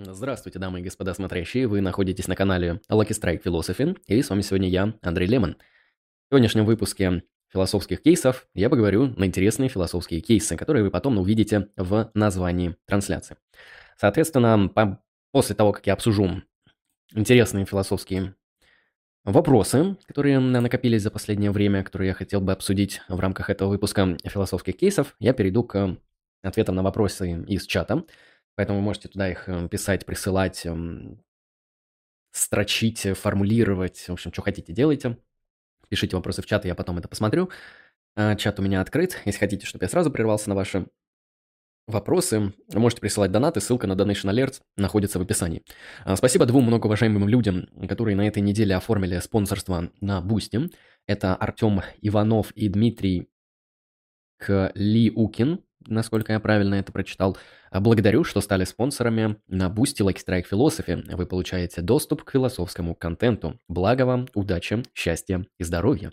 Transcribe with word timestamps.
Здравствуйте, 0.00 0.60
дамы 0.60 0.78
и 0.78 0.84
господа 0.84 1.12
смотрящие. 1.12 1.66
Вы 1.66 1.80
находитесь 1.80 2.28
на 2.28 2.36
канале 2.36 2.80
Lucky 2.88 3.08
Strike 3.08 3.42
Philosophy, 3.42 3.98
и 4.06 4.22
с 4.22 4.30
вами 4.30 4.42
сегодня 4.42 4.68
я, 4.68 4.94
Андрей 5.02 5.26
Лемон. 5.26 5.56
В 5.56 6.30
сегодняшнем 6.30 6.66
выпуске 6.66 7.24
философских 7.52 8.02
кейсов 8.02 8.46
я 8.54 8.70
поговорю 8.70 9.08
на 9.16 9.24
интересные 9.24 9.68
философские 9.68 10.20
кейсы, 10.20 10.56
которые 10.56 10.84
вы 10.84 10.92
потом 10.92 11.18
увидите 11.18 11.70
в 11.76 12.12
названии 12.14 12.76
трансляции. 12.86 13.38
Соответственно, 13.96 14.68
по 14.68 15.02
после 15.32 15.56
того, 15.56 15.72
как 15.72 15.84
я 15.88 15.94
обсужу 15.94 16.42
интересные 17.12 17.66
философские 17.66 18.36
вопросы, 19.24 19.96
которые 20.06 20.38
накопились 20.38 21.02
за 21.02 21.10
последнее 21.10 21.50
время, 21.50 21.82
которые 21.82 22.08
я 22.08 22.14
хотел 22.14 22.40
бы 22.40 22.52
обсудить 22.52 23.02
в 23.08 23.18
рамках 23.18 23.50
этого 23.50 23.70
выпуска 23.70 24.16
философских 24.24 24.76
кейсов, 24.76 25.16
я 25.18 25.32
перейду 25.32 25.64
к 25.64 25.96
ответам 26.42 26.76
на 26.76 26.84
вопросы 26.84 27.42
из 27.48 27.66
чата. 27.66 28.04
Поэтому 28.58 28.80
вы 28.80 28.84
можете 28.84 29.06
туда 29.06 29.30
их 29.30 29.48
э, 29.48 29.68
писать, 29.68 30.04
присылать, 30.04 30.66
эм, 30.66 31.22
строчить, 32.32 33.06
формулировать. 33.16 34.08
В 34.08 34.14
общем, 34.14 34.32
что 34.32 34.42
хотите, 34.42 34.72
делайте. 34.72 35.16
Пишите 35.88 36.16
вопросы 36.16 36.42
в 36.42 36.46
чат, 36.46 36.64
я 36.64 36.74
потом 36.74 36.98
это 36.98 37.06
посмотрю. 37.06 37.50
А, 38.16 38.34
чат 38.34 38.58
у 38.58 38.62
меня 38.64 38.80
открыт. 38.80 39.22
Если 39.24 39.38
хотите, 39.38 39.64
чтобы 39.64 39.84
я 39.84 39.88
сразу 39.88 40.10
прервался 40.10 40.48
на 40.48 40.56
ваши 40.56 40.88
вопросы, 41.86 42.52
можете 42.74 43.00
присылать 43.00 43.30
донаты. 43.30 43.60
Ссылка 43.60 43.86
на 43.86 43.92
Donation 43.92 44.28
Alerts 44.28 44.60
находится 44.76 45.20
в 45.20 45.22
описании. 45.22 45.62
А, 46.04 46.16
спасибо 46.16 46.44
двум 46.44 46.64
многоуважаемым 46.64 47.28
людям, 47.28 47.68
которые 47.88 48.16
на 48.16 48.26
этой 48.26 48.42
неделе 48.42 48.74
оформили 48.74 49.20
спонсорство 49.20 49.92
на 50.00 50.20
Boosty. 50.20 50.68
Это 51.06 51.36
Артем 51.36 51.82
Иванов 52.00 52.50
и 52.56 52.68
Дмитрий 52.68 53.28
Клиукин 54.38 55.62
насколько 55.88 56.32
я 56.32 56.40
правильно 56.40 56.76
это 56.76 56.92
прочитал. 56.92 57.36
А 57.70 57.80
благодарю, 57.80 58.24
что 58.24 58.40
стали 58.40 58.64
спонсорами 58.64 59.36
на 59.48 59.68
Boosty 59.68 60.06
Like 60.06 60.18
Strike 60.24 60.46
Philosophy. 60.50 61.02
Вы 61.14 61.26
получаете 61.26 61.82
доступ 61.82 62.24
к 62.24 62.32
философскому 62.32 62.94
контенту. 62.94 63.58
Благо 63.68 64.02
вам, 64.02 64.28
удачи, 64.34 64.82
счастья 64.94 65.46
и 65.58 65.64
здоровья. 65.64 66.12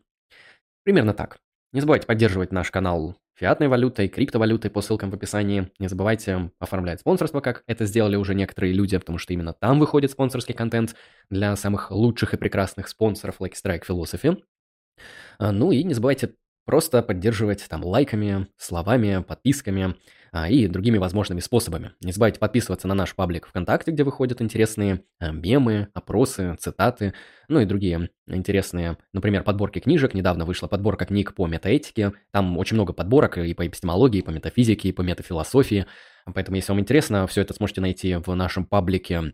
Примерно 0.84 1.14
так. 1.14 1.38
Не 1.74 1.82
забывайте 1.82 2.08
поддерживать 2.08 2.52
наш 2.52 2.72
канал 2.72 3.18
фиатной 3.36 3.68
валютой, 3.68 4.08
криптовалютой 4.08 4.72
по 4.72 4.82
ссылкам 4.82 5.12
в 5.12 5.16
описании. 5.16 5.72
Не 5.80 5.88
забывайте 5.88 6.52
оформлять 6.60 7.02
спонсорство, 7.02 7.42
как 7.42 7.64
это 7.68 7.86
сделали 7.86 8.16
уже 8.16 8.34
некоторые 8.34 8.74
люди, 8.74 8.98
потому 8.98 9.18
что 9.18 9.34
именно 9.34 9.54
там 9.54 9.80
выходит 9.80 10.12
спонсорский 10.12 10.56
контент 10.56 10.96
для 11.30 11.56
самых 11.56 11.92
лучших 11.92 12.34
и 12.34 12.38
прекрасных 12.38 12.88
спонсоров 12.88 13.42
Like 13.42 13.54
Strike 13.54 13.84
Philosophy. 13.88 14.42
А, 15.38 15.52
ну 15.52 15.72
и 15.72 15.84
не 15.84 15.94
забывайте 15.94 16.36
Просто 16.66 17.04
поддерживать 17.04 17.66
там 17.70 17.86
лайками, 17.86 18.48
словами, 18.58 19.24
подписками 19.24 19.96
а, 20.32 20.50
и 20.50 20.68
другими 20.68 20.98
возможными 20.98 21.40
способами. 21.40 21.92
Не 22.02 22.12
забывайте 22.12 22.40
подписываться 22.40 22.88
на 22.88 22.96
наш 22.96 23.14
паблик 23.16 23.48
ВКонтакте, 23.48 23.92
где 23.92 24.04
выходят 24.04 24.42
интересные 24.42 25.04
а, 25.20 25.32
мемы, 25.32 25.90
опросы, 25.94 26.56
цитаты, 26.60 27.14
ну 27.48 27.60
и 27.60 27.66
другие 27.66 28.10
интересные, 28.28 28.98
например, 29.14 29.44
подборки 29.44 29.80
книжек. 29.80 30.14
Недавно 30.16 30.46
вышла 30.46 30.68
подборка 30.68 31.06
книг 31.06 31.36
по 31.36 31.48
метаэтике. 31.48 32.14
Там 32.32 32.58
очень 32.58 32.76
много 32.76 32.94
подборок 32.94 33.38
и 33.38 33.54
по 33.54 33.66
эпистемологии, 33.66 34.20
и 34.20 34.24
по 34.24 34.32
метафизике, 34.32 34.90
и 34.90 34.92
по 34.92 35.02
метафилософии. 35.02 35.86
Поэтому, 36.34 36.58
если 36.58 36.72
вам 36.72 36.80
интересно, 36.82 37.28
все 37.28 37.42
это 37.42 37.54
сможете 37.54 37.82
найти 37.82 38.16
в 38.16 38.34
нашем 38.34 38.66
паблике 38.66 39.34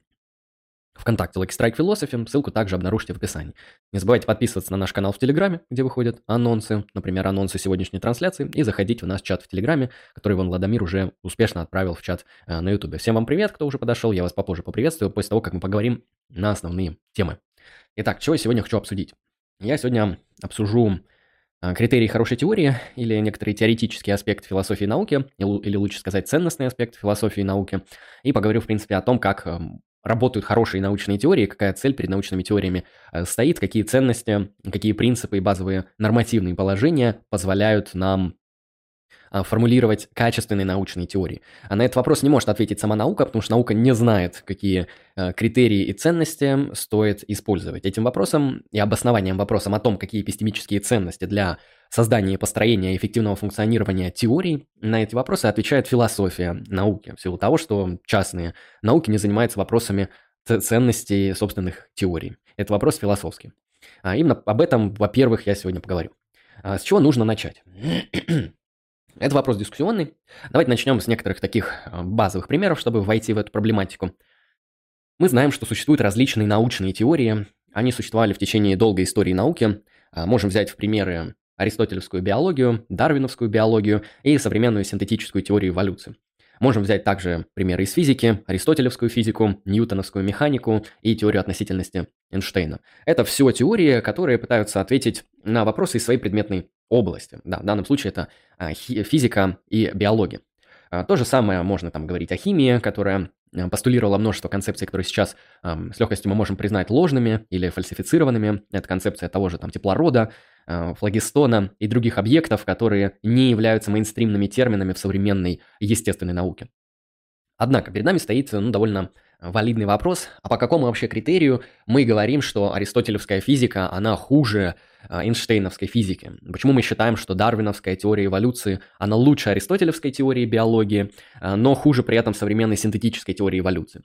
ВКонтакте 0.94 1.40
Lucky 1.40 1.50
Strike 1.50 1.76
Philosophy, 1.76 2.28
ссылку 2.28 2.52
также 2.52 2.76
обнаружите 2.76 3.14
в 3.14 3.18
описании. 3.18 3.54
Не 3.92 4.00
забывайте 4.00 4.28
подписываться 4.28 4.72
на 4.72 4.78
наш 4.78 4.94
канал 4.94 5.12
в 5.12 5.20
Телеграме, 5.20 5.62
где 5.70 5.84
выходят 5.84 6.22
анонсы, 6.28 6.86
например, 6.94 7.28
анонсы 7.28 7.58
сегодняшней 7.58 8.00
трансляции, 8.00 8.50
и 8.54 8.64
заходить 8.64 9.02
в 9.02 9.08
наш 9.08 9.22
чат 9.22 9.42
в 9.42 9.48
Телеграме, 9.48 9.90
который 10.14 10.34
Иван 10.34 10.50
Владимир 10.50 10.84
уже 10.84 11.14
успешно 11.24 11.62
отправил 11.62 11.94
в 11.94 12.02
чат 12.02 12.26
э, 12.46 12.60
на 12.60 12.70
Ютубе. 12.70 12.98
Всем 12.98 13.16
вам 13.16 13.26
привет, 13.26 13.52
кто 13.52 13.66
уже 13.66 13.78
подошел, 13.78 14.12
я 14.12 14.24
вас 14.24 14.34
попозже 14.34 14.64
поприветствую, 14.64 15.12
после 15.12 15.30
того, 15.30 15.42
как 15.42 15.54
мы 15.54 15.60
поговорим 15.60 16.04
на 16.30 16.52
основные 16.52 16.98
темы. 17.14 17.40
Итак, 17.96 18.20
чего 18.20 18.36
я 18.36 18.40
сегодня 18.40 18.62
хочу 18.62 18.78
обсудить? 18.78 19.14
Я 19.60 19.78
сегодня 19.78 20.20
обсужу 20.44 21.00
э, 21.62 21.74
критерии 21.74 22.08
хорошей 22.08 22.38
теории 22.38 22.76
или 22.96 23.16
некоторые 23.20 23.56
теоретические 23.56 24.14
аспекты 24.14 24.48
философии 24.48 24.86
науки, 24.86 25.26
или 25.38 25.76
лучше 25.78 26.00
сказать 26.00 26.28
ценностные 26.28 26.68
аспекты 26.68 27.00
философии 27.00 27.42
науки, 27.42 27.82
и 28.24 28.34
поговорю, 28.34 28.62
в 28.62 28.66
принципе, 28.66 28.96
о 28.96 29.02
том, 29.02 29.20
как 29.20 29.48
эм, 29.48 29.82
работают 30.04 30.46
хорошие 30.46 30.82
научные 30.82 31.18
теории, 31.18 31.46
какая 31.46 31.74
цель 31.74 31.94
перед 31.94 32.10
научными 32.10 32.44
теориями 32.44 32.84
э, 33.12 33.26
стоит, 33.26 33.60
какие 33.60 33.84
ценности, 33.84 34.50
какие 34.64 34.94
принципы 34.94 35.38
и 35.38 35.42
базовые 35.42 35.86
нормативные 35.98 36.56
положения 36.56 37.22
позволяют 37.30 37.94
нам 37.94 38.36
формулировать 39.32 40.10
качественные 40.14 40.66
научные 40.66 41.08
теории. 41.08 41.42
А 41.70 41.76
на 41.76 41.84
этот 41.84 41.96
вопрос 41.96 42.24
не 42.24 42.30
может 42.30 42.50
ответить 42.50 42.80
сама 42.80 42.96
наука, 42.96 43.26
потому 43.26 43.42
что 43.42 43.54
наука 43.54 43.74
не 43.74 43.94
знает, 43.94 44.44
какие 44.46 44.88
э, 45.16 45.34
критерии 45.34 45.84
и 45.86 45.94
ценности 45.94 46.74
стоит 46.74 47.24
использовать. 47.30 47.86
Этим 47.86 48.04
вопросом 48.04 48.64
и 48.72 48.80
обоснованием 48.80 49.38
вопросом 49.38 49.74
о 49.74 49.80
том, 49.80 49.98
какие 49.98 50.22
эпистемические 50.22 50.82
ценности 50.82 51.26
для 51.26 51.60
создания 51.90 52.34
и 52.34 52.38
построения 52.38 52.96
эффективного 52.96 53.36
функционирования 53.36 54.12
теорий, 54.12 54.68
на 54.82 55.04
эти 55.04 55.16
вопросы 55.16 55.46
отвечает 55.46 55.88
философия 55.88 56.62
науки, 56.68 57.14
в 57.16 57.22
силу 57.22 57.38
того, 57.38 57.58
что 57.58 57.98
частные 58.06 58.54
науки 58.82 59.10
не 59.10 59.18
занимаются 59.18 59.60
вопросами 59.60 60.10
ценностей 60.46 61.34
собственных 61.34 61.90
теорий. 61.94 62.38
Это 62.58 62.74
вопрос 62.74 62.98
философский. 62.98 63.52
А 64.02 64.16
именно 64.16 64.42
об 64.46 64.62
этом, 64.62 64.94
во-первых, 64.94 65.48
я 65.48 65.56
сегодня 65.56 65.82
поговорю. 65.82 66.12
А 66.64 66.78
с 66.78 66.84
чего 66.84 67.00
нужно 67.00 67.26
начать? 67.26 67.64
Это 69.20 69.36
вопрос 69.36 69.58
дискуссионный. 69.58 70.14
Давайте 70.50 70.70
начнем 70.70 71.00
с 71.00 71.08
некоторых 71.08 71.40
таких 71.40 71.74
э, 71.86 72.02
базовых 72.02 72.48
примеров, 72.48 72.80
чтобы 72.80 73.02
войти 73.02 73.34
в 73.34 73.38
эту 73.38 73.52
проблематику. 73.52 74.12
Мы 75.20 75.30
знаем, 75.30 75.52
что 75.52 75.66
существуют 75.66 76.02
различные 76.02 76.48
научные 76.48 76.94
теории. 76.94 77.46
Они 77.74 77.92
существовали 77.92 78.34
в 78.34 78.40
течение 78.40 78.76
долгой 78.76 79.06
истории 79.06 79.34
науки. 79.34 79.84
А, 80.12 80.26
можем 80.26 80.50
взять 80.50 80.70
в 80.70 80.76
примеры 80.76 81.36
аристотелевскую 81.58 82.24
биологию, 82.24 82.86
дарвиновскую 82.90 83.50
биологию 83.50 84.04
и 84.24 84.38
современную 84.38 84.84
синтетическую 84.84 85.44
теорию 85.44 85.74
эволюции. 85.74 86.16
Можем 86.60 86.84
взять 86.84 87.04
также 87.04 87.46
примеры 87.54 87.84
из 87.84 87.94
физики, 87.94 88.44
аристотелевскую 88.46 89.10
физику, 89.10 89.62
ньютоновскую 89.66 90.24
механику 90.24 90.86
и 91.02 91.16
теорию 91.16 91.42
относительности 91.42 92.08
Эйнштейна. 92.32 92.82
Это 93.06 93.24
все 93.24 93.50
теории, 93.52 94.00
которые 94.00 94.38
пытаются 94.38 94.80
ответить 94.82 95.24
на 95.44 95.66
вопросы 95.66 95.98
из 95.98 96.06
своей 96.06 96.20
предметной 96.20 96.70
области. 96.92 97.40
Да, 97.44 97.60
в 97.60 97.64
данном 97.64 97.86
случае 97.86 98.12
это 98.12 98.28
а, 98.58 98.74
физика 98.74 99.58
и 99.70 99.90
биология. 99.94 100.42
А, 100.92 101.04
то 101.04 101.16
же 101.16 101.26
самое 101.26 101.64
можно 101.64 101.90
там 101.90 102.06
говорить 102.06 102.32
о 102.32 102.36
химии, 102.36 102.80
которая 102.80 103.32
а, 103.56 103.70
постулировала 103.70 104.18
множество 104.18 104.50
концепций, 104.50 104.86
которые 104.86 105.06
сейчас 105.06 105.36
с 105.64 106.00
легкостью 106.00 106.30
мы 106.30 106.36
можем 106.36 106.58
признать 106.58 106.90
ложными 106.90 107.46
или 107.50 107.70
фальсифицированными. 107.70 108.64
Это 108.72 108.88
концепция 108.88 109.30
того 109.30 109.50
же 109.50 109.58
там 109.58 109.72
теплорода, 109.72 110.32
флагистона 110.68 111.72
и 111.80 111.88
других 111.88 112.18
объектов, 112.18 112.66
которые 112.66 113.18
не 113.24 113.50
являются 113.50 113.90
мейнстримными 113.90 114.48
терминами 114.48 114.94
в 114.94 115.00
современной 115.00 115.62
естественной 115.80 116.34
науке. 116.34 116.70
Однако 117.58 117.92
перед 117.92 118.06
нами 118.06 118.18
стоит 118.18 118.52
ну, 118.52 118.70
довольно 118.70 119.12
валидный 119.40 119.86
вопрос, 119.86 120.30
а 120.44 120.50
по 120.50 120.58
какому 120.58 120.86
вообще 120.86 121.08
критерию 121.08 121.64
мы 121.88 122.04
говорим, 122.06 122.42
что 122.42 122.74
аристотелевская 122.74 123.42
физика, 123.42 123.92
она 123.92 124.16
хуже 124.16 124.76
Эйнштейновской 125.10 125.88
физики? 125.88 126.32
Почему 126.52 126.74
мы 126.74 126.82
считаем, 126.82 127.18
что 127.18 127.34
дарвиновская 127.34 127.96
теория 127.96 128.26
эволюции, 128.26 128.80
она 129.00 129.16
лучше 129.16 129.50
аристотелевской 129.50 130.12
теории 130.12 130.46
биологии, 130.46 131.12
э, 131.42 131.56
но 131.56 131.76
хуже 131.76 132.04
при 132.04 132.18
этом 132.18 132.34
современной 132.34 132.78
синтетической 132.78 133.34
теории 133.34 133.60
эволюции? 133.60 134.02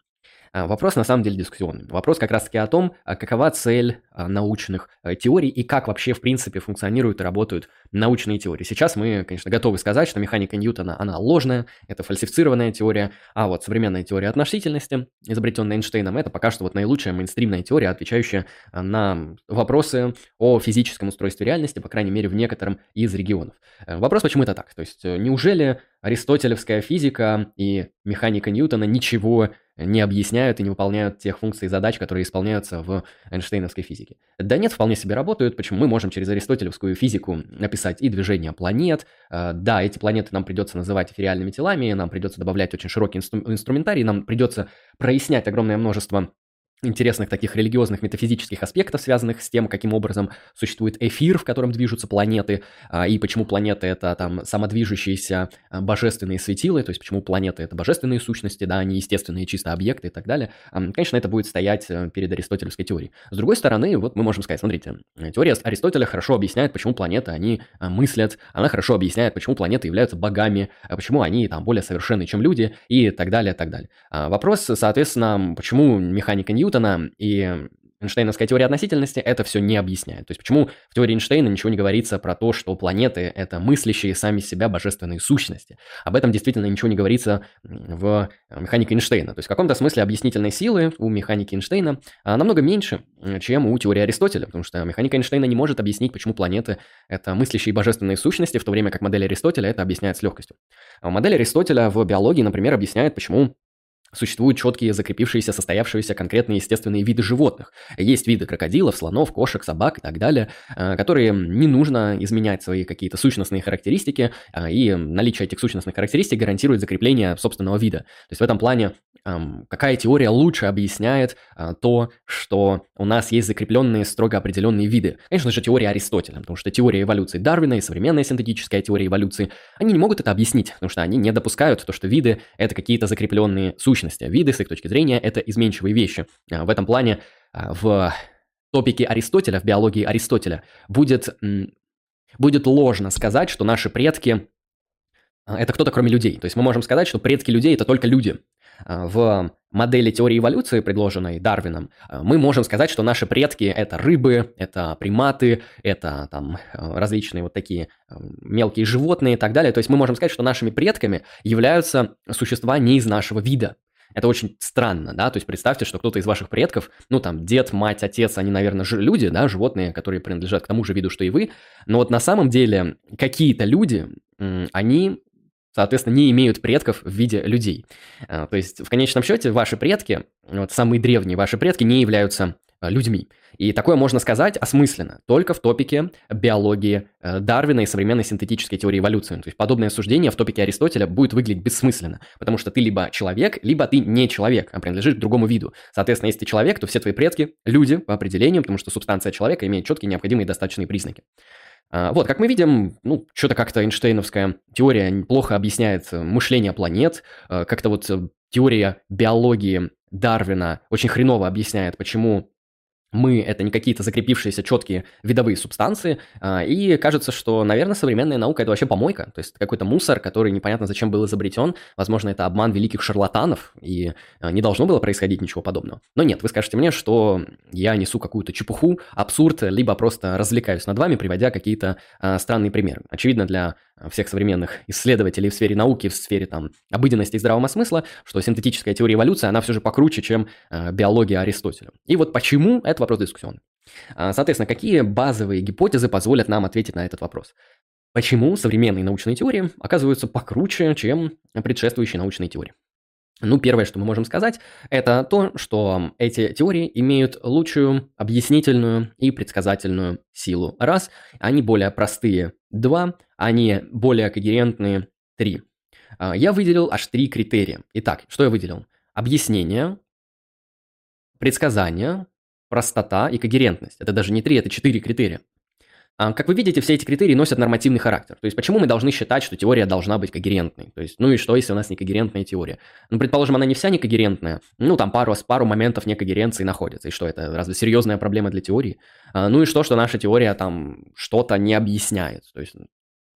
А, 0.53 0.67
вопрос 0.67 0.97
на 0.97 1.05
самом 1.05 1.23
деле 1.23 1.37
дискуссионный. 1.37 1.87
Вопрос 1.89 2.19
как 2.19 2.31
раз-таки 2.31 2.59
о 2.59 2.67
том, 2.67 2.95
а, 3.05 3.17
какова 3.17 3.51
цель 3.51 4.01
а, 4.11 4.29
научных 4.29 4.89
э, 5.03 5.15
теорий 5.15 5.49
и 5.49 5.63
как 5.63 5.89
вообще 5.89 6.13
в 6.13 6.21
принципе 6.21 6.61
функционируют 6.61 7.21
и 7.21 7.25
работают 7.25 7.69
научные 7.93 8.39
теории. 8.39 8.65
Сейчас 8.65 8.97
мы, 8.97 9.25
конечно, 9.25 9.51
готовы 9.51 9.79
сказать, 9.79 10.09
что 10.09 10.21
механика 10.21 10.57
Ньютона, 10.57 11.01
она 11.01 11.19
ложная, 11.19 11.67
это 11.89 12.03
фальсифицированная 12.03 12.73
теория, 12.73 13.13
а 13.35 13.49
вот 13.49 13.65
современная 13.65 14.03
теория 14.03 14.29
относительности, 14.29 15.07
изобретенная 15.27 15.77
Эйнштейном, 15.77 16.17
это 16.17 16.31
пока 16.31 16.51
что 16.51 16.65
вот 16.65 16.75
наилучшая 16.75 17.15
мейнстримная 17.15 17.63
теория, 17.63 17.89
отвечающая 17.89 18.47
на 18.73 19.37
вопросы 19.49 20.15
о 20.39 20.59
физическом 20.61 21.09
устройстве 21.09 21.47
реальности, 21.47 21.79
по 21.79 21.89
крайней 21.89 22.11
мере, 22.11 22.29
в 22.29 22.35
некотором 22.35 22.81
из 22.95 23.15
регионов. 23.15 23.55
Э, 23.87 23.97
вопрос, 23.97 24.23
почему 24.23 24.43
это 24.43 24.55
так? 24.55 24.73
То 24.75 24.81
есть, 24.81 25.05
э, 25.05 25.17
неужели 25.17 25.81
аристотелевская 26.01 26.81
физика 26.81 27.53
и 27.57 27.89
механика 28.05 28.51
Ньютона 28.51 28.85
ничего 28.85 29.51
не 29.77 30.01
объясняют 30.01 30.61
и 30.61 30.63
не 30.63 30.71
выполняют 30.71 31.19
тех 31.19 31.39
функций 31.39 31.67
и 31.67 31.69
задач, 31.69 31.99
которые 31.99 32.23
исполняются 32.23 32.83
в 32.83 33.05
Эйнштейновской 33.31 33.83
физике. 33.83 34.17
Да 34.39 34.57
нет, 34.57 34.73
вполне 34.73 34.97
себе 34.97 35.15
работают. 35.15 35.57
Почему 35.57 35.81
мы 35.81 35.89
можем 35.89 36.11
через 36.11 36.29
аристотелевскую 36.29 36.95
физику 36.95 37.43
написать 37.49 38.01
и 38.01 38.09
движение 38.09 38.53
планет. 38.53 39.07
Э, 39.31 39.53
да, 39.53 39.83
эти 39.83 39.99
планеты 39.99 40.29
нам 40.33 40.45
придется 40.45 40.77
называть 40.77 41.13
эфириальными 41.13 41.51
телами, 41.51 41.93
нам 41.93 42.09
придется 42.09 42.39
добавлять 42.39 42.73
очень 42.75 42.89
широкий 42.89 43.19
инстру- 43.19 43.51
инструментарий, 43.51 44.03
нам 44.03 44.23
придется 44.23 44.69
прояснять 44.99 45.47
огромное 45.49 45.77
множество 45.77 46.33
интересных 46.87 47.29
таких 47.29 47.57
религиозных 47.57 48.03
метафизических 48.03 48.63
аспектов, 48.63 49.01
связанных 49.01 49.43
с 49.43 49.51
тем, 49.51 49.69
каким 49.69 49.93
образом 49.93 50.31
существует 50.55 50.97
эфир, 51.01 51.39
в 51.39 51.45
котором 51.45 51.73
движутся 51.73 52.07
планеты, 52.07 52.63
а, 52.89 53.07
и 53.07 53.19
почему 53.19 53.45
планеты 53.45 53.87
это 53.87 54.15
там 54.15 54.45
самодвижущиеся 54.45 55.51
а, 55.71 55.81
божественные 55.81 56.39
светилы, 56.39 56.83
то 56.83 56.91
есть 56.91 57.01
почему 57.01 57.23
планеты 57.23 57.63
это 57.63 57.75
божественные 57.75 58.21
сущности, 58.21 58.65
да, 58.65 58.79
они 58.79 58.97
естественные 58.97 59.47
чисто 59.47 59.73
объекты 59.73 60.09
и 60.09 60.11
так 60.11 60.27
далее. 60.27 60.53
Конечно, 60.71 61.17
это 61.17 61.29
будет 61.29 61.47
стоять 61.47 61.87
э, 61.89 62.11
перед 62.13 62.31
аристотелевской 62.33 62.85
теорией. 62.85 63.11
С 63.31 63.37
другой 63.37 63.57
стороны, 63.57 63.97
вот 63.99 64.17
мы 64.17 64.23
можем 64.23 64.43
сказать, 64.43 64.61
смотрите, 64.61 64.97
теория 65.35 65.55
Аристотеля 65.63 66.07
хорошо 66.07 66.35
объясняет, 66.35 66.73
почему 66.73 66.95
планеты, 66.95 67.31
они 67.31 67.63
а, 67.79 67.89
мыслят, 67.91 68.39
она 68.53 68.69
хорошо 68.69 68.95
объясняет, 68.95 69.35
почему 69.35 69.55
планеты 69.57 69.89
являются 69.89 70.17
богами, 70.17 70.71
почему 70.89 71.23
они 71.23 71.49
там 71.49 71.65
более 71.65 71.83
совершенны, 71.83 72.27
чем 72.27 72.43
люди 72.43 72.75
и 72.89 73.11
так 73.11 73.31
далее, 73.31 73.55
так 73.55 73.71
далее. 73.71 73.89
Вопрос, 74.11 74.71
соответственно, 74.75 75.55
почему 75.57 75.99
механика 75.99 76.53
Ньютона 76.53 76.76
Ньютона 76.77 77.11
и 77.19 77.69
Эйнштейновская 77.99 78.47
теория 78.47 78.67
относительности 78.67 79.21
это 79.21 79.43
все 79.43 79.59
не 79.59 79.77
объясняет. 79.77 80.27
То 80.27 80.33
есть 80.33 80.39
почему 80.39 80.69
в 80.91 80.95
теории 80.95 81.15
Эйнштейна 81.15 81.49
ничего 81.49 81.71
не 81.71 81.79
говорится 81.79 82.19
про 82.19 82.35
то, 82.35 82.53
что 82.53 82.77
планеты— 82.77 83.33
это 83.35 83.59
мыслящие 83.59 84.15
сами 84.15 84.41
себя 84.41 84.69
божественные 84.69 85.19
сущности. 85.19 85.79
Об 86.05 86.15
этом 86.15 86.31
действительно 86.31 86.67
ничего 86.67 86.89
не 86.89 86.97
говорится 86.97 87.47
в 87.63 88.29
механике 88.51 88.95
Эйнштейна. 88.95 89.33
То 89.35 89.39
есть 89.39 89.47
в 89.47 89.49
каком-то 89.49 89.75
смысле 89.75 90.03
объяснительной 90.03 90.51
силы 90.51 90.93
у 90.99 91.09
механики 91.09 91.55
Эйнштейна 91.55 92.01
а, 92.23 92.37
намного 92.37 92.61
меньше, 92.61 93.03
чем 93.41 93.67
у 93.67 93.79
теории 93.79 94.03
Аристотеля, 94.03 94.45
потому 94.45 94.63
что 94.63 94.85
механика 94.85 95.17
Эйнштейна 95.17 95.47
не 95.47 95.57
может 95.57 95.81
объяснить, 95.81 96.13
почему 96.13 96.35
планеты— 96.35 96.77
это 97.09 97.35
мыслящие 97.35 97.73
божественные 97.73 98.19
сущности, 98.19 98.59
в 98.59 98.65
то 98.65 98.73
время 98.73 98.91
как 98.91 99.01
модель 99.01 99.25
Аристотеля 99.25 99.71
это 99.71 99.81
объясняет 99.81 100.19
с 100.19 100.23
легкостью. 100.23 100.57
А 101.01 101.09
модель 101.09 101.35
Аристотеля 101.35 101.89
в 101.89 102.05
биологии, 102.05 102.43
например, 102.43 102.75
объясняет, 102.75 103.15
почему 103.15 103.57
Существуют 104.17 104.57
четкие, 104.57 104.95
закрепившиеся, 104.95 105.53
состоявшиеся 105.53 106.15
конкретные 106.15 106.57
естественные 106.57 107.03
виды 107.03 107.23
животных. 107.23 107.73
Есть 107.99 108.27
виды 108.27 108.47
крокодилов, 108.47 108.97
слонов, 108.97 109.31
кошек, 109.31 109.63
собак 109.63 109.99
и 109.99 110.01
так 110.01 110.19
далее, 110.19 110.49
э, 110.75 110.97
которые 110.97 111.33
не 111.33 111.67
нужно 111.67 112.17
изменять 112.21 112.63
свои 112.63 112.85
какие-то 112.85 113.19
сущностные 113.19 113.61
характеристики, 113.61 114.33
э, 114.55 114.73
и 114.73 114.95
наличие 114.95 115.47
этих 115.47 115.61
сущностных 115.61 115.95
характеристик 115.95 116.39
гарантирует 116.39 116.81
закрепление 116.81 117.37
собственного 117.37 117.77
вида. 117.77 117.99
То 117.99 118.31
есть 118.31 118.41
в 118.41 118.45
этом 118.45 118.59
плане 118.59 118.93
какая 119.69 119.97
теория 119.97 120.29
лучше 120.29 120.67
объясняет 120.67 121.37
э, 121.57 121.75
то, 121.81 122.11
что 122.25 122.87
у 122.97 123.05
нас 123.05 123.33
есть 123.33 123.49
закрепленные 123.49 124.05
строго 124.05 124.39
определенные 124.39 124.87
виды. 124.87 125.19
Конечно 125.29 125.51
же, 125.51 125.61
теория 125.61 125.89
Аристотеля, 125.89 126.41
потому 126.41 126.57
что 126.57 126.71
теория 126.71 127.03
эволюции 127.03 127.39
Дарвина 127.39 127.75
и 127.75 127.81
современная 127.81 128.25
синтетическая 128.25 128.83
теория 128.83 129.07
эволюции, 129.07 129.51
они 129.79 129.93
не 129.93 129.99
могут 129.99 130.21
это 130.21 130.31
объяснить, 130.31 130.73
потому 130.73 130.91
что 130.91 131.03
они 131.03 131.17
не 131.17 131.33
допускают 131.33 131.85
то, 131.85 131.93
что 131.93 132.07
виды— 132.07 132.41
это 132.57 132.75
какие-то 132.75 133.07
закрепленные 133.07 133.75
сущности 133.79 133.97
сущности. 133.97 134.25
Виды, 134.25 134.53
с 134.53 134.61
их 134.61 134.69
точки 134.69 134.89
зрения, 134.89 135.19
это 135.19 135.41
изменчивые 135.41 135.95
вещи. 135.95 136.27
А, 136.51 136.65
в 136.65 136.71
этом 136.71 136.87
плане 136.87 137.21
а, 137.53 137.75
в 137.75 138.13
топике 138.73 139.05
Аристотеля, 139.05 139.61
в 139.61 139.65
биологии 139.65 140.05
Аристотеля, 140.05 140.63
будет, 140.89 141.29
будет 142.39 142.67
ложно 142.67 143.11
сказать, 143.11 143.49
что 143.51 143.65
наши 143.65 143.91
предки 143.91 144.49
а, 145.47 145.59
это 145.59 145.73
кто-то 145.73 145.91
кроме 145.91 146.11
людей. 146.11 146.39
То 146.39 146.47
есть 146.47 146.57
мы 146.57 146.63
можем 146.63 146.83
сказать, 146.83 147.09
что 147.09 147.19
предки 147.19 147.51
людей 147.51 147.75
это 147.75 147.85
только 147.85 148.07
люди. 148.07 148.39
В 148.85 149.51
модели 149.73 150.11
теории 150.11 150.39
эволюции, 150.39 150.81
предложенной 150.81 151.39
Дарвином, 151.39 151.91
мы 152.11 152.39
можем 152.39 152.65
сказать, 152.65 152.91
что 152.91 153.03
наши 153.03 153.27
предки 153.27 153.65
это 153.65 153.99
рыбы, 153.99 154.55
это 154.57 154.97
приматы, 154.99 155.63
это 155.83 156.29
там 156.31 156.59
различные 156.73 157.43
вот 157.43 157.53
такие 157.53 157.89
мелкие 158.41 158.87
животные 158.87 159.35
и 159.35 159.37
так 159.37 159.53
далее. 159.53 159.73
То 159.73 159.79
есть 159.79 159.91
мы 159.91 159.97
можем 159.97 160.17
сказать, 160.17 160.33
что 160.33 160.43
нашими 160.43 160.71
предками 160.71 161.23
являются 161.45 162.17
существа 162.31 162.79
не 162.79 162.97
из 162.97 163.07
нашего 163.07 163.41
вида. 163.41 163.77
Это 164.15 164.29
очень 164.29 164.57
странно, 164.61 165.13
да, 165.13 165.31
то 165.31 165.37
есть 165.37 165.47
представьте, 165.47 165.85
что 165.85 165.99
кто-то 165.99 166.19
из 166.19 166.25
ваших 166.25 166.49
предков, 166.49 166.91
ну 167.11 167.21
там 167.21 167.45
дед, 167.45 167.75
мать, 167.75 168.03
отец, 168.03 168.39
они, 168.39 168.51
наверное, 168.51 168.85
же 168.85 169.03
люди, 169.03 169.29
да, 169.29 169.47
животные, 169.47 169.93
которые 169.93 170.21
принадлежат 170.21 170.63
к 170.63 170.67
тому 170.67 170.85
же 170.85 170.95
виду, 170.95 171.11
что 171.11 171.23
и 171.25 171.29
вы, 171.29 171.51
но 171.85 171.99
вот 171.99 172.09
на 172.09 172.21
самом 172.21 172.49
деле 172.49 172.97
какие-то 173.19 173.65
люди, 173.65 174.07
они 174.39 175.23
соответственно, 175.77 176.15
не 176.15 176.31
имеют 176.33 176.61
предков 176.61 177.03
в 177.05 177.11
виде 177.11 177.41
людей. 177.43 177.87
А, 178.27 178.49
то 178.49 178.57
есть, 178.57 178.85
в 178.85 178.89
конечном 178.89 179.23
счете, 179.23 179.53
ваши 179.53 179.77
предки, 179.77 180.25
вот 180.51 180.73
самые 180.73 181.01
древние 181.01 181.37
ваши 181.37 181.57
предки, 181.57 181.85
не 181.85 182.01
являются 182.01 182.57
Э, 182.83 182.91
людьми. 182.91 183.29
И 183.57 183.73
такое 183.73 183.97
можно 183.97 184.19
сказать 184.19 184.59
осмысленно, 184.59 185.21
только 185.27 185.55
в 185.55 185.61
топике 185.61 186.11
биологии 186.31 187.09
э, 187.23 187.41
Дарвина 187.41 187.81
и 187.81 187.87
современной 187.87 188.25
синтетической 188.25 188.77
теории 188.77 188.99
эволюции. 188.99 189.37
То 189.37 189.47
есть 189.47 189.57
подобное 189.57 189.89
суждение 189.89 190.31
в 190.31 190.37
топике 190.37 190.63
Аристотеля 190.63 191.07
будет 191.07 191.33
выглядеть 191.33 191.63
бессмысленно, 191.63 192.21
потому 192.39 192.59
что 192.59 192.71
ты 192.71 192.83
либо 192.83 193.09
человек, 193.11 193.59
либо 193.63 193.87
ты 193.87 194.01
не 194.01 194.29
человек, 194.29 194.69
а 194.73 194.81
принадлежишь 194.81 195.15
к 195.15 195.19
другому 195.19 195.47
виду. 195.47 195.73
Соответственно, 195.95 196.29
если 196.29 196.41
ты 196.41 196.47
человек, 196.47 196.79
то 196.79 196.87
все 196.87 197.01
твои 197.01 197.15
предки– 197.15 197.55
люди 197.65 197.97
по 197.97 198.13
определению, 198.13 198.63
потому 198.63 198.77
что 198.77 198.91
субстанция 198.91 199.33
человека 199.33 199.67
имеет 199.67 199.87
четкие 199.87 200.11
необходимые 200.11 200.47
достаточные 200.47 200.87
признаки. 200.87 201.23
А, 201.91 202.13
вот, 202.13 202.27
как 202.27 202.39
мы 202.39 202.47
видим, 202.49 202.99
ну, 203.03 203.27
что-то 203.35 203.55
как-то 203.55 203.83
Эйнштейновская 203.83 204.57
теория 204.75 205.25
плохо 205.25 205.55
объясняет 205.55 206.11
мышление 206.13 206.73
планет, 206.73 207.23
э, 207.49 207.65
как-то 207.65 207.89
вот 207.89 208.11
теория 208.51 209.03
биологии 209.09 209.91
Дарвина 210.11 210.81
очень 210.91 211.09
хреново 211.09 211.47
объясняет, 211.47 211.97
почему 211.97 212.51
мы– 213.17 213.41
это 213.47 213.63
не 213.63 213.71
какие-то 213.71 214.03
закрепившиеся 214.03 214.63
четкие 214.63 215.05
видовые 215.23 215.57
субстанции, 215.57 216.19
а, 216.41 216.63
и 216.63 216.97
кажется, 216.97 217.33
что, 217.33 217.65
наверное, 217.65 217.95
современная 217.95 218.39
наука– 218.39 218.63
это 218.63 218.71
вообще 218.71 218.87
помойка, 218.87 219.31
то 219.35 219.39
есть 219.39 219.55
какой-то 219.59 219.85
мусор, 219.85 220.21
который 220.21 220.53
непонятно 220.53 220.87
зачем 220.87 221.11
был 221.11 221.25
изобретен, 221.27 221.75
возможно, 221.97 222.29
это 222.29 222.47
обман 222.47 222.73
великих 222.73 223.03
шарлатанов, 223.03 223.75
и 223.81 224.13
а, 224.41 224.53
не 224.53 224.63
должно 224.63 224.87
было 224.87 224.99
происходить 224.99 225.41
ничего 225.41 225.63
подобного. 225.63 226.01
Но 226.15 226.23
нет, 226.23 226.43
вы 226.43 226.49
скажете 226.49 226.77
мне, 226.77 226.91
что 226.91 227.43
я 227.73 227.97
несу 227.97 228.19
какую-то 228.19 228.53
чепуху, 228.53 229.01
абсурд, 229.13 229.63
либо 229.63 229.95
просто 229.95 230.39
развлекаюсь 230.39 230.87
над 230.87 230.99
вами, 230.99 231.17
приводя 231.17 231.51
какие-то 231.51 231.97
а, 232.21 232.39
странные 232.39 232.71
примеры. 232.71 233.03
Очевидно, 233.09 233.47
для 233.47 233.77
всех 234.11 234.29
современных 234.29 234.81
исследователей 234.87 235.49
в 235.49 235.55
сфере 235.55 235.75
науки, 235.75 236.09
в 236.09 236.15
сфере 236.15 236.47
там 236.47 236.71
обыденности 236.91 237.37
и 237.37 237.39
здравого 237.39 237.67
смысла, 237.69 238.05
что 238.25 238.41
синтетическая 238.41 238.95
теория 238.95 239.15
эволюции, 239.15 239.47
она 239.47 239.61
все 239.61 239.73
же 239.73 239.81
покруче, 239.81 240.23
чем 240.23 240.49
э, 240.71 240.93
биология 240.93 241.41
Аристотеля. 241.41 241.91
И 242.07 242.17
вот 242.17 242.33
почему, 242.33 242.81
это 242.85 243.03
вопрос 243.03 243.21
дискуссионный. 243.21 243.61
А, 244.15 244.33
соответственно, 244.33 244.67
какие 244.67 245.01
базовые 245.01 245.63
гипотезы 245.63 246.09
позволят 246.09 246.49
нам 246.49 246.65
ответить 246.65 246.95
на 246.95 247.07
этот 247.07 247.21
вопрос? 247.21 247.55
Почему 248.13 248.57
современные 248.57 249.05
научные 249.05 249.37
теории 249.37 249.71
оказываются 249.79 250.27
покруче, 250.27 250.95
чем 250.95 251.33
предшествующие 251.53 252.19
научные 252.19 252.49
теории? 252.49 252.73
Ну, 253.43 253.59
первое, 253.59 253.85
что 253.85 253.99
мы 253.99 254.07
можем 254.07 254.25
сказать, 254.25 254.61
это 254.89 255.23
то, 255.23 255.53
что 255.57 256.13
эти 256.17 256.55
теории 256.55 256.91
имеют 256.95 257.39
лучшую 257.43 258.11
объяснительную 258.17 259.13
и 259.19 259.31
предсказательную 259.31 260.21
силу. 260.33 260.75
Раз, 260.79 261.11
они 261.39 261.61
более 261.61 261.91
простые. 261.91 262.55
Два, 262.71 263.15
они 263.37 263.81
более 263.91 264.31
когерентные. 264.31 265.09
Три. 265.37 265.63
А, 266.19 266.37
я 266.37 266.53
выделил 266.53 266.91
аж 266.91 267.07
три 267.09 267.29
критерия. 267.29 267.81
Итак, 267.95 268.25
что 268.29 268.45
я 268.45 268.51
выделил? 268.51 268.87
Объяснение, 269.15 269.99
предсказание, 271.39 272.27
простота 272.69 273.29
и 273.29 273.39
когерентность. 273.39 273.97
Это 274.01 274.13
даже 274.13 274.33
не 274.33 274.43
три, 274.43 274.57
это 274.57 274.71
четыре 274.71 275.01
критерия. 275.01 275.41
А, 276.19 276.33
как 276.33 276.49
вы 276.49 276.55
видите, 276.55 276.81
все 276.81 276.95
эти 276.95 277.05
критерии 277.05 277.35
носят 277.35 277.59
нормативный 277.59 277.99
характер. 277.99 278.37
То 278.41 278.47
есть, 278.47 278.57
почему 278.57 278.79
мы 278.79 278.87
должны 278.87 279.11
считать, 279.11 279.43
что 279.43 279.55
теория 279.55 279.85
должна 279.85 280.17
быть 280.17 280.31
когерентной? 280.31 280.91
То 280.95 281.03
есть, 281.03 281.21
ну 281.21 281.31
и 281.31 281.37
что, 281.37 281.55
если 281.57 281.73
у 281.73 281.77
нас 281.77 281.91
некогерентная 281.91 282.43
теория? 282.45 282.79
Ну, 283.11 283.19
предположим, 283.19 283.57
она 283.57 283.67
не 283.67 283.75
вся 283.75 283.91
некогерентная. 283.91 284.63
Ну, 284.79 284.97
там 284.97 285.11
пару, 285.11 285.35
пару 285.47 285.67
моментов 285.67 286.07
некогеренции 286.07 286.65
находится. 286.65 287.09
И 287.09 287.11
что, 287.11 287.27
это 287.27 287.55
разве 287.55 287.75
серьезная 287.75 288.17
проблема 288.17 288.51
для 288.51 288.63
теории? 288.63 288.99
А, 289.35 289.51
ну 289.51 289.63
и 289.63 289.67
что, 289.67 289.83
что 289.83 289.95
наша 289.95 290.19
теория 290.19 290.55
там 290.55 291.05
что-то 291.15 291.59
не 291.59 291.75
объясняет? 291.75 292.45
То 292.55 292.61
есть, 292.61 292.75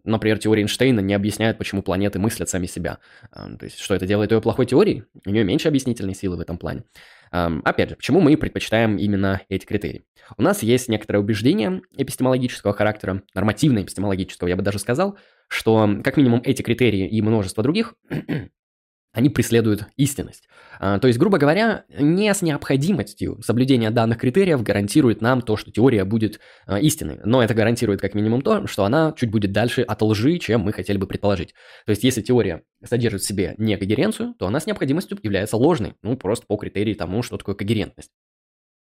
Например, 0.04 0.38
теория 0.38 0.62
Эйнштейна 0.62 1.00
не 1.00 1.14
объясняет, 1.14 1.58
почему 1.58 1.82
планеты 1.82 2.18
мыслят 2.18 2.48
сами 2.48 2.66
себя. 2.66 2.98
То 3.32 3.64
есть, 3.64 3.78
что 3.78 3.94
это 3.94 4.06
делает 4.06 4.32
ее 4.32 4.40
плохой 4.40 4.66
теорией? 4.66 5.04
У 5.26 5.30
нее 5.30 5.44
меньше 5.44 5.68
объяснительной 5.68 6.14
силы 6.14 6.36
в 6.36 6.40
этом 6.40 6.58
плане. 6.58 6.84
Опять 7.30 7.90
же, 7.90 7.96
почему 7.96 8.20
мы 8.20 8.36
предпочитаем 8.36 8.96
именно 8.96 9.40
эти 9.48 9.64
критерии? 9.64 10.04
У 10.36 10.42
нас 10.42 10.62
есть 10.62 10.88
некоторое 10.88 11.20
убеждение 11.20 11.82
эпистемологического 11.96 12.72
характера, 12.72 13.22
нормативно-эпистемологического, 13.34 14.48
я 14.48 14.56
бы 14.56 14.62
даже 14.62 14.78
сказал, 14.78 15.18
что 15.48 16.00
как 16.02 16.16
минимум 16.16 16.42
эти 16.44 16.62
критерии 16.62 17.08
и 17.08 17.22
множество 17.22 17.62
других 17.62 17.94
они 19.12 19.28
преследуют 19.28 19.86
истинность. 19.96 20.48
А, 20.78 20.98
то 20.98 21.08
есть, 21.08 21.18
грубо 21.18 21.38
говоря, 21.38 21.84
не 21.88 22.32
с 22.32 22.42
необходимостью 22.42 23.40
соблюдения 23.42 23.90
данных 23.90 24.18
критериев 24.18 24.62
гарантирует 24.62 25.20
нам 25.20 25.42
то, 25.42 25.56
что 25.56 25.72
теория 25.72 26.04
будет 26.04 26.38
а, 26.66 26.78
истинной. 26.78 27.18
Но 27.24 27.42
это 27.42 27.52
гарантирует 27.54 28.00
как 28.00 28.14
минимум 28.14 28.42
то, 28.42 28.66
что 28.66 28.84
она 28.84 29.12
чуть 29.16 29.30
будет 29.30 29.52
дальше 29.52 29.82
от 29.82 30.00
лжи, 30.02 30.38
чем 30.38 30.60
мы 30.60 30.72
хотели 30.72 30.96
бы 30.96 31.06
предположить. 31.06 31.54
То 31.86 31.90
есть, 31.90 32.04
если 32.04 32.22
теория 32.22 32.62
содержит 32.84 33.22
в 33.22 33.26
себе 33.26 33.54
некогеренцию, 33.58 34.34
то 34.38 34.46
она 34.46 34.60
с 34.60 34.66
необходимостью 34.66 35.18
является 35.22 35.56
ложной. 35.56 35.94
Ну, 36.02 36.16
просто 36.16 36.46
по 36.46 36.56
критерии 36.56 36.94
тому, 36.94 37.22
что 37.22 37.36
такое 37.36 37.56
когерентность. 37.56 38.10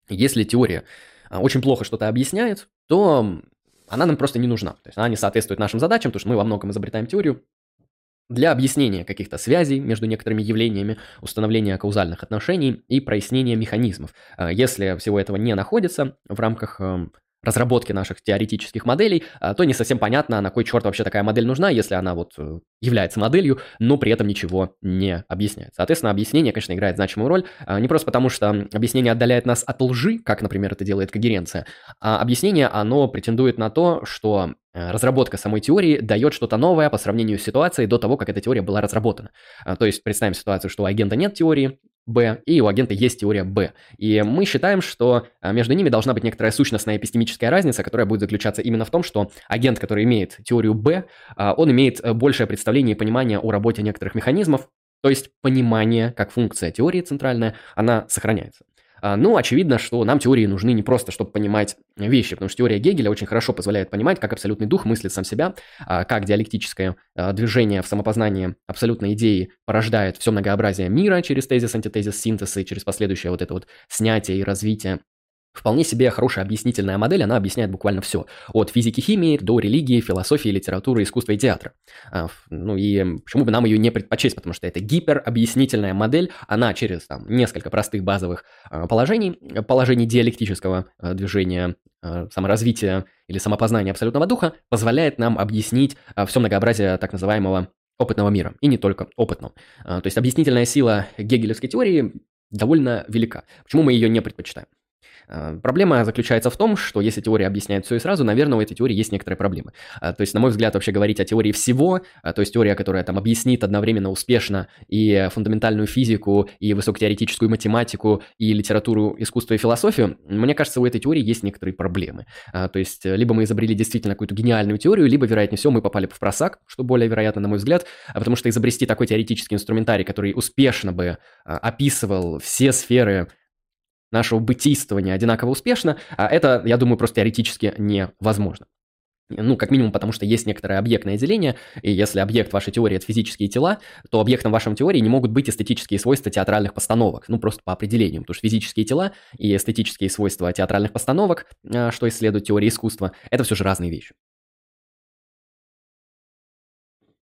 Если 0.07 0.43
теория 0.43 0.83
а, 1.29 1.39
очень 1.39 1.61
плохо 1.61 1.83
что-то 1.83 2.07
объясняет, 2.07 2.67
то 2.87 3.41
она 3.87 4.05
нам 4.05 4.17
просто 4.17 4.37
не 4.37 4.47
нужна. 4.47 4.73
То 4.73 4.87
есть 4.87 4.97
она 4.97 5.09
не 5.09 5.15
соответствует 5.15 5.59
нашим 5.59 5.79
задачам, 5.79 6.11
потому 6.11 6.19
что 6.19 6.29
мы 6.29 6.35
во 6.35 6.43
многом 6.43 6.69
изобретаем 6.71 7.07
теорию, 7.07 7.43
для 8.31 8.51
объяснения 8.51 9.05
каких-то 9.05 9.37
связей 9.37 9.79
между 9.79 10.05
некоторыми 10.05 10.41
явлениями, 10.41 10.97
установления 11.21 11.77
каузальных 11.77 12.23
отношений 12.23 12.83
и 12.87 12.99
прояснения 12.99 13.55
механизмов. 13.55 14.13
Если 14.51 14.97
всего 14.97 15.19
этого 15.19 15.35
не 15.35 15.53
находится 15.53 16.17
в 16.27 16.39
рамках 16.39 16.79
эм, 16.79 17.11
разработки 17.43 17.91
наших 17.91 18.21
теоретических 18.21 18.85
моделей, 18.85 19.23
а, 19.39 19.53
то 19.53 19.63
не 19.63 19.73
совсем 19.73 19.97
понятно, 19.99 20.41
на 20.41 20.49
кой 20.49 20.63
черт 20.63 20.85
вообще 20.85 21.03
такая 21.03 21.23
модель 21.23 21.45
нужна, 21.45 21.69
если 21.69 21.95
она 21.95 22.13
вот 22.13 22.33
э, 22.37 22.59
является 22.81 23.19
моделью, 23.19 23.59
но 23.79 23.97
при 23.97 24.11
этом 24.11 24.27
ничего 24.27 24.75
не 24.81 25.23
объясняет. 25.27 25.71
Соответственно, 25.75 26.11
объяснение, 26.11 26.53
конечно, 26.53 26.73
играет 26.73 26.97
значимую 26.97 27.29
роль, 27.29 27.45
а, 27.65 27.79
не 27.79 27.87
просто 27.87 28.05
потому, 28.05 28.29
что 28.29 28.67
объяснение 28.73 29.11
отдаляет 29.11 29.45
нас 29.45 29.63
от 29.65 29.81
лжи, 29.81 30.19
как, 30.19 30.41
например, 30.41 30.73
это 30.73 30.85
делает 30.85 31.11
когеренция, 31.11 31.65
а 31.99 32.19
объяснение, 32.19 32.67
оно 32.67 33.07
претендует 33.07 33.57
на 33.57 33.69
то, 33.69 34.05
что 34.05 34.53
э, 34.73 34.91
разработка 34.91 35.37
самой 35.37 35.61
теории 35.61 35.99
дает 35.99 36.33
что-то 36.33 36.57
новое 36.57 36.89
по 36.89 36.97
сравнению 36.97 37.39
с 37.39 37.43
ситуацией 37.43 37.87
до 37.87 37.97
того, 37.97 38.17
как 38.17 38.29
эта 38.29 38.41
теория 38.41 38.61
была 38.61 38.81
разработана. 38.81 39.31
А, 39.65 39.75
то 39.75 39.85
есть 39.85 40.03
представим 40.03 40.35
ситуацию, 40.35 40.69
что 40.69 40.83
у 40.83 40.85
агента 40.85 41.15
нет 41.15 41.33
теории, 41.33 41.79
Б, 42.05 42.41
и 42.45 42.61
у 42.61 42.67
агента 42.67 42.93
есть 42.93 43.19
теория 43.19 43.43
Б. 43.43 43.73
И 43.97 44.21
мы 44.23 44.45
считаем, 44.45 44.81
что 44.81 45.27
а, 45.39 45.51
между 45.51 45.73
ними 45.73 45.89
должна 45.89 46.13
быть 46.13 46.23
некоторая 46.23 46.51
сущностная 46.51 46.97
эпистемическая 46.97 47.49
разница, 47.49 47.83
которая 47.83 48.05
будет 48.05 48.21
заключаться 48.21 48.61
именно 48.61 48.85
в 48.85 48.89
том, 48.89 49.03
что 49.03 49.31
агент, 49.47 49.79
который 49.79 50.03
имеет 50.03 50.37
теорию 50.43 50.73
Б, 50.73 51.05
а, 51.35 51.53
он 51.53 51.71
имеет 51.71 51.99
э, 52.01 52.13
большее 52.13 52.47
представление 52.47 52.95
и 52.95 52.97
понимание 52.99 53.39
о 53.39 53.51
работе 53.51 53.81
некоторых 53.81 54.15
механизмов, 54.15 54.67
то 55.01 55.09
есть 55.09 55.31
понимание 55.41 56.11
как 56.11 56.31
функция 56.31 56.71
теории 56.71 57.01
центральная, 57.01 57.55
она 57.75 58.05
сохраняется. 58.07 58.65
А, 59.01 59.17
ну, 59.17 59.35
очевидно, 59.35 59.77
что 59.77 60.03
нам 60.03 60.19
теории 60.19 60.45
нужны 60.45 60.73
не 60.73 60.83
просто, 60.83 61.11
чтобы 61.11 61.31
понимать 61.31 61.75
вещи, 61.97 62.35
потому 62.35 62.49
что 62.49 62.57
теория 62.57 62.79
Гегеля 62.79 63.09
очень 63.09 63.27
хорошо 63.27 63.53
позволяет 63.53 63.89
понимать, 63.89 64.19
как 64.19 64.33
абсолютный 64.33 64.67
дух 64.67 64.85
мыслит 64.85 65.11
сам 65.11 65.23
себя, 65.23 65.55
а, 65.85 66.03
как 66.03 66.25
диалектическое 66.25 66.95
а, 67.15 67.33
движение 67.33 67.81
в 67.81 67.87
самопознании 67.87 68.55
абсолютной 68.67 69.13
идеи 69.13 69.51
порождает 69.65 70.17
все 70.17 70.31
многообразие 70.31 70.89
мира 70.89 71.21
через 71.21 71.47
тезис, 71.47 71.73
антитезис, 71.75 72.19
синтез 72.21 72.55
и 72.57 72.65
через 72.65 72.83
последующее 72.83 73.31
вот 73.31 73.41
это 73.41 73.53
вот 73.53 73.67
снятие 73.89 74.39
и 74.39 74.43
развитие 74.43 74.99
Вполне 75.53 75.83
себе 75.83 76.09
хорошая 76.11 76.45
объяснительная 76.45 76.97
модель, 76.97 77.23
она 77.23 77.35
объясняет 77.35 77.71
буквально 77.71 78.01
все. 78.01 78.25
От 78.53 78.69
физики, 78.69 79.01
химии 79.01 79.37
до 79.37 79.59
религии, 79.59 79.99
философии, 79.99 80.49
литературы, 80.49 81.03
искусства 81.03 81.33
и 81.33 81.37
театра. 81.37 81.73
А, 82.09 82.27
ну 82.49 82.77
и 82.77 83.19
почему 83.19 83.43
бы 83.43 83.51
нам 83.51 83.65
ее 83.65 83.77
не 83.77 83.91
предпочесть, 83.91 84.35
потому 84.35 84.53
что 84.53 84.65
это 84.65 84.79
гиперобъяснительная 84.79 85.93
модель, 85.93 86.31
она 86.47 86.73
через 86.73 87.05
там, 87.05 87.25
несколько 87.27 87.69
простых 87.69 88.03
базовых 88.03 88.45
а, 88.69 88.87
положений, 88.87 89.39
положений 89.67 90.05
диалектического 90.05 90.85
а, 90.97 91.13
движения, 91.13 91.75
саморазвития 92.31 93.05
или 93.27 93.37
самопознания 93.37 93.91
абсолютного 93.91 94.25
духа, 94.25 94.53
позволяет 94.69 95.19
нам 95.19 95.37
объяснить 95.37 95.97
все 96.25 96.39
многообразие 96.39 96.97
так 96.97 97.13
называемого 97.13 97.67
опытного 97.99 98.29
мира, 98.29 98.55
и 98.59 98.65
не 98.65 98.79
только 98.79 99.07
опытного. 99.15 99.53
То 99.83 100.01
есть 100.03 100.17
объяснительная 100.17 100.65
сила 100.65 101.05
гегелевской 101.19 101.69
теории 101.69 102.11
довольно 102.49 103.05
велика. 103.07 103.43
Почему 103.63 103.83
мы 103.83 103.93
ее 103.93 104.09
не 104.09 104.19
предпочитаем? 104.19 104.65
Э, 105.31 105.57
проблема 105.61 106.03
заключается 106.03 106.49
в 106.49 106.57
том, 106.57 106.75
что 106.75 107.01
если 107.01 107.21
теория 107.21 107.47
объясняет 107.47 107.85
все 107.85 107.95
и 107.95 107.99
сразу, 107.99 108.23
наверное, 108.23 108.57
у 108.57 108.61
этой 108.61 108.75
теории 108.75 108.95
есть 108.95 109.11
некоторые 109.11 109.37
проблемы. 109.37 109.71
Э, 110.01 110.13
то 110.13 110.21
есть, 110.21 110.33
на 110.33 110.39
мой 110.39 110.51
взгляд, 110.51 110.73
вообще 110.73 110.91
говорить 110.91 111.19
о 111.19 111.25
теории 111.25 111.51
всего, 111.51 112.01
э, 112.23 112.33
то 112.33 112.41
есть 112.41 112.53
теория, 112.53 112.75
которая 112.75 113.03
там 113.03 113.17
объяснит 113.17 113.63
одновременно 113.63 114.09
успешно 114.09 114.67
и 114.87 115.29
фундаментальную 115.31 115.87
физику, 115.87 116.49
и 116.59 116.73
высокотеоретическую 116.73 117.49
математику, 117.49 118.21
и 118.37 118.53
литературу, 118.53 119.15
искусство 119.17 119.53
и 119.53 119.57
философию, 119.57 120.17
мне 120.27 120.53
кажется, 120.53 120.81
у 120.81 120.85
этой 120.85 120.99
теории 120.99 121.23
есть 121.23 121.43
некоторые 121.43 121.73
проблемы. 121.73 122.25
То 122.51 122.79
есть, 122.79 123.05
либо 123.05 123.33
мы 123.33 123.43
изобрели 123.43 123.73
действительно 123.73 124.15
какую-то 124.15 124.35
гениальную 124.35 124.77
теорию, 124.77 125.07
либо, 125.07 125.25
вероятнее 125.25 125.57
всего, 125.57 125.71
мы 125.71 125.81
попали 125.81 126.07
в 126.07 126.19
просак, 126.19 126.59
что 126.67 126.83
более 126.83 127.07
вероятно, 127.07 127.41
на 127.41 127.47
мой 127.47 127.57
взгляд, 127.57 127.85
потому 128.13 128.35
что 128.35 128.49
изобрести 128.49 128.85
такой 128.85 129.07
теоретический 129.07 129.55
инструментарий, 129.55 130.03
который 130.03 130.33
успешно 130.35 130.91
бы 130.91 131.17
описывал 131.45 132.39
все 132.39 132.71
сферы 132.71 133.27
нашего 134.11 134.39
бытийствования 134.39 135.13
одинаково 135.13 135.51
успешно, 135.51 135.97
а 136.17 136.27
это, 136.27 136.61
я 136.65 136.77
думаю, 136.77 136.97
просто 136.97 137.17
теоретически 137.17 137.73
невозможно. 137.77 138.67
Ну, 139.37 139.55
как 139.57 139.71
минимум, 139.71 139.91
потому 139.91 140.11
что 140.11 140.25
есть 140.25 140.45
некоторое 140.45 140.79
объектное 140.79 141.17
деление, 141.17 141.55
и 141.81 141.91
если 141.91 142.19
объект 142.19 142.51
вашей 142.53 142.71
теории– 142.71 142.95
это 142.97 143.05
физические 143.05 143.49
тела, 143.49 143.79
то 144.09 144.19
объектом 144.19 144.51
вашей 144.51 144.75
теории 144.75 144.99
не 144.99 145.09
могут 145.09 145.31
быть 145.31 145.49
эстетические 145.49 145.99
свойства 145.99 146.31
театральных 146.31 146.73
постановок, 146.73 147.25
ну, 147.27 147.39
просто 147.39 147.61
по 147.63 147.73
определению, 147.73 148.21
потому 148.21 148.35
что 148.35 148.47
физические 148.47 148.85
тела 148.85 149.13
и 149.37 149.55
эстетические 149.55 150.09
свойства 150.09 150.51
театральных 150.51 150.91
постановок, 150.91 151.47
а, 151.65 151.91
что 151.91 152.07
исследует 152.07 152.45
теория 152.45 152.67
искусства, 152.67 153.13
это 153.29 153.43
все 153.43 153.55
же 153.55 153.63
разные 153.63 153.89
вещи. 153.89 154.13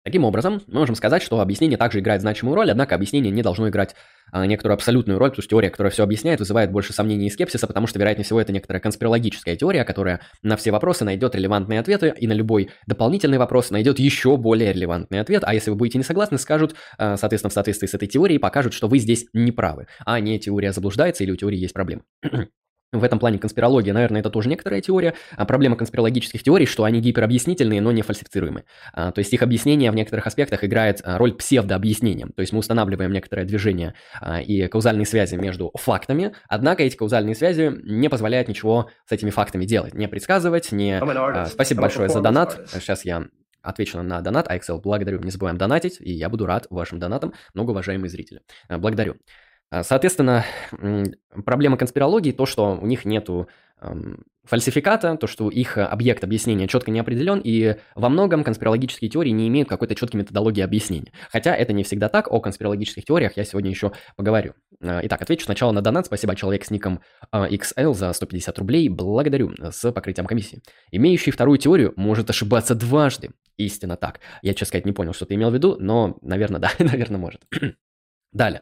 Таким 0.08 0.24
образом, 0.24 0.62
мы 0.68 0.80
можем 0.80 0.96
сказать, 0.96 1.22
что 1.22 1.42
объяснение 1.42 1.78
также 1.78 2.00
играет 2.00 2.22
значимую 2.22 2.56
роль, 2.56 2.72
однако 2.72 2.96
объяснение 2.96 3.30
не 3.30 3.42
должно 3.42 3.68
играть 3.68 3.94
а, 4.32 4.46
некоторую 4.46 4.76
абсолютную 4.76 5.20
роль, 5.20 5.32
потому 5.32 5.42
что 5.42 5.50
теория, 5.50 5.70
которая 5.70 5.92
все 5.92 6.02
объясняет, 6.02 6.40
вызывает 6.40 6.72
больше 6.72 6.94
сомнений 6.94 7.28
и 7.28 7.30
скепсиса, 7.30 7.68
потому 7.68 7.88
что, 7.88 8.00
вероятнее 8.00 8.24
всего, 8.24 8.40
это 8.40 8.54
некоторая 8.54 8.80
конспирологическая 8.80 9.58
теория, 9.58 9.84
которая 9.84 10.22
на 10.44 10.56
все 10.56 10.72
вопросы 10.72 11.04
найдет 11.04 11.36
релевантные 11.36 11.82
ответы, 11.82 12.14
и 12.18 12.26
на 12.26 12.32
любой 12.32 12.70
дополнительный 12.86 13.38
вопрос 13.38 13.70
найдет 13.70 14.00
еще 14.00 14.38
более 14.38 14.72
релевантный 14.72 15.20
ответ, 15.20 15.44
а 15.46 15.54
если 15.54 15.72
вы 15.72 15.76
будете 15.76 15.98
не 15.98 16.06
согласны, 16.06 16.38
скажут, 16.38 16.76
а, 16.98 17.18
соответственно, 17.18 17.50
в 17.50 17.54
соответствии 17.56 17.88
с 17.88 17.94
этой 17.94 18.08
теорией, 18.08 18.40
покажут, 18.40 18.72
что 18.72 18.88
вы 18.88 19.00
здесь 19.00 19.26
не 19.34 19.52
правы, 19.52 19.88
а 20.06 20.22
не 20.22 20.40
теория 20.40 20.72
заблуждается 20.72 21.26
или 21.26 21.32
у 21.32 21.36
теории 21.36 21.58
есть 21.58 21.74
проблемы. 21.74 22.04
В 22.94 23.03
этом 23.03 23.20
плане 23.20 23.38
конспирология, 23.38 23.94
наверное, 23.94 24.22
это 24.22 24.29
тоже 24.29 24.48
некоторая 24.48 24.79
теория. 24.79 25.13
А 25.36 25.46
проблема 25.46 25.75
конспирологических 25.75 26.41
теорий, 26.41 26.65
что 26.65 26.86
они 26.86 27.01
гиперобъяснительные, 27.01 27.82
но 27.82 27.91
не 27.91 28.01
фальсифицируемы. 28.01 28.63
А, 28.94 29.12
то 29.12 29.20
есть 29.20 29.34
их 29.34 29.41
объяснение 29.41 29.91
в 29.91 29.96
некоторых 29.96 30.25
аспектах 30.25 30.63
играет 30.63 31.01
а, 31.03 31.17
роль 31.17 31.34
псевдообъяснения. 31.34 32.27
То 32.27 32.41
есть 32.41 32.53
мы 32.53 32.60
устанавливаем 32.60 33.12
некоторое 33.12 33.44
движение 33.44 33.94
а, 34.22 34.41
и 34.41 34.67
каузальные 34.67 35.06
связи 35.06 35.36
между 35.36 35.72
фактами, 35.75 36.34
однако 36.48 36.84
эти 36.84 36.96
каузальные 36.96 37.36
связи 37.36 37.74
не 37.84 38.10
позволяют 38.10 38.48
ничего 38.48 38.89
с 39.06 39.12
этими 39.12 39.32
фактами 39.32 39.65
делать. 39.65 39.94
Не 39.94 40.08
предсказывать, 40.08 40.72
не... 40.72 40.98
А, 40.98 41.46
спасибо 41.48 41.82
большое 41.82 42.08
за 42.08 42.22
донат. 42.22 42.70
Сейчас 42.72 43.03
я 43.03 43.25
отвечу 43.62 44.01
на 44.01 44.22
донат. 44.22 44.48
AXL, 44.48 44.79
благодарю. 44.82 45.20
Не 45.20 45.32
забываем 45.32 45.58
донатить, 45.58 45.98
и 46.00 46.12
я 46.12 46.29
буду 46.29 46.46
рад 46.46 46.67
вашим 46.70 47.00
донатам, 47.00 47.34
многоуважаемые 47.53 48.10
зрители. 48.10 48.41
А, 48.70 48.77
благодарю. 48.77 49.15
А, 49.69 49.83
соответственно, 49.83 50.45
проблема 51.45 51.77
конспирологии 51.77 52.31
то, 52.31 52.45
что 52.45 52.77
у 52.79 52.86
них 52.86 53.05
нету 53.05 53.47
фальсификата, 54.43 55.17
то, 55.17 55.27
что 55.27 55.50
их 55.50 55.77
объект 55.77 56.24
объяснения 56.24 56.67
четко 56.67 56.89
не 56.89 57.00
определен, 57.00 57.39
и 57.43 57.75
во 57.95 58.09
многом 58.09 58.43
конспирологические 58.43 59.09
теории 59.12 59.29
не 59.29 59.47
имеют 59.50 59.69
какой-то 59.69 59.93
четкой 59.93 60.21
методологии 60.21 60.62
объяснения. 60.62 61.12
Хотя 61.29 61.55
это 61.55 61.74
не 61.74 61.83
всегда 61.83 62.09
так, 62.09 62.31
о 62.31 62.39
конспирологических 62.39 63.05
теориях 63.05 63.33
я 63.36 63.43
сегодня 63.43 63.69
еще 63.69 63.91
поговорю. 64.15 64.53
А, 64.81 65.01
итак, 65.03 65.21
отвечу 65.21 65.45
сначала 65.45 65.71
на 65.74 65.81
донат. 65.81 66.05
Спасибо, 66.07 66.36
человек 66.36 66.65
с 66.65 66.71
ником 66.71 67.01
XL 67.31 67.93
за 67.93 68.12
150 68.13 68.57
рублей. 68.57 68.89
Благодарю 68.89 69.53
с 69.59 69.91
покрытием 69.91 70.25
комиссии. 70.25 70.62
Имеющий 70.91 71.31
вторую 71.31 71.57
теорию 71.57 71.93
может 71.95 72.29
ошибаться 72.29 72.74
дважды. 72.74 73.31
Истинно 73.57 73.97
так. 73.97 74.21
Я, 74.41 74.53
честно 74.53 74.67
сказать, 74.67 74.86
не 74.86 74.93
понял, 74.93 75.13
что 75.13 75.25
ты 75.25 75.36
имел 75.36 75.51
в 75.51 75.53
виду, 75.53 75.77
но, 75.79 76.17
наверное, 76.21 76.62
да, 76.62 76.71
наверное, 76.79 77.19
может. 77.19 77.41
Далее. 78.34 78.62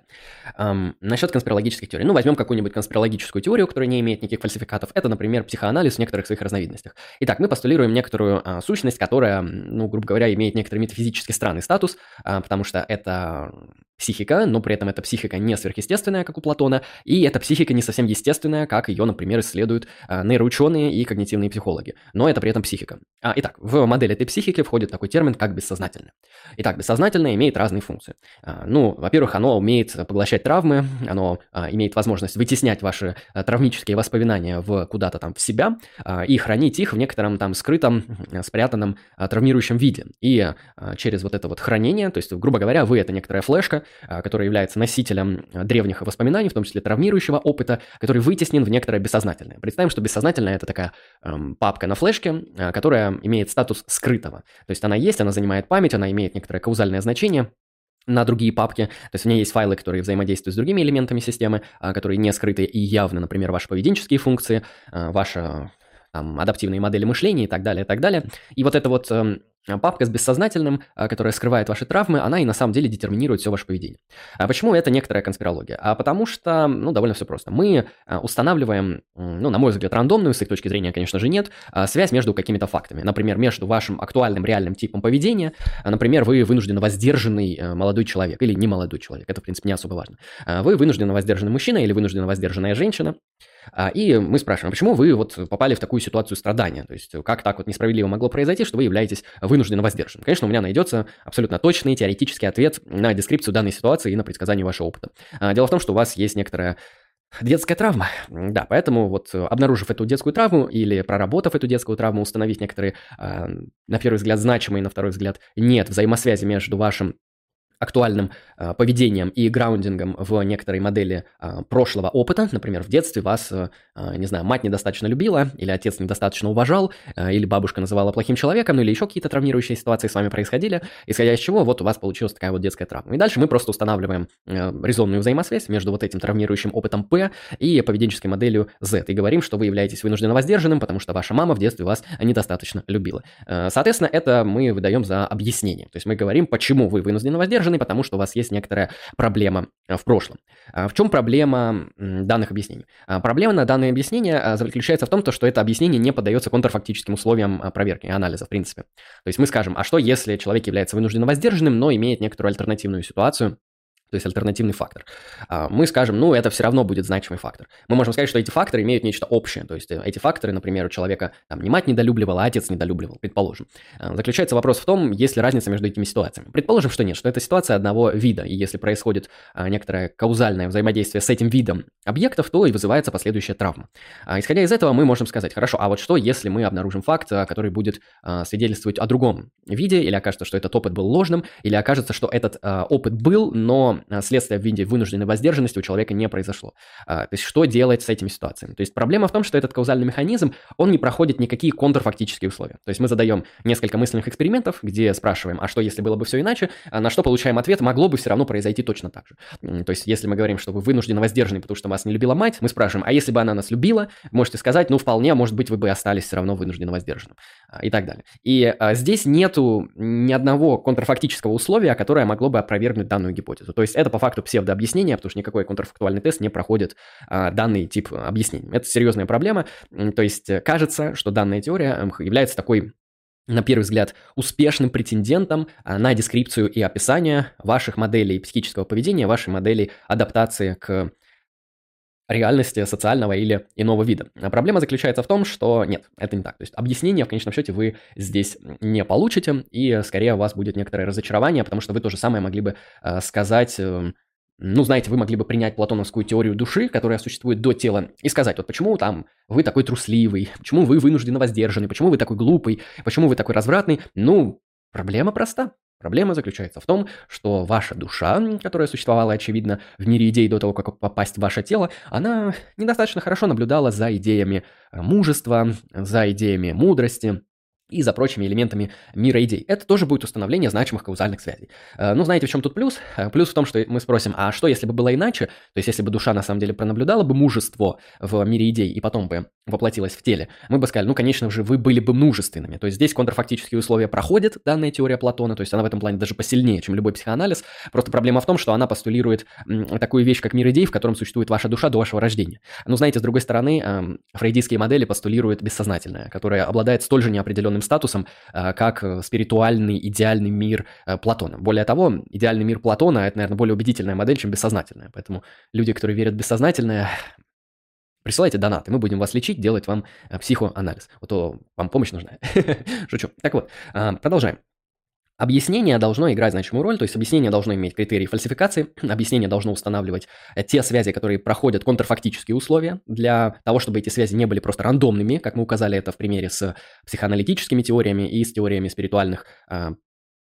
Эм, 0.58 0.96
насчет 1.02 1.32
конспирологических 1.32 1.90
теорий. 1.90 2.06
Ну, 2.06 2.14
возьмем 2.14 2.36
какую-нибудь 2.36 2.72
конспирологическую 2.72 3.42
теорию, 3.42 3.68
которая 3.68 3.88
не 3.90 4.00
имеет 4.00 4.22
никаких 4.22 4.42
фальсификатов. 4.42 4.92
Это, 4.94 5.10
например, 5.10 5.44
психоанализ 5.44 5.96
в 5.96 6.00
некоторых 6.00 6.28
своих 6.28 6.42
разновидностях. 6.42 6.96
Итак, 7.22 7.40
мы 7.40 7.48
постулируем 7.48 7.92
некоторую 7.92 8.42
э, 8.46 8.62
сущность, 8.62 9.00
которая, 9.00 9.42
ну, 9.42 9.88
грубо 9.88 10.06
говоря, 10.06 10.32
имеет 10.34 10.54
некоторый 10.54 10.80
метафизически 10.80 11.32
странный 11.32 11.64
статус, 11.64 11.98
э, 12.24 12.42
потому 12.42 12.64
что 12.64 12.86
это 12.88 13.52
психика, 13.98 14.46
но 14.46 14.62
при 14.62 14.76
этом 14.76 14.90
эта 14.90 15.02
психика 15.02 15.38
не 15.38 15.56
сверхъестественная, 15.58 16.24
как 16.24 16.38
у 16.38 16.42
Платона, 16.42 16.82
и 17.04 17.22
эта 17.22 17.40
психика 17.40 17.74
не 17.74 17.82
совсем 17.82 18.06
естественная, 18.06 18.68
как 18.68 18.90
ее, 18.90 19.06
например, 19.06 19.40
исследуют 19.40 19.88
э, 20.08 20.24
нейроученые 20.24 20.94
и 20.94 21.04
когнитивные 21.06 21.50
психологи. 21.50 21.96
Но 22.14 22.30
это 22.30 22.42
при 22.42 22.50
этом 22.50 22.62
психика. 22.62 23.00
А, 23.22 23.34
итак, 23.36 23.56
в 23.58 23.86
модель 23.86 24.14
этой 24.14 24.26
психики 24.26 24.62
входит 24.64 24.92
такой 24.92 25.10
термин, 25.10 25.34
как 25.34 25.56
бессознательное. 25.56 26.14
Итак, 26.58 26.78
бессознательное 26.78 27.36
имеет 27.36 27.58
разные 27.58 27.82
функции. 27.82 28.16
А, 28.44 28.66
ну, 28.66 28.94
во-первых, 28.98 29.36
оно 29.36 29.58
умеет 29.58 29.94
поглощать 30.08 30.44
травмы, 30.44 30.86
оно 31.08 31.40
а, 31.52 31.70
имеет 31.72 31.96
возможность 31.96 32.36
вытеснять 32.36 32.82
ваши 32.82 33.16
а, 33.34 33.44
травмические 33.44 33.96
воспоминания 33.96 34.60
в 34.60 34.86
куда-то 34.86 35.20
там 35.20 35.34
в 35.34 35.42
себя 35.42 35.78
а, 36.04 36.24
и 36.24 36.38
хранить 36.38 36.80
их 36.80 36.94
в 36.94 36.98
некотором 36.98 37.38
там 37.38 37.54
скрытом, 37.54 38.04
спрятанном 38.42 38.98
а, 39.16 39.28
травмирующем 39.28 39.78
виде. 39.78 40.06
И 40.22 40.54
через 40.98 41.24
вот 41.24 41.34
это 41.34 41.48
вот 41.48 41.60
хранение, 41.60 42.10
то 42.10 42.18
есть, 42.18 42.34
грубо 42.34 42.60
говоря, 42.60 42.86
вы 42.86 43.00
это 43.00 43.14
некоторая 43.14 43.42
флешка, 43.42 43.84
а, 44.08 44.22
которая 44.22 44.46
является 44.46 44.80
носителем 44.80 45.46
древних 45.54 46.02
воспоминаний, 46.02 46.50
в 46.50 46.54
том 46.54 46.64
числе 46.64 46.82
травмирующего 46.82 47.38
опыта, 47.38 47.82
который 48.00 48.22
вытеснен 48.22 48.64
в 48.64 48.70
некоторое 48.70 49.00
бессознательное. 49.00 49.60
Представим, 49.60 49.90
что 49.90 50.02
бессознательное 50.02 50.56
это 50.56 50.66
такая 50.66 50.94
эм, 51.24 51.56
папка 51.56 51.88
на 51.88 51.96
флешке, 51.96 52.44
которая 52.74 53.18
имеет 53.24 53.50
статус 53.50 53.84
скрытого. 53.88 54.44
То 54.66 54.72
есть 54.72 54.84
она 54.84 54.96
есть, 54.96 55.22
она 55.22 55.32
занимает 55.32 55.68
память, 55.68 55.94
она 55.94 56.12
имеет 56.12 56.36
некоторое 56.36 56.60
каузальное 56.60 57.02
значение, 57.02 57.52
на 58.08 58.24
другие 58.24 58.52
папки. 58.52 58.86
То 58.86 59.16
есть 59.16 59.26
у 59.26 59.30
меня 59.30 59.40
есть 59.40 59.52
файлы, 59.52 59.76
которые 59.76 60.02
взаимодействуют 60.02 60.54
с 60.54 60.58
другими 60.58 60.82
элементами 60.82 61.20
системы, 61.20 61.62
а, 61.80 61.94
которые 61.94 62.18
не 62.18 62.32
скрыты 62.34 62.64
и 62.64 62.80
явны, 62.80 63.20
например, 63.20 63.52
ваши 63.52 63.68
поведенческие 63.68 64.20
функции, 64.20 64.64
а, 64.92 65.12
ваши 65.12 65.72
там, 66.12 66.40
адаптивные 66.40 66.80
модели 66.80 67.04
мышления 67.04 67.46
и 67.46 67.48
так 67.48 67.64
далее, 67.64 67.84
и 67.84 67.88
так 67.88 68.00
далее. 68.00 68.26
И 68.56 68.64
вот 68.64 68.76
это 68.76 68.90
вот 68.90 69.10
эм, 69.12 69.42
Папка 69.82 70.06
с 70.06 70.10
бессознательным, 70.10 70.82
а, 70.96 71.08
которая 71.08 71.34
скрывает 71.34 71.70
ваши 71.70 71.86
травмы, 71.86 72.20
она 72.20 72.40
и 72.40 72.46
на 72.46 72.54
самом 72.54 72.74
деле 72.74 72.88
детерминирует 72.88 73.42
все 73.42 73.50
ваше 73.50 73.66
поведение. 73.66 73.98
А 74.38 74.48
почему 74.48 74.76
это 74.76 74.92
некоторая 74.92 75.24
конспирология? 75.24 75.78
А 75.82 75.96
потому 75.96 76.26
что, 76.26 76.68
ну, 76.68 76.92
довольно 76.92 77.16
все 77.16 77.26
просто. 77.26 77.52
Мы 77.52 77.86
а, 78.06 78.20
устанавливаем, 78.20 79.02
ну, 79.16 79.50
на 79.50 79.58
мой 79.58 79.72
взгляд, 79.72 79.94
рандомную, 79.94 80.34
с 80.34 80.42
их 80.42 80.48
точки 80.48 80.68
зрения, 80.68 80.92
конечно 80.94 81.18
же, 81.20 81.30
нет, 81.30 81.50
связь 81.88 82.12
между 82.12 82.34
какими-то 82.34 82.68
фактами. 82.68 83.02
Например, 83.02 83.38
между 83.38 83.66
вашим 83.66 84.00
актуальным 84.00 84.46
реальным 84.46 84.76
типом 84.76 85.02
поведения, 85.02 85.54
например, 85.84 86.24
вы 86.24 86.44
вынуждены 86.44 86.80
воздержанный 86.80 87.56
э, 87.56 87.74
молодой 87.74 88.06
человек 88.06 88.42
или 88.42 88.54
не 88.54 88.68
молодой 88.68 89.00
человек, 89.00 89.30
это, 89.30 89.42
в 89.42 89.44
принципе, 89.44 89.70
не 89.70 89.74
особо 89.74 89.96
важно. 89.96 90.18
Вы 90.46 90.76
вынуждены 90.76 91.14
воздержанный 91.14 91.52
мужчина 91.52 91.80
или 91.80 91.92
вынуждена 91.92 92.28
воздержанная 92.28 92.76
женщина, 92.76 93.16
и 93.94 94.18
мы 94.18 94.40
спрашиваем, 94.40 94.72
почему 94.72 94.94
вы 94.94 95.14
вот 95.14 95.38
попали 95.50 95.76
в 95.76 95.80
такую 95.80 96.00
ситуацию 96.00 96.38
страдания? 96.38 96.84
То 96.84 96.94
есть 96.94 97.16
как 97.24 97.44
так 97.44 97.58
вот 97.58 97.68
несправедливо 97.68 98.08
могло 98.08 98.30
произойти, 98.30 98.66
что 98.66 98.78
вы 98.78 98.84
являетесь 98.84 99.24
вынужденно 99.42 99.82
воздержанным? 99.82 100.24
Конечно, 100.24 100.48
у 100.48 100.50
меня 100.50 100.62
найдется 100.62 101.08
абсолютно 101.24 101.60
точный 101.60 101.96
теоретический 101.96 102.48
ответ 102.48 102.80
на 102.86 103.14
дескрипцию 103.14 103.54
данной 103.54 103.72
ситуации 103.72 104.12
и 104.12 104.16
на 104.16 104.24
предсказание 104.24 104.66
вашего 104.66 104.88
опыта. 104.88 105.10
А, 105.40 105.54
дело 105.54 105.68
в 105.68 105.70
том, 105.70 105.80
что 105.80 105.94
у 105.94 105.96
вас 105.96 106.18
есть 106.18 106.36
некоторая 106.36 106.78
Детская 107.42 107.76
травма. 107.76 108.08
Да, 108.30 108.66
поэтому 108.70 109.10
вот 109.10 109.34
обнаружив 109.34 109.92
эту 109.92 110.06
детскую 110.06 110.32
травму 110.32 110.68
или 110.68 111.02
проработав 111.02 111.54
эту 111.54 111.68
детскую 111.68 111.98
травму, 111.98 112.22
установить 112.22 112.62
некоторые, 112.62 112.94
а, 113.18 113.48
на 113.88 114.00
первый 114.00 114.18
взгляд, 114.18 114.40
значимые, 114.40 114.82
на 114.82 114.90
второй 114.90 115.12
взгляд, 115.12 115.40
нет 115.56 115.90
взаимосвязи 115.90 116.46
между 116.46 116.78
вашим 116.78 117.16
актуальным 117.80 118.32
э, 118.58 118.74
поведением 118.74 119.30
и 119.30 119.50
граундингом 119.50 120.16
в 120.18 120.42
некоторой 120.44 120.80
модели 120.80 121.24
э, 121.42 121.62
прошлого 121.70 122.10
опыта. 122.10 122.48
Например, 122.52 122.84
в 122.84 122.90
детстве 122.90 123.22
вас, 123.22 123.52
э, 123.52 123.70
не 124.18 124.26
знаю, 124.26 124.46
мать 124.46 124.64
недостаточно 124.64 125.08
любила, 125.08 125.52
или 125.58 125.72
отец 125.72 126.00
недостаточно 126.00 126.50
уважал, 126.50 126.92
э, 127.16 127.34
или 127.34 127.46
бабушка 127.46 127.82
называла 127.82 128.12
плохим 128.12 128.36
человеком, 128.36 128.78
ну 128.78 128.82
или 128.82 128.90
еще 128.90 129.08
какие-то 129.08 129.30
травмирующие 129.30 129.76
ситуации 129.76 130.08
с 130.08 130.16
вами 130.16 130.30
происходили, 130.30 130.82
исходя 131.06 131.34
из 131.34 131.40
чего 131.40 131.64
вот 131.64 131.82
у 131.82 131.86
вас 131.86 131.98
получилась 131.98 132.34
такая 132.34 132.52
вот 132.52 132.62
детская 132.62 132.86
травма. 132.86 133.16
И 133.16 133.18
дальше 133.18 133.40
мы 133.40 133.48
просто 133.48 133.72
устанавливаем 133.72 134.28
э, 134.46 134.72
резонную 134.84 135.20
взаимосвязь 135.20 135.70
между 135.70 135.92
вот 135.92 136.04
этим 136.04 136.20
травмирующим 136.20 136.72
опытом 136.74 137.04
П 137.04 137.32
и 137.60 137.82
поведенческой 137.82 138.28
моделью 138.28 138.70
Z, 138.80 139.06
и 139.08 139.14
говорим, 139.14 139.42
что 139.42 139.58
вы 139.58 139.66
являетесь 139.66 140.04
вынужденно 140.04 140.34
воздержанным, 140.34 140.80
потому 140.80 141.00
что 141.00 141.14
ваша 141.14 141.34
мама 141.34 141.54
в 141.54 141.60
детстве 141.60 141.86
вас 141.86 142.04
недостаточно 142.22 142.84
любила. 142.88 143.24
Э, 143.48 143.70
соответственно, 143.72 144.10
это 144.12 144.44
мы 144.46 144.74
выдаем 144.74 145.04
за 145.04 145.26
объяснение. 145.26 145.86
То 145.86 145.98
есть 145.98 146.06
мы 146.06 146.16
говорим, 146.16 146.48
почему 146.48 146.90
вы 146.90 147.02
вынуждены 147.02 147.38
воздержаны, 147.38 147.75
воздержаны, 147.76 147.80
потому 147.80 148.04
что 148.04 148.16
у 148.16 148.20
вас 148.20 148.36
есть 148.36 148.52
некоторая 148.52 148.90
проблема 149.18 149.68
э, 149.88 149.98
в 149.98 150.04
прошлом. 150.04 150.38
А 150.74 150.88
в 150.88 150.94
чем 150.94 151.10
проблема 151.10 151.88
данных 151.98 152.52
объяснений? 152.52 152.86
А 153.08 153.20
проблема 153.20 153.54
на 153.54 153.66
данное 153.66 153.90
объяснение 153.90 154.40
а, 154.40 154.58
заключается 154.58 155.06
в 155.06 155.10
том, 155.10 155.24
что 155.32 155.48
это 155.48 155.62
объяснение 155.62 156.00
не 156.00 156.12
поддается 156.12 156.50
контрфактическим 156.50 157.14
условиям 157.14 157.62
проверки 157.74 158.08
и 158.08 158.12
анализа, 158.12 158.46
в 158.46 158.50
принципе. 158.50 158.84
То 158.84 159.28
есть 159.28 159.40
мы 159.40 159.48
скажем, 159.48 159.76
а 159.78 159.84
что 159.84 159.98
если 159.98 160.38
человек 160.38 160.68
является 160.68 160.96
вынужденно 160.96 161.26
воздержанным, 161.26 161.80
но 161.80 161.92
имеет 161.92 162.22
некоторую 162.22 162.50
альтернативную 162.50 163.04
ситуацию, 163.04 163.58
то 164.16 164.18
есть 164.18 164.26
альтернативный 164.26 164.74
фактор. 164.74 165.06
А, 165.50 165.68
мы 165.70 165.86
скажем, 165.88 166.18
ну, 166.18 166.34
это 166.34 166.50
все 166.50 166.64
равно 166.64 166.86
будет 166.86 167.06
значимый 167.06 167.38
фактор. 167.38 167.68
Мы 167.90 167.98
можем 167.98 168.14
сказать, 168.14 168.30
что 168.30 168.40
эти 168.40 168.50
факторы 168.50 168.84
имеют 168.84 169.04
нечто 169.04 169.26
общее. 169.26 169.66
То 169.66 169.76
есть 169.76 169.92
э, 169.92 170.02
эти 170.06 170.20
факторы, 170.20 170.54
например, 170.54 170.86
у 170.86 170.90
человека 170.90 171.34
там, 171.50 171.62
не 171.62 171.70
мать 171.70 171.88
недолюбливала, 171.88 172.44
а 172.44 172.46
отец 172.46 172.70
недолюбливал, 172.70 173.18
предположим. 173.20 173.68
А, 174.00 174.16
заключается 174.16 174.56
вопрос 174.56 174.78
в 174.78 174.86
том, 174.86 175.12
есть 175.12 175.36
ли 175.36 175.42
разница 175.42 175.70
между 175.70 175.88
этими 175.88 176.06
ситуациями. 176.06 176.50
Предположим, 176.52 176.92
что 176.92 177.04
нет, 177.04 177.18
что 177.18 177.28
это 177.28 177.42
ситуация 177.42 177.76
одного 177.76 178.12
вида, 178.12 178.44
и 178.44 178.56
если 178.56 178.78
происходит 178.78 179.30
а, 179.54 179.68
некоторое 179.68 180.08
каузальное 180.08 180.70
взаимодействие 180.70 181.22
с 181.22 181.30
этим 181.30 181.50
видом 181.50 181.86
объектов, 182.06 182.50
то 182.50 182.66
и 182.66 182.72
вызывается 182.72 183.12
последующая 183.12 183.54
травма. 183.54 183.90
Исходя 184.38 184.64
из 184.64 184.72
этого, 184.72 184.94
мы 184.94 185.04
можем 185.04 185.28
сказать, 185.28 185.54
хорошо, 185.54 185.78
а 185.82 185.90
вот 185.90 186.00
что, 186.00 186.16
если 186.16 186.48
мы 186.48 186.64
обнаружим 186.64 187.02
факт, 187.02 187.30
который 187.30 187.72
будет 187.72 188.00
свидетельствовать 188.46 188.98
о 188.98 189.08
другом 189.08 189.52
виде, 189.66 190.02
или 190.02 190.16
окажется, 190.16 190.46
что 190.46 190.56
этот 190.56 190.76
опыт 190.76 190.94
был 190.94 191.06
ложным, 191.08 191.44
или 191.64 191.76
окажется, 191.76 192.14
что 192.14 192.28
этот 192.28 192.58
опыт 192.62 193.14
был, 193.14 193.52
но 193.52 194.02
следствие 194.22 194.60
в 194.60 194.64
виде 194.64 194.86
вынужденной 194.86 195.26
воздержанности 195.26 195.80
у 195.80 195.82
человека 195.82 196.14
не 196.14 196.30
произошло. 196.30 196.74
А, 197.08 197.22
то 197.22 197.34
есть 197.34 197.44
что 197.44 197.66
делать 197.66 198.02
с 198.02 198.10
этими 198.10 198.30
ситуациями? 198.30 198.74
То 198.74 198.82
есть 198.82 198.94
проблема 198.94 199.28
в 199.28 199.32
том, 199.32 199.44
что 199.44 199.58
этот 199.58 199.74
каузальный 199.74 200.06
механизм, 200.06 200.54
он 200.78 200.92
не 200.92 200.98
проходит 200.98 201.40
никакие 201.40 201.74
контрфактические 201.74 202.50
условия. 202.50 202.78
То 202.86 202.90
есть 202.90 203.00
мы 203.00 203.08
задаем 203.08 203.46
несколько 203.64 203.98
мысленных 203.98 204.28
экспериментов, 204.28 204.80
где 204.82 205.14
спрашиваем, 205.14 205.60
а 205.62 205.68
что 205.68 205.82
если 205.82 206.02
было 206.02 206.16
бы 206.16 206.26
все 206.26 206.42
иначе, 206.42 206.70
а 206.92 207.00
на 207.00 207.10
что 207.10 207.24
получаем 207.24 207.58
ответ, 207.58 207.82
могло 207.82 208.10
бы 208.10 208.18
все 208.18 208.30
равно 208.30 208.46
произойти 208.46 208.84
точно 208.84 209.10
так 209.10 209.26
же. 209.28 209.84
То 209.84 209.90
есть 209.90 210.08
если 210.08 210.28
мы 210.28 210.36
говорим, 210.36 210.58
что 210.58 210.72
вы 210.72 210.82
вынуждены 210.82 211.20
воздержаны, 211.20 211.62
потому 211.62 211.76
что 211.76 211.90
вас 211.90 212.06
не 212.06 212.14
любила 212.14 212.36
мать, 212.36 212.58
мы 212.62 212.70
спрашиваем, 212.70 213.06
а 213.08 213.12
если 213.12 213.32
бы 213.32 213.42
она 213.42 213.54
нас 213.54 213.72
любила, 213.72 214.10
можете 214.32 214.58
сказать, 214.58 214.90
ну 214.90 214.98
вполне, 214.98 215.34
может 215.34 215.56
быть, 215.56 215.70
вы 215.70 215.78
бы 215.78 215.90
остались 215.90 216.26
все 216.26 216.36
равно 216.36 216.56
вынуждены 216.56 216.92
воздержанным 216.92 217.38
а, 217.70 217.86
и 217.86 217.90
так 217.90 218.06
далее. 218.06 218.24
И 218.44 218.74
здесь 218.94 219.26
нету 219.26 219.90
ни 219.96 220.34
одного 220.34 220.78
контрфактического 220.78 221.52
условия, 221.52 221.96
которое 221.96 222.26
могло 222.26 222.50
бы 222.50 222.60
опровергнуть 222.60 223.08
данную 223.08 223.34
гипотезу. 223.34 223.74
То 223.74 223.82
есть 223.86 223.96
это 223.96 224.10
по 224.10 224.20
факту 224.20 224.44
псевдообъяснение, 224.44 225.16
потому 225.18 225.30
что 225.30 225.40
никакой 225.40 225.66
контрфактуальный 225.66 226.22
тест 226.22 226.42
не 226.42 226.50
проходит 226.50 226.96
а, 227.28 227.52
данный 227.52 227.88
тип 227.88 228.12
объяснений. 228.12 228.70
Это 228.72 228.86
серьезная 228.86 229.26
проблема. 229.26 229.66
То 230.16 230.22
есть 230.22 230.50
э, 230.50 230.62
кажется, 230.62 231.16
что 231.16 231.32
данная 231.32 231.62
теория 231.62 232.10
является 232.20 232.56
такой 232.56 232.94
на 233.48 233.62
первый 233.62 233.84
взгляд, 233.84 234.16
успешным 234.36 234.90
претендентом 234.90 235.68
а, 235.84 236.00
на 236.00 236.14
дескрипцию 236.14 236.68
и 236.70 236.82
описание 236.82 237.52
ваших 237.64 237.96
моделей 237.96 238.40
психического 238.40 238.86
поведения, 238.86 239.28
вашей 239.28 239.50
модели 239.50 239.92
адаптации 240.08 240.74
к 240.74 241.12
реальности 242.28 242.86
социального 242.86 243.34
или 243.34 243.68
иного 243.76 244.04
вида. 244.04 244.28
А 244.42 244.50
проблема 244.50 244.80
заключается 244.80 245.24
в 245.24 245.28
том, 245.28 245.46
что 245.46 245.86
нет, 245.86 246.10
это 246.18 246.36
не 246.36 246.44
так. 246.44 246.58
То 246.58 246.64
есть 246.64 246.74
объяснение 246.76 247.26
в 247.26 247.28
конечном 247.28 247.54
счете 247.54 247.72
вы 247.72 247.98
здесь 248.16 248.58
не 248.82 249.04
получите, 249.06 249.64
и 249.72 250.02
скорее 250.04 250.34
у 250.36 250.38
вас 250.38 250.56
будет 250.56 250.76
некоторое 250.76 251.06
разочарование, 251.06 251.64
потому 251.64 251.82
что 251.82 251.94
вы 251.94 252.00
то 252.00 252.10
же 252.10 252.18
самое 252.18 252.42
могли 252.42 252.62
бы 252.62 252.76
э, 253.04 253.22
сказать... 253.22 253.76
Э, 253.80 254.12
ну, 254.58 254.84
знаете, 254.84 255.12
вы 255.12 255.18
могли 255.18 255.36
бы 255.36 255.44
принять 255.44 255.76
платоновскую 255.76 256.24
теорию 256.24 256.56
души, 256.56 256.88
которая 256.88 257.18
существует 257.18 257.60
до 257.60 257.74
тела, 257.74 258.12
и 258.22 258.30
сказать, 258.30 258.56
вот 258.56 258.66
почему 258.66 258.96
там 258.98 259.26
вы 259.50 259.64
такой 259.64 259.84
трусливый, 259.84 260.50
почему 260.58 260.86
вы 260.86 261.00
вынужденно 261.00 261.40
воздержаны, 261.40 261.90
почему 261.90 262.10
вы 262.10 262.18
такой 262.18 262.38
глупый, 262.38 262.82
почему 263.04 263.28
вы 263.28 263.36
такой 263.36 263.54
развратный. 263.54 264.00
Ну, 264.16 264.62
проблема 264.96 265.34
проста. 265.34 265.72
Проблема 266.00 266.34
заключается 266.36 266.80
в 266.80 266.86
том, 266.86 267.10
что 267.28 267.66
ваша 267.66 267.96
душа, 267.96 268.42
которая 268.64 268.88
существовала, 268.88 269.34
очевидно, 269.34 269.82
в 269.98 270.08
мире 270.08 270.30
идей 270.30 270.48
до 270.48 270.58
того, 270.58 270.72
как 270.72 271.00
попасть 271.00 271.36
в 271.36 271.42
ваше 271.42 271.64
тело, 271.64 271.90
она 272.10 272.54
недостаточно 272.78 273.20
хорошо 273.20 273.48
наблюдала 273.48 273.92
за 273.92 274.16
идеями 274.16 274.64
мужества, 274.94 275.74
за 275.94 276.32
идеями 276.32 276.72
мудрости, 276.72 277.42
и 277.90 278.02
за 278.02 278.14
прочими 278.14 278.46
элементами 278.46 278.92
мира 279.14 279.44
идей. 279.44 279.64
Это 279.68 279.86
тоже 279.86 280.06
будет 280.06 280.24
установление 280.24 280.70
значимых 280.70 281.04
каузальных 281.04 281.40
связей. 281.40 281.70
Э, 281.98 282.14
ну, 282.14 282.24
знаете, 282.24 282.48
в 282.48 282.50
чем 282.50 282.62
тут 282.62 282.74
плюс? 282.74 282.98
Э, 283.16 283.30
плюс 283.30 283.50
в 283.50 283.54
том, 283.54 283.66
что 283.66 283.84
мы 283.88 284.00
спросим, 284.00 284.34
а 284.36 284.52
что, 284.52 284.68
если 284.68 284.86
бы 284.86 284.94
было 284.94 285.14
иначе? 285.14 285.46
То 285.46 285.78
есть, 285.78 285.88
если 285.88 286.02
бы 286.02 286.10
душа 286.10 286.34
на 286.34 286.42
самом 286.42 286.60
деле 286.60 286.74
пронаблюдала 286.74 287.24
бы 287.24 287.36
мужество 287.36 288.00
в 288.20 288.44
мире 288.44 288.70
идей 288.70 288.92
и 288.92 289.00
потом 289.02 289.28
бы 289.28 289.48
воплотилась 289.68 290.14
в 290.14 290.24
теле, 290.24 290.48
мы 290.70 290.80
бы 290.80 290.88
сказали, 290.88 291.08
ну, 291.08 291.14
конечно 291.14 291.50
же, 291.52 291.64
вы 291.64 291.78
были 291.78 292.00
бы 292.00 292.14
мужественными. 292.14 292.78
То 292.78 292.88
есть, 292.88 292.96
здесь 292.96 293.14
контрфактические 293.14 293.80
условия 293.80 294.08
проходят, 294.08 294.58
данная 294.66 294.92
теория 294.92 295.18
Платона, 295.18 295.56
то 295.56 295.62
есть, 295.62 295.74
она 295.74 295.84
в 295.84 295.86
этом 295.86 296.00
плане 296.00 296.18
даже 296.18 296.34
посильнее, 296.34 296.82
чем 296.82 296.96
любой 296.96 297.14
психоанализ. 297.14 297.64
Просто 297.92 298.12
проблема 298.12 298.42
в 298.42 298.46
том, 298.46 298.58
что 298.58 298.74
она 298.74 298.88
постулирует 298.88 299.46
такую 300.00 300.26
вещь, 300.26 300.42
как 300.42 300.54
мир 300.54 300.70
идей, 300.70 300.86
в 300.86 300.92
котором 300.92 301.16
существует 301.16 301.50
ваша 301.50 301.70
душа 301.70 301.90
до 301.90 302.00
вашего 302.00 302.20
рождения. 302.20 302.60
Ну, 302.86 302.98
знаете, 302.98 303.20
с 303.20 303.22
другой 303.22 303.42
стороны, 303.42 303.80
эм, 303.80 304.20
фрейдистские 304.34 304.80
модели 304.80 305.06
постулируют 305.06 305.62
бессознательное, 305.62 306.30
которое 306.30 306.64
обладает 306.64 307.04
столь 307.04 307.22
же 307.22 307.32
неопределенным 307.32 307.75
статусом, 307.82 308.28
э, 308.54 308.74
как 308.74 309.04
э, 309.04 309.22
спиритуальный 309.22 309.98
идеальный 310.08 310.50
мир 310.50 310.86
э, 311.06 311.18
Платона. 311.18 311.58
Более 311.58 311.86
того, 311.86 312.24
идеальный 312.30 312.64
мир 312.64 312.80
Платона– 312.80 313.20
это, 313.28 313.38
наверное, 313.38 313.58
более 313.58 313.74
убедительная 313.74 314.16
модель, 314.16 314.38
чем 314.38 314.52
бессознательная. 314.52 315.10
Поэтому 315.14 315.44
люди, 315.74 315.94
которые 315.94 316.16
верят 316.18 316.34
в 316.34 316.38
бессознательное, 316.38 317.10
Присылайте 318.24 318.58
донаты, 318.58 318.92
мы 318.92 318.98
будем 318.98 319.20
вас 319.20 319.36
лечить, 319.36 319.62
делать 319.62 319.86
вам 319.86 320.04
психоанализ. 320.40 321.10
Вот 321.22 321.30
то 321.30 321.60
вам 321.78 321.90
помощь 321.90 322.12
нужна. 322.12 322.40
Шучу. 323.08 323.30
Так 323.44 323.54
вот, 323.54 323.70
продолжаем. 323.94 324.58
Объяснение 325.38 325.98
должно 325.98 326.32
играть 326.32 326.54
значимую 326.54 326.84
роль, 326.84 326.98
то 326.98 327.04
есть 327.04 327.16
объяснение 327.16 327.52
должно 327.52 327.74
иметь 327.74 327.94
критерии 327.94 328.26
фальсификации, 328.26 328.88
объяснение 329.02 329.50
должно 329.50 329.74
устанавливать 329.74 330.28
э, 330.56 330.64
те 330.64 330.82
связи, 330.82 331.12
которые 331.12 331.40
проходят 331.40 331.84
контрфактические 331.84 332.56
условия, 332.56 333.02
для 333.06 333.60
того, 333.66 333.80
чтобы 333.80 334.00
эти 334.00 334.08
связи 334.08 334.34
не 334.36 334.46
были 334.46 334.62
просто 334.62 334.84
рандомными, 334.84 335.38
как 335.38 335.56
мы 335.56 335.64
указали 335.64 335.98
это 335.98 336.14
в 336.14 336.18
примере 336.18 336.50
с 336.50 336.76
психоаналитическими 337.06 337.82
теориями 337.82 338.30
и 338.30 338.46
с 338.46 338.54
теориями 338.54 338.88
спиритуальных 338.88 339.46
э, 339.70 339.90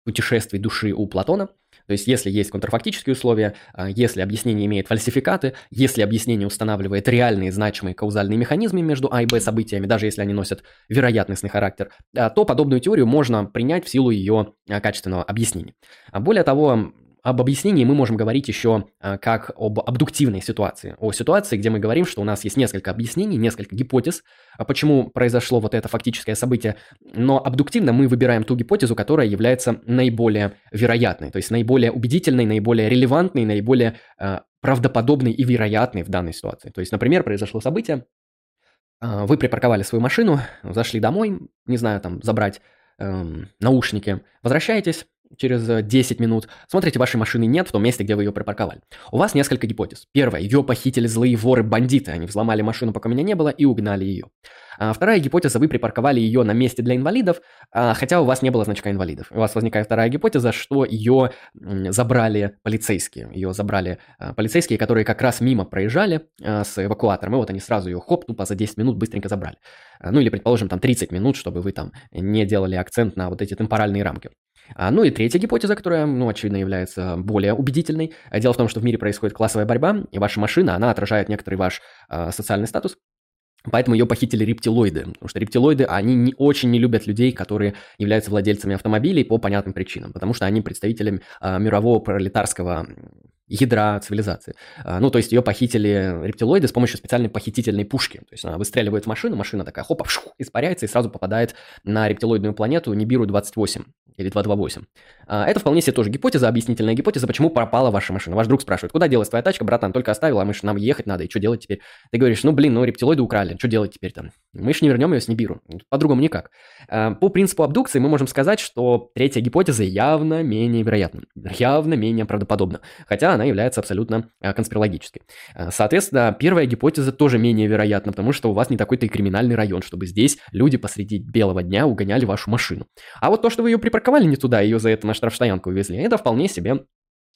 путешествий 0.04 0.58
души 0.58 0.92
у 0.92 1.06
Платона. 1.06 1.48
То 1.88 1.92
есть, 1.92 2.06
если 2.06 2.30
есть 2.30 2.50
контрфактические 2.50 3.14
условия, 3.14 3.54
а, 3.72 3.88
если 3.88 4.20
объяснение 4.20 4.66
имеет 4.66 4.86
фальсификаты, 4.86 5.54
если 5.70 6.02
объяснение 6.02 6.46
устанавливает 6.46 7.08
реальные 7.08 7.50
значимые 7.50 7.94
каузальные 7.94 8.36
механизмы 8.36 8.82
между 8.82 9.08
А 9.10 9.22
и 9.22 9.26
Б 9.26 9.40
событиями, 9.40 9.86
даже 9.86 10.04
если 10.04 10.20
они 10.20 10.34
носят 10.34 10.62
вероятностный 10.90 11.48
характер, 11.48 11.90
а, 12.14 12.28
то 12.28 12.44
подобную 12.44 12.80
теорию 12.80 13.06
можно 13.06 13.46
принять 13.46 13.86
в 13.86 13.88
силу 13.88 14.10
ее 14.10 14.52
а, 14.68 14.80
качественного 14.80 15.24
объяснения. 15.24 15.74
Более 16.12 16.44
того, 16.44 16.92
об 17.28 17.40
объяснении 17.40 17.84
мы 17.84 17.94
можем 17.94 18.16
говорить 18.16 18.48
еще 18.48 18.86
а, 19.00 19.18
как 19.18 19.52
об 19.56 19.80
абдуктивной 19.80 20.40
ситуации. 20.40 20.96
О 20.98 21.12
ситуации, 21.12 21.56
где 21.56 21.68
мы 21.68 21.78
говорим, 21.78 22.06
что 22.06 22.22
у 22.22 22.24
нас 22.24 22.44
есть 22.44 22.56
несколько 22.56 22.90
объяснений, 22.90 23.36
несколько 23.36 23.76
гипотез, 23.76 24.22
а 24.56 24.64
почему 24.64 25.10
произошло 25.10 25.60
вот 25.60 25.74
это 25.74 25.88
фактическое 25.88 26.34
событие. 26.34 26.76
Но 27.00 27.44
абдуктивно 27.44 27.92
мы 27.92 28.08
выбираем 28.08 28.44
ту 28.44 28.56
гипотезу, 28.56 28.96
которая 28.96 29.26
является 29.26 29.80
наиболее 29.84 30.54
вероятной, 30.72 31.30
то 31.30 31.36
есть 31.36 31.50
наиболее 31.50 31.92
убедительной, 31.92 32.46
наиболее 32.46 32.88
релевантной, 32.88 33.44
наиболее 33.44 33.96
э, 34.18 34.38
правдоподобной 34.60 35.32
и 35.32 35.44
вероятной 35.44 36.04
в 36.04 36.08
данной 36.08 36.32
ситуации. 36.32 36.70
То 36.70 36.80
есть, 36.80 36.92
например, 36.92 37.24
произошло 37.24 37.60
событие, 37.60 38.06
вы 39.00 39.36
припарковали 39.36 39.82
свою 39.82 40.02
машину, 40.02 40.40
зашли 40.64 40.98
домой, 40.98 41.38
не 41.66 41.76
знаю, 41.76 42.00
там, 42.00 42.20
забрать 42.22 42.60
эм, 42.98 43.48
наушники, 43.60 44.22
возвращаетесь, 44.42 45.06
через 45.36 45.84
10 45.84 46.20
э, 46.20 46.22
минут, 46.22 46.48
смотрите, 46.68 46.98
вашей 46.98 47.16
машины 47.16 47.46
нет 47.46 47.68
в 47.68 47.72
том 47.72 47.82
месте, 47.82 48.04
где 48.04 48.14
вы 48.14 48.24
ее 48.24 48.32
припарковали. 48.32 48.80
У 49.12 49.18
вас 49.18 49.34
несколько 49.34 49.66
гипотез. 49.66 50.06
Первая, 50.12 50.42
ее 50.42 50.62
похитили 50.64 51.06
злые 51.06 51.36
воры-бандиты, 51.36 52.10
они 52.10 52.26
взломали 52.26 52.62
машину, 52.62 52.92
пока 52.92 53.08
меня 53.08 53.22
не 53.22 53.34
было, 53.34 53.48
и 53.48 53.64
угнали 53.64 54.04
ее. 54.04 54.26
А 54.78 54.92
вторая 54.92 55.18
гипотеза, 55.18 55.58
вы 55.58 55.68
припарковали 55.68 56.20
ее 56.20 56.44
на 56.44 56.52
месте 56.52 56.82
для 56.82 56.94
инвалидов, 56.94 57.40
а, 57.72 57.94
хотя 57.94 58.20
у 58.20 58.24
вас 58.24 58.42
не 58.42 58.50
было 58.50 58.64
значка 58.64 58.90
инвалидов. 58.90 59.26
У 59.30 59.38
вас 59.38 59.54
возникает 59.54 59.86
вторая 59.86 60.08
гипотеза, 60.08 60.52
что 60.52 60.84
ее 60.84 61.32
забрали 61.54 62.58
полицейские. 62.62 63.28
Ее 63.32 63.52
забрали 63.52 63.98
а, 64.18 64.34
полицейские, 64.34 64.78
которые 64.78 65.04
как 65.04 65.20
раз 65.20 65.40
мимо 65.40 65.64
проезжали 65.64 66.28
а, 66.42 66.62
с 66.62 66.78
эвакуатором, 66.82 67.34
и 67.34 67.36
вот 67.38 67.50
они 67.50 67.58
сразу 67.58 67.90
ее 67.90 68.00
хоп, 68.00 68.24
тупо 68.26 68.44
за 68.44 68.54
10 68.54 68.76
минут 68.76 68.96
быстренько 68.96 69.28
забрали. 69.28 69.56
Ну 70.00 70.20
или, 70.20 70.28
предположим, 70.28 70.68
там 70.68 70.78
30 70.78 71.10
минут, 71.10 71.34
чтобы 71.34 71.60
вы 71.60 71.72
там 71.72 71.92
не 72.12 72.46
делали 72.46 72.76
акцент 72.76 73.16
на 73.16 73.30
вот 73.30 73.42
эти 73.42 73.54
темпоральные 73.54 74.04
рамки. 74.04 74.30
Ну 74.76 75.02
и 75.02 75.10
третья 75.10 75.38
гипотеза, 75.38 75.74
которая, 75.74 76.06
ну, 76.06 76.28
очевидно, 76.28 76.56
является 76.56 77.16
более 77.16 77.54
убедительной. 77.54 78.12
Дело 78.32 78.52
в 78.52 78.56
том, 78.56 78.68
что 78.68 78.80
в 78.80 78.84
мире 78.84 78.98
происходит 78.98 79.34
классовая 79.34 79.66
борьба, 79.66 80.04
и 80.12 80.18
ваша 80.18 80.40
машина, 80.40 80.74
она 80.74 80.90
отражает 80.90 81.28
некоторый 81.28 81.56
ваш 81.56 81.80
э, 82.10 82.30
социальный 82.32 82.66
статус, 82.66 82.96
Поэтому 83.64 83.96
ее 83.96 84.06
похитили 84.06 84.44
рептилоиды, 84.44 85.00
потому 85.06 85.28
что 85.28 85.38
рептилоиды, 85.40 85.84
они 85.84 86.14
не, 86.14 86.34
очень 86.38 86.70
не 86.70 86.78
любят 86.78 87.06
людей, 87.06 87.32
которые 87.32 87.74
являются 87.98 88.30
владельцами 88.30 88.74
автомобилей 88.74 89.24
по 89.24 89.38
понятным 89.38 89.72
причинам, 89.72 90.12
потому 90.12 90.32
что 90.32 90.46
они 90.46 90.60
представители 90.60 91.20
э, 91.40 91.58
мирового 91.58 91.98
пролетарского 91.98 92.86
ядра 93.48 93.98
цивилизации. 94.00 94.54
А, 94.84 95.00
ну, 95.00 95.10
то 95.10 95.18
есть 95.18 95.32
ее 95.32 95.42
похитили 95.42 96.20
рептилоиды 96.22 96.68
с 96.68 96.72
помощью 96.72 96.98
специальной 96.98 97.28
похитительной 97.28 97.84
пушки. 97.84 98.18
То 98.18 98.32
есть 98.32 98.44
она 98.44 98.58
выстреливает 98.58 99.04
в 99.04 99.06
машину, 99.08 99.36
машина 99.36 99.64
такая 99.64 99.84
хопа, 99.84 100.04
испаряется 100.38 100.86
и 100.86 100.88
сразу 100.88 101.10
попадает 101.10 101.54
на 101.84 102.08
рептилоидную 102.08 102.54
планету 102.54 102.92
Нибиру-28 102.92 103.84
или 104.18 104.30
228. 104.30 104.82
А, 105.28 105.46
это 105.46 105.60
вполне 105.60 105.80
себе 105.80 105.92
тоже 105.92 106.10
гипотеза, 106.10 106.48
объяснительная 106.48 106.94
гипотеза, 106.94 107.26
почему 107.26 107.50
пропала 107.50 107.90
ваша 107.90 108.12
машина. 108.12 108.36
Ваш 108.36 108.48
друг 108.48 108.60
спрашивает, 108.60 108.92
куда 108.92 109.08
делась 109.08 109.28
твоя 109.28 109.42
тачка, 109.42 109.64
братан, 109.64 109.92
только 109.92 110.10
оставила, 110.10 110.42
а 110.42 110.44
мы 110.44 110.54
же 110.54 110.60
нам 110.64 110.76
ехать 110.76 111.06
надо, 111.06 111.24
и 111.24 111.30
что 111.30 111.38
делать 111.38 111.62
теперь? 111.62 111.80
Ты 112.10 112.18
говоришь, 112.18 112.42
ну, 112.42 112.52
блин, 112.52 112.74
ну, 112.74 112.84
рептилоиды 112.84 113.22
украли, 113.22 113.56
что 113.56 113.68
делать 113.68 113.94
теперь 113.94 114.12
там? 114.12 114.32
Мы 114.52 114.74
же 114.74 114.80
не 114.82 114.88
вернем 114.88 115.12
ее 115.12 115.20
с 115.20 115.28
Нибиру. 115.28 115.62
По-другому 115.88 116.20
никак. 116.20 116.50
А, 116.88 117.12
по 117.12 117.28
принципу 117.28 117.62
абдукции 117.62 118.00
мы 118.00 118.08
можем 118.08 118.26
сказать, 118.26 118.58
что 118.58 119.10
третья 119.14 119.40
гипотеза 119.40 119.84
явно 119.84 120.42
менее 120.42 120.82
вероятна, 120.82 121.22
явно 121.36 121.94
менее 121.94 122.24
правдоподобна. 122.24 122.80
Хотя 123.06 123.37
она 123.38 123.44
является 123.44 123.80
абсолютно 123.80 124.30
а, 124.40 124.52
конспирологической. 124.52 125.22
А, 125.54 125.70
соответственно, 125.70 126.36
первая 126.38 126.66
гипотеза 126.66 127.12
тоже 127.12 127.38
менее 127.38 127.68
вероятна, 127.68 128.12
потому 128.12 128.32
что 128.32 128.50
у 128.50 128.52
вас 128.52 128.68
не 128.68 128.76
такой-то 128.76 129.06
и 129.06 129.08
криминальный 129.08 129.54
район, 129.54 129.82
чтобы 129.82 130.06
здесь 130.06 130.38
люди 130.52 130.76
посреди 130.76 131.18
белого 131.18 131.62
дня 131.62 131.86
угоняли 131.86 132.24
вашу 132.24 132.50
машину. 132.50 132.86
А 133.20 133.30
вот 133.30 133.42
то, 133.42 133.50
что 133.50 133.62
вы 133.62 133.70
ее 133.70 133.78
припарковали 133.78 134.24
не 134.24 134.36
туда, 134.36 134.60
ее 134.60 134.78
за 134.78 134.90
это 134.90 135.06
на 135.06 135.14
штрафстоянку 135.14 135.70
увезли, 135.70 135.98
это 135.98 136.18
вполне 136.18 136.48
себе 136.48 136.84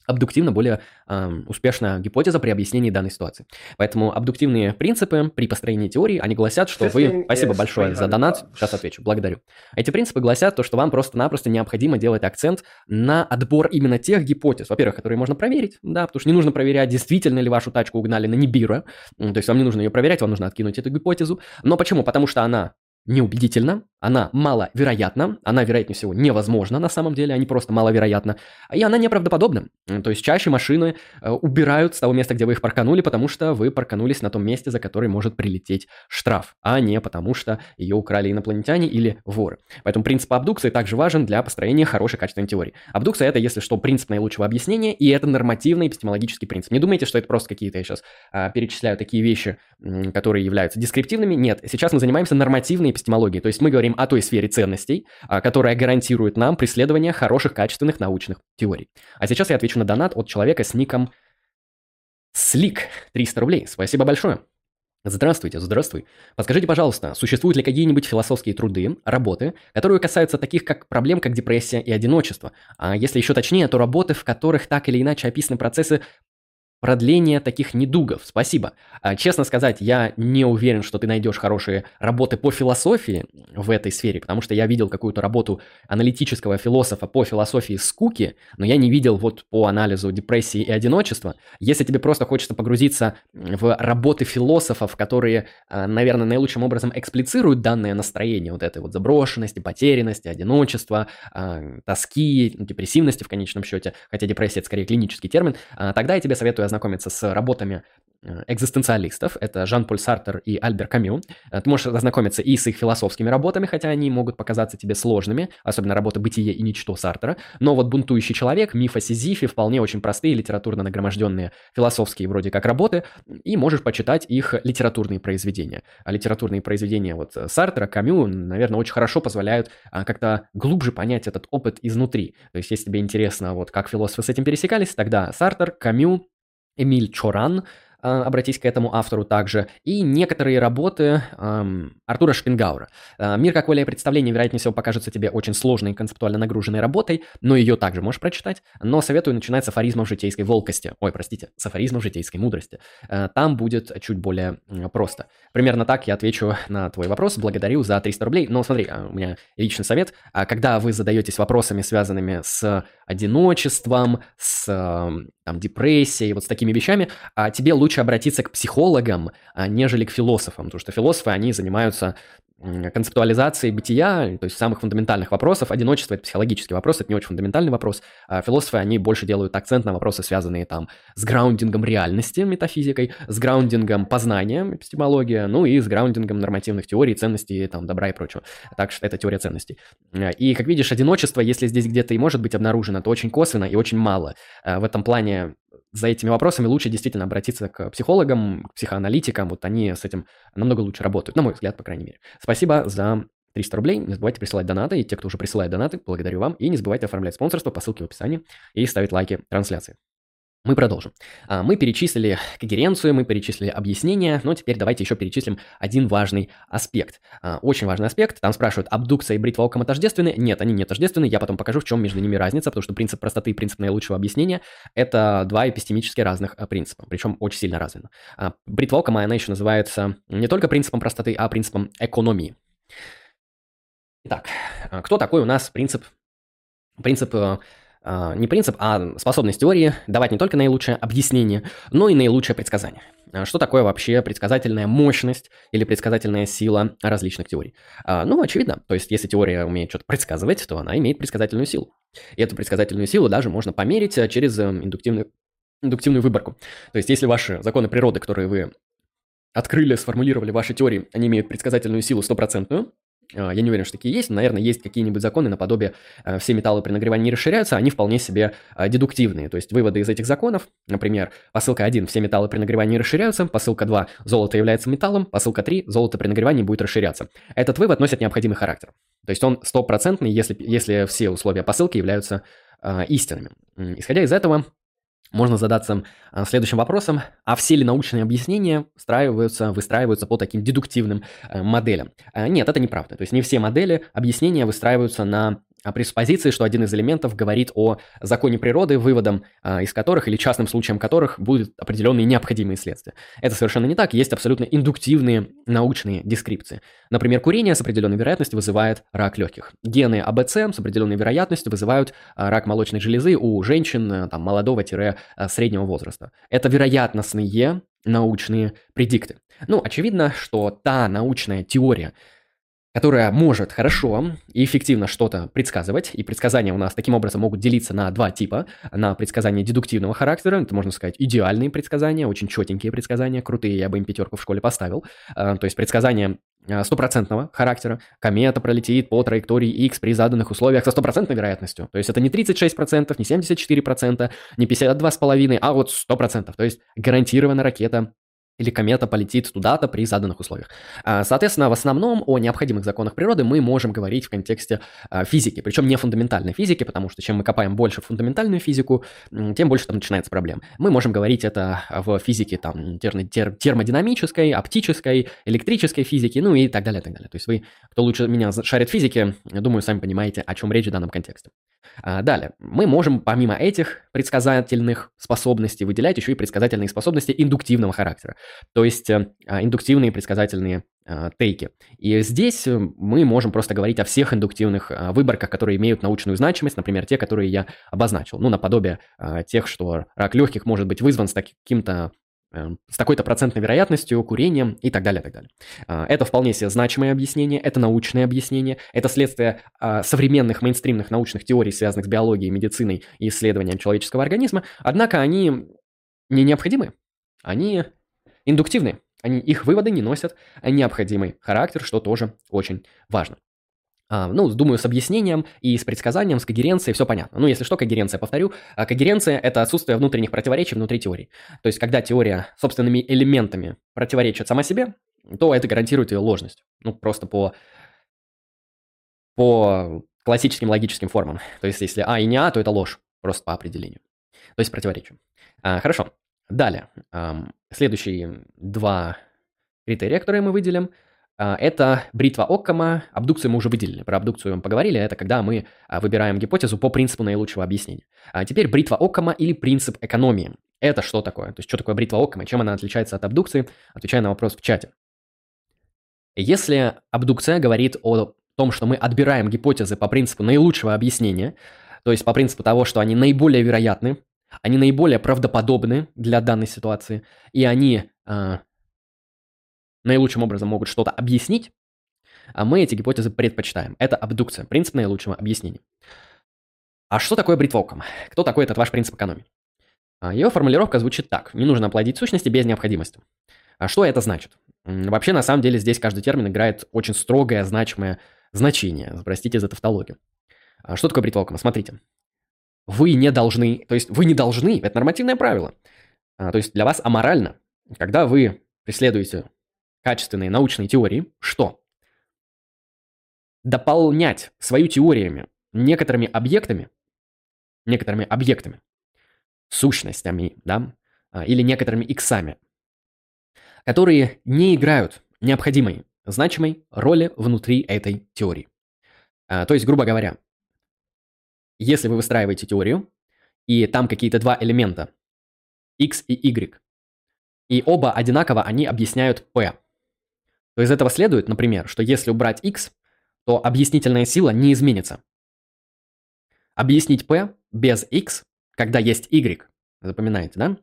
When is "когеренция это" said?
418.84-419.62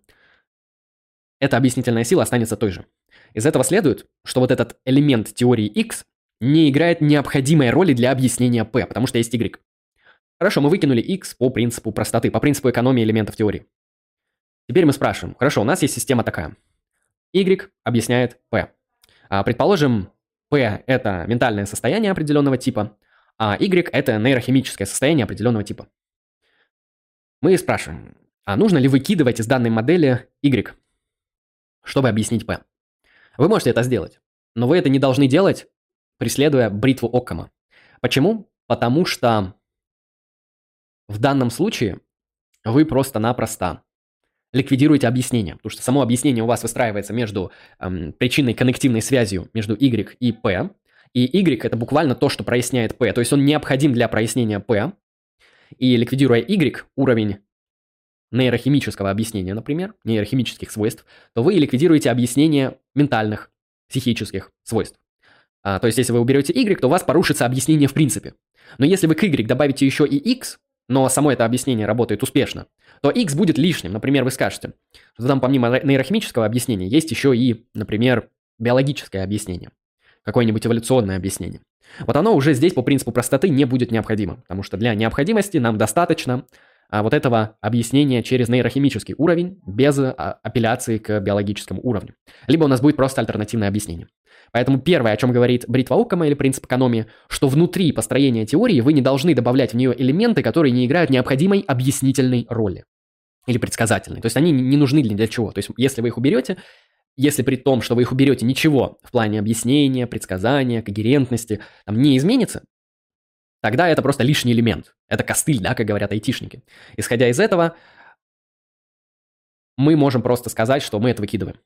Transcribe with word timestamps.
Эта 1.40 1.58
объяснительная 1.58 2.04
сила 2.04 2.24
останется 2.24 2.58
той 2.58 2.72
же. 2.72 2.86
Из 3.34 3.46
этого 3.46 3.64
следует, 3.64 4.08
что 4.26 4.42
вот 4.42 4.52
этот 4.52 4.78
элемент 4.86 5.34
теории 5.34 5.68
x 5.68 6.06
не 6.42 6.70
играет 6.70 7.02
необходимой 7.02 7.70
роли 7.70 7.94
для 7.94 8.12
объяснения 8.12 8.66
p, 8.66 8.86
потому 8.86 9.08
что 9.08 9.18
есть 9.18 9.34
y. 9.34 9.58
Хорошо, 10.38 10.62
мы 10.62 10.70
выкинули 10.70 11.02
x 11.02 11.36
по 11.36 11.50
принципу 11.50 11.92
простоты, 11.92 12.32
по 12.32 12.40
принципу 12.40 12.70
экономии 12.70 13.04
элементов 13.04 13.36
теории. 13.36 13.68
Теперь 14.68 14.86
мы 14.86 14.94
спрашиваем, 14.94 15.36
хорошо, 15.36 15.62
у 15.62 15.66
нас 15.66 15.82
есть 15.82 15.96
система 15.96 16.24
такая. 16.24 16.56
y 17.34 17.70
объясняет 17.84 18.40
p. 18.50 18.72
А, 19.30 19.44
предположим, 19.44 20.12
p– 20.50 20.84
это 20.88 21.26
ментальное 21.28 21.66
состояние 21.66 22.12
определенного 22.12 22.58
типа, 22.58 22.98
а 23.38 23.56
y– 23.60 23.88
это 23.92 24.18
нейрохимическое 24.18 24.88
состояние 24.88 25.24
определенного 25.24 25.64
типа. 25.64 25.88
Мы 27.42 27.58
спрашиваем, 27.58 28.18
а 28.44 28.58
нужно 28.58 28.80
ли 28.80 28.88
выкидывать 28.88 29.40
из 29.40 29.46
данной 29.46 29.70
модели 29.70 30.28
y, 30.42 30.76
чтобы 31.84 32.10
объяснить 32.10 32.46
p? 32.46 32.60
Вы 33.38 33.48
можете 33.48 33.70
это 33.70 33.84
сделать, 33.84 34.20
но 34.56 34.68
вы 34.68 34.78
это 34.78 34.90
не 34.90 35.00
должны 35.00 35.28
делать, 35.28 35.68
преследуя 36.18 36.70
бритву 36.72 37.08
Оккама. 37.08 37.52
Почему? 38.02 38.52
Потому 38.66 39.06
что 39.06 39.56
в 41.08 41.20
данном 41.20 41.52
случае 41.52 42.02
вы 42.66 42.86
просто-напросто 42.86 43.84
ликвидируете 44.54 45.08
объяснение, 45.08 45.56
потому 45.56 45.72
что 45.72 45.82
само 45.82 46.02
объяснение 46.02 46.44
у 46.44 46.48
вас 46.48 46.64
выстраивается 46.64 47.14
между 47.14 47.52
эм, 47.80 48.14
причинной 48.14 48.54
коннективной 48.54 49.02
связью 49.02 49.50
между 49.54 49.76
y 49.76 50.16
и 50.20 50.32
p, 50.32 50.70
и 51.14 51.26
y 51.26 51.66
это 51.66 51.78
буквально 51.78 52.16
то, 52.16 52.30
что 52.30 52.44
проясняет 52.44 52.98
p, 52.98 53.12
то 53.14 53.22
есть 53.22 53.34
он 53.34 53.46
необходим 53.46 53.94
для 53.94 54.08
прояснения 54.08 54.60
p, 54.60 54.92
и 55.78 55.96
ликвидируя 55.98 56.40
y, 56.40 56.78
уровень 56.96 57.38
нейрохимического 58.32 59.10
объяснения, 59.10 59.54
например, 59.54 59.96
нейрохимических 60.04 60.72
свойств, 60.72 61.06
то 61.34 61.44
вы 61.44 61.54
ликвидируете 61.54 62.12
объяснение 62.12 62.78
ментальных, 62.96 63.52
психических 63.88 64.52
свойств. 64.64 65.00
А, 65.64 65.80
то 65.80 65.88
есть, 65.88 65.98
если 65.98 66.14
вы 66.14 66.20
уберете 66.20 66.54
y, 66.54 66.80
то 66.80 66.88
у 66.88 66.90
вас 66.90 67.04
порушится 67.04 67.46
объяснение 67.46 67.88
в 67.88 67.94
принципе. 67.94 68.36
Но 68.78 68.86
если 68.86 69.08
вы 69.08 69.16
к 69.16 69.24
y 69.24 69.46
добавите 69.46 69.86
еще 69.86 70.08
и 70.08 70.16
x, 70.16 70.60
но 70.90 71.08
само 71.08 71.32
это 71.32 71.46
объяснение 71.46 71.86
работает 71.86 72.22
успешно, 72.24 72.66
то 73.02 73.12
x 73.12 73.36
будет 73.36 73.58
лишним. 73.58 73.94
Например, 73.94 74.26
вы 74.26 74.32
скажете, 74.32 74.74
что 75.18 75.28
там 75.28 75.40
помимо 75.40 75.80
нейрохимического 75.82 76.46
объяснения 76.46 76.88
есть 76.88 77.12
еще 77.12 77.38
и, 77.38 77.66
например, 77.74 78.30
биологическое 78.58 79.24
объяснение, 79.24 79.70
какое-нибудь 80.24 80.66
эволюционное 80.66 81.16
объяснение. 81.16 81.62
Вот 82.06 82.18
оно 82.18 82.36
уже 82.36 82.54
здесь 82.54 82.74
по 82.74 82.82
принципу 82.82 83.12
простоты 83.12 83.50
не 83.50 83.66
будет 83.66 83.92
необходимо, 83.92 84.38
потому 84.38 84.64
что 84.64 84.78
для 84.78 84.94
необходимости 84.96 85.58
нам 85.58 85.78
достаточно 85.78 86.46
вот 86.92 87.14
этого 87.14 87.58
объяснения 87.62 88.24
через 88.24 88.50
нейрохимический 88.50 89.16
уровень 89.18 89.60
без 89.66 89.98
а, 90.00 90.40
апелляции 90.42 90.98
к 90.98 91.20
биологическому 91.20 91.80
уровню. 91.84 92.16
Либо 92.48 92.64
у 92.66 92.68
нас 92.68 92.82
будет 92.82 92.96
просто 92.96 93.22
альтернативное 93.22 93.68
объяснение. 93.68 94.08
Поэтому 94.52 94.80
первое, 94.80 95.14
о 95.14 95.18
чем 95.18 95.32
говорит 95.32 95.66
бритва 95.68 96.02
Оккама 96.02 96.26
или 96.26 96.34
принцип 96.34 96.66
экономии, 96.66 97.06
что 97.28 97.48
внутри 97.48 97.92
построения 97.92 98.46
теории 98.46 98.82
вы 98.82 98.94
не 98.94 99.02
должны 99.02 99.36
добавлять 99.36 99.74
в 99.74 99.76
нее 99.76 99.94
элементы, 99.96 100.42
которые 100.42 100.72
не 100.72 100.86
играют 100.86 101.12
необходимой 101.12 101.60
объяснительной 101.60 102.48
роли 102.50 102.86
или 103.46 103.58
предсказательной. 103.58 104.22
То 104.22 104.26
есть 104.26 104.38
они 104.38 104.52
не 104.52 104.78
нужны 104.78 105.04
для 105.04 105.28
чего. 105.28 105.52
То 105.52 105.60
есть 105.60 105.70
если 105.78 106.02
вы 106.02 106.08
их 106.10 106.18
уберете, 106.18 106.58
если 107.16 107.44
при 107.44 107.58
том, 107.58 107.82
что 107.82 107.96
вы 107.96 108.04
их 108.04 108.12
уберете, 108.12 108.46
ничего 108.46 108.98
в 109.04 109.12
плане 109.12 109.40
объяснения, 109.40 110.08
предсказания, 110.08 110.82
когерентности 110.82 111.60
там 111.86 112.02
не 112.02 112.18
изменится, 112.18 112.64
тогда 113.62 113.88
это 113.88 114.02
просто 114.02 114.24
лишний 114.24 114.54
элемент. 114.54 114.96
Это 115.08 115.24
костыль, 115.24 115.60
да, 115.60 115.76
как 115.76 115.86
говорят 115.86 116.12
айтишники. 116.12 116.64
Исходя 116.98 117.28
из 117.30 117.40
этого, 117.40 117.76
мы 119.78 119.96
можем 119.96 120.22
просто 120.22 120.50
сказать, 120.50 120.84
что 120.84 121.00
мы 121.00 121.10
это 121.10 121.22
выкидываем. 121.22 121.58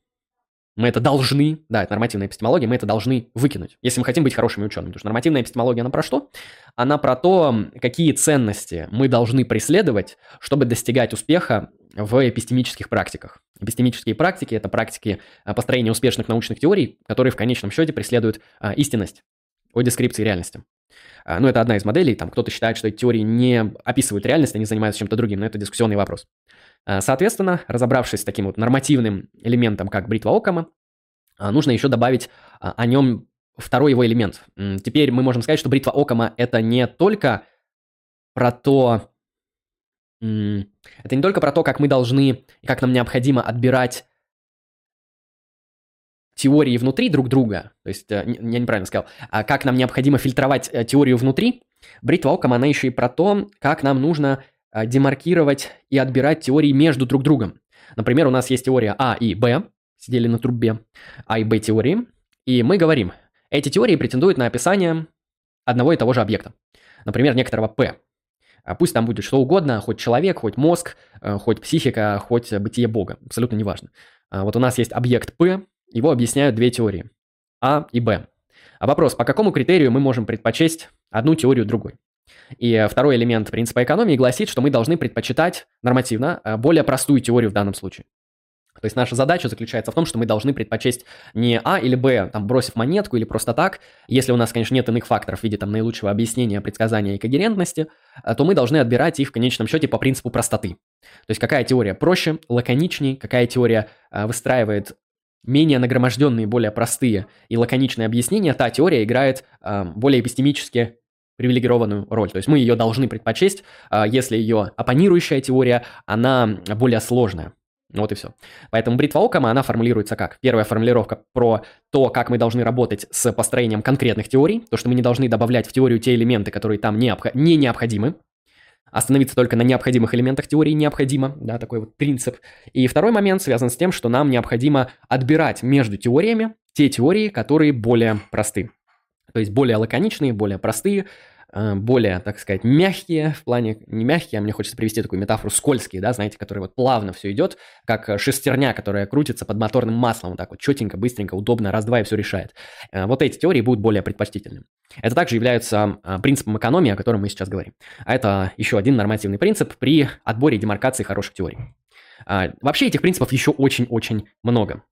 Мы 0.76 0.88
это 0.88 0.98
должны, 0.98 1.60
да, 1.68 1.84
это 1.84 1.92
нормативная 1.92 2.26
эпистемология, 2.26 2.66
мы 2.66 2.74
это 2.74 2.84
должны 2.84 3.30
выкинуть, 3.34 3.78
если 3.80 4.00
мы 4.00 4.04
хотим 4.04 4.24
быть 4.24 4.34
хорошими 4.34 4.64
учеными. 4.64 4.90
Потому 4.90 4.98
что 4.98 5.06
нормативная 5.06 5.42
эпистемология, 5.42 5.82
она 5.82 5.90
про 5.90 6.02
что? 6.02 6.30
Она 6.74 6.98
про 6.98 7.14
то, 7.14 7.66
какие 7.80 8.10
ценности 8.12 8.88
мы 8.90 9.08
должны 9.08 9.44
преследовать, 9.44 10.16
чтобы 10.40 10.64
достигать 10.64 11.12
успеха 11.12 11.70
в 11.94 12.28
эпистемических 12.28 12.88
практиках. 12.88 13.40
Эпистемические 13.60 14.16
практики– 14.16 14.54
это 14.56 14.68
практики 14.68 15.20
а, 15.44 15.54
построения 15.54 15.92
успешных 15.92 16.26
научных 16.26 16.58
теорий, 16.58 16.98
которые 17.06 17.30
в 17.30 17.36
конечном 17.36 17.70
счете 17.70 17.92
преследуют 17.92 18.40
а, 18.58 18.72
истинность 18.72 19.22
о 19.74 19.82
дескрипции 19.82 20.22
реальности. 20.22 20.62
А, 21.24 21.40
ну, 21.40 21.48
это 21.48 21.60
одна 21.60 21.76
из 21.76 21.84
моделей, 21.84 22.14
там 22.14 22.30
кто-то 22.30 22.50
считает, 22.50 22.76
что 22.76 22.88
эти 22.88 22.96
теории 22.96 23.20
не 23.20 23.72
описывают 23.84 24.26
реальность, 24.26 24.54
они 24.54 24.64
занимаются 24.64 24.98
чем-то 25.00 25.16
другим, 25.16 25.40
но 25.40 25.46
это 25.46 25.58
дискуссионный 25.58 25.96
вопрос. 25.96 26.26
А, 26.84 27.00
соответственно, 27.00 27.62
разобравшись 27.66 28.20
с 28.20 28.24
таким 28.24 28.46
вот 28.46 28.56
нормативным 28.56 29.28
элементом, 29.42 29.88
как 29.88 30.08
бритва 30.08 30.36
Окама, 30.36 30.68
а, 31.38 31.50
нужно 31.50 31.70
еще 31.70 31.88
добавить 31.88 32.28
о 32.60 32.86
нем 32.86 33.26
второй 33.56 33.92
его 33.92 34.04
элемент. 34.04 34.42
Теперь 34.56 35.10
мы 35.10 35.22
можем 35.22 35.42
сказать, 35.42 35.60
что 35.60 35.68
бритва 35.68 35.92
Окама 35.92 36.34
это 36.36 36.60
не 36.60 36.86
только 36.86 37.44
про 38.34 38.50
то, 38.50 39.10
это 40.20 41.16
не 41.16 41.22
только 41.22 41.40
про 41.40 41.52
то, 41.52 41.62
как 41.62 41.80
мы 41.80 41.88
должны, 41.88 42.44
как 42.66 42.82
нам 42.82 42.92
необходимо 42.92 43.42
отбирать 43.42 44.06
теории 46.34 46.76
внутри 46.76 47.08
друг 47.08 47.28
друга, 47.28 47.72
то 47.82 47.88
есть, 47.88 48.10
э, 48.10 48.24
я 48.26 48.58
неправильно 48.58 48.86
сказал, 48.86 49.06
а 49.30 49.44
как 49.44 49.64
нам 49.64 49.76
необходимо 49.76 50.18
фильтровать 50.18 50.68
э, 50.72 50.84
теорию 50.84 51.16
внутри, 51.16 51.62
бритва 52.02 52.32
Окама, 52.32 52.56
она 52.56 52.66
еще 52.66 52.88
и 52.88 52.90
про 52.90 53.08
то, 53.08 53.48
как 53.60 53.82
нам 53.82 54.00
нужно 54.00 54.42
а, 54.70 54.86
демаркировать 54.86 55.70
и 55.90 55.98
отбирать 55.98 56.40
теории 56.40 56.72
между 56.72 57.06
друг 57.06 57.22
другом. 57.22 57.60
Например, 57.94 58.26
у 58.26 58.30
нас 58.30 58.50
есть 58.50 58.64
теория 58.64 58.94
А 58.98 59.14
и 59.18 59.34
Б, 59.34 59.64
сидели 59.98 60.26
на 60.26 60.38
трубе, 60.38 60.80
А 61.26 61.38
и 61.38 61.44
Б 61.44 61.60
теории, 61.60 62.06
и 62.44 62.62
мы 62.62 62.76
говорим, 62.76 63.12
эти 63.50 63.68
теории 63.68 63.94
претендуют 63.94 64.36
на 64.36 64.46
описание 64.46 65.06
одного 65.64 65.92
и 65.92 65.96
того 65.96 66.12
же 66.12 66.20
объекта. 66.20 66.54
Например, 67.04 67.36
некоторого 67.36 67.68
П. 67.68 67.96
А 68.64 68.74
пусть 68.74 68.94
там 68.94 69.04
будет 69.04 69.24
что 69.24 69.38
угодно, 69.38 69.80
хоть 69.80 69.98
человек, 69.98 70.40
хоть 70.40 70.56
мозг, 70.56 70.96
э, 71.20 71.38
хоть 71.38 71.60
психика, 71.60 72.18
хоть 72.18 72.52
бытие 72.52 72.88
Бога, 72.88 73.18
абсолютно 73.24 73.56
неважно. 73.56 73.90
А 74.30 74.42
вот 74.42 74.56
у 74.56 74.58
нас 74.58 74.78
есть 74.78 74.92
объект 74.92 75.36
П, 75.36 75.62
его 75.94 76.10
объясняют 76.10 76.54
две 76.54 76.70
теории, 76.70 77.10
А 77.62 77.86
и 77.92 78.00
Б. 78.00 78.26
А 78.78 78.86
вопрос, 78.86 79.14
по 79.14 79.24
какому 79.24 79.52
критерию 79.52 79.90
мы 79.90 80.00
можем 80.00 80.26
предпочесть 80.26 80.90
одну 81.10 81.34
теорию 81.34 81.64
другой? 81.64 81.94
И 82.58 82.86
второй 82.90 83.16
элемент 83.16 83.50
принципа 83.50 83.84
экономии 83.84 84.16
гласит, 84.16 84.48
что 84.48 84.60
мы 84.60 84.70
должны 84.70 84.96
предпочитать 84.96 85.66
нормативно 85.82 86.40
э, 86.44 86.56
более 86.56 86.84
простую 86.84 87.20
теорию 87.20 87.50
в 87.50 87.54
данном 87.54 87.74
случае. 87.74 88.04
То 88.80 88.86
есть 88.86 88.96
наша 88.96 89.14
задача 89.14 89.48
заключается 89.48 89.92
в 89.92 89.94
том, 89.94 90.04
что 90.04 90.18
мы 90.18 90.26
должны 90.26 90.52
предпочесть 90.52 91.06
не 91.32 91.60
А 91.62 91.78
или 91.78 91.94
Б, 91.94 92.28
там, 92.30 92.46
бросив 92.46 92.74
монетку 92.74 93.16
или 93.16 93.24
просто 93.24 93.54
так. 93.54 93.80
Если 94.08 94.32
у 94.32 94.36
нас, 94.36 94.52
конечно, 94.52 94.74
нет 94.74 94.88
иных 94.88 95.06
факторов 95.06 95.40
в 95.40 95.42
виде 95.44 95.56
там, 95.56 95.70
наилучшего 95.70 96.10
объяснения, 96.10 96.60
предсказания 96.60 97.14
и 97.14 97.18
когерентности, 97.18 97.86
э, 98.22 98.34
то 98.34 98.44
мы 98.44 98.54
должны 98.54 98.78
отбирать 98.78 99.20
их 99.20 99.28
в 99.28 99.32
конечном 99.32 99.68
счете 99.68 99.88
по 99.88 99.98
принципу 99.98 100.30
простоты. 100.30 100.76
То 101.00 101.30
есть 101.30 101.40
какая 101.40 101.64
теория 101.64 101.94
проще, 101.94 102.38
лаконичней, 102.48 103.16
какая 103.16 103.46
теория 103.46 103.88
э, 104.10 104.26
выстраивает 104.26 104.96
менее 105.44 105.78
нагроможденные, 105.78 106.46
более 106.46 106.70
простые 106.70 107.26
и 107.48 107.56
лаконичные 107.56 108.06
объяснения, 108.06 108.54
та 108.54 108.70
теория 108.70 109.04
играет 109.04 109.44
э, 109.62 109.84
более 109.94 110.20
эпистемически 110.20 110.96
привилегированную 111.36 112.06
роль. 112.10 112.30
То 112.30 112.36
есть 112.36 112.48
мы 112.48 112.58
ее 112.58 112.76
должны 112.76 113.08
предпочесть, 113.08 113.64
э, 113.90 114.04
если 114.08 114.36
ее 114.36 114.72
оппонирующая 114.76 115.40
теория, 115.40 115.84
она 116.06 116.58
более 116.76 117.00
сложная. 117.00 117.52
Вот 117.92 118.10
и 118.10 118.14
все. 118.14 118.34
Поэтому 118.70 118.96
бритва 118.96 119.24
Окама, 119.24 119.50
она 119.50 119.62
формулируется 119.62 120.16
как? 120.16 120.38
Первая 120.40 120.64
формулировка 120.64 121.22
про 121.32 121.62
то, 121.92 122.08
как 122.08 122.28
мы 122.28 122.38
должны 122.38 122.64
работать 122.64 123.06
с 123.10 123.32
построением 123.32 123.82
конкретных 123.82 124.28
теорий, 124.28 124.64
то, 124.68 124.76
что 124.76 124.88
мы 124.88 124.96
не 124.96 125.02
должны 125.02 125.28
добавлять 125.28 125.68
в 125.68 125.72
теорию 125.72 126.00
те 126.00 126.14
элементы, 126.14 126.50
которые 126.50 126.78
там 126.78 126.98
необх... 126.98 127.32
не 127.34 127.56
необходимы, 127.56 128.16
остановиться 128.94 129.34
только 129.34 129.56
на 129.56 129.62
необходимых 129.62 130.14
элементах 130.14 130.46
теории 130.46 130.70
необходимо, 130.70 131.36
да, 131.40 131.58
такой 131.58 131.80
вот 131.80 131.96
принцип. 131.96 132.36
И 132.72 132.86
второй 132.86 133.10
момент 133.10 133.42
связан 133.42 133.68
с 133.68 133.76
тем, 133.76 133.90
что 133.90 134.08
нам 134.08 134.30
необходимо 134.30 134.88
отбирать 135.08 135.64
между 135.64 135.96
теориями 135.96 136.54
те 136.74 136.88
теории, 136.88 137.28
которые 137.28 137.72
более 137.72 138.20
просты. 138.30 138.70
То 139.32 139.40
есть 139.40 139.50
более 139.50 139.78
лаконичные, 139.78 140.32
более 140.32 140.58
простые, 140.58 141.06
более, 141.54 142.18
так 142.20 142.38
сказать, 142.38 142.64
мягкие, 142.64 143.34
в 143.34 143.44
плане, 143.44 143.78
не 143.86 144.04
мягкие, 144.04 144.38
а 144.38 144.42
мне 144.42 144.52
хочется 144.52 144.76
привести 144.76 145.02
такую 145.02 145.20
метафору, 145.20 145.50
скользкие, 145.50 146.02
да, 146.02 146.12
знаете, 146.12 146.38
которые 146.38 146.62
вот 146.62 146.74
плавно 146.74 147.12
все 147.12 147.30
идет, 147.30 147.56
как 147.84 148.18
шестерня, 148.18 148.72
которая 148.72 149.06
крутится 149.06 149.44
под 149.44 149.58
моторным 149.58 149.94
маслом, 149.94 150.30
вот 150.30 150.38
так 150.38 150.50
вот 150.50 150.60
четенько, 150.60 150.96
быстренько, 150.96 151.34
удобно, 151.34 151.70
раз-два 151.70 152.00
и 152.00 152.04
все 152.04 152.16
решает. 152.16 152.54
Э, 152.92 153.06
вот 153.06 153.22
эти 153.22 153.38
теории 153.38 153.60
будут 153.60 153.80
более 153.80 154.02
предпочтительными. 154.02 154.64
Это 155.00 155.14
также 155.14 155.36
является 155.36 155.98
э, 156.02 156.18
принципом 156.22 156.58
экономии, 156.58 156.90
о 156.90 156.96
котором 156.96 157.20
мы 157.20 157.28
сейчас 157.28 157.48
говорим. 157.48 157.74
А 158.04 158.14
это 158.14 158.52
еще 158.56 158.78
один 158.78 158.96
нормативный 158.96 159.38
принцип 159.38 159.74
при 159.76 160.08
отборе 160.24 160.56
и 160.56 160.60
демаркации 160.60 161.02
хороших 161.02 161.34
теорий. 161.34 161.58
Вообще 162.26 162.86
этих 162.86 163.02
принципов 163.02 163.32
еще 163.32 163.50
очень-очень 163.50 164.26
много. 164.42 164.82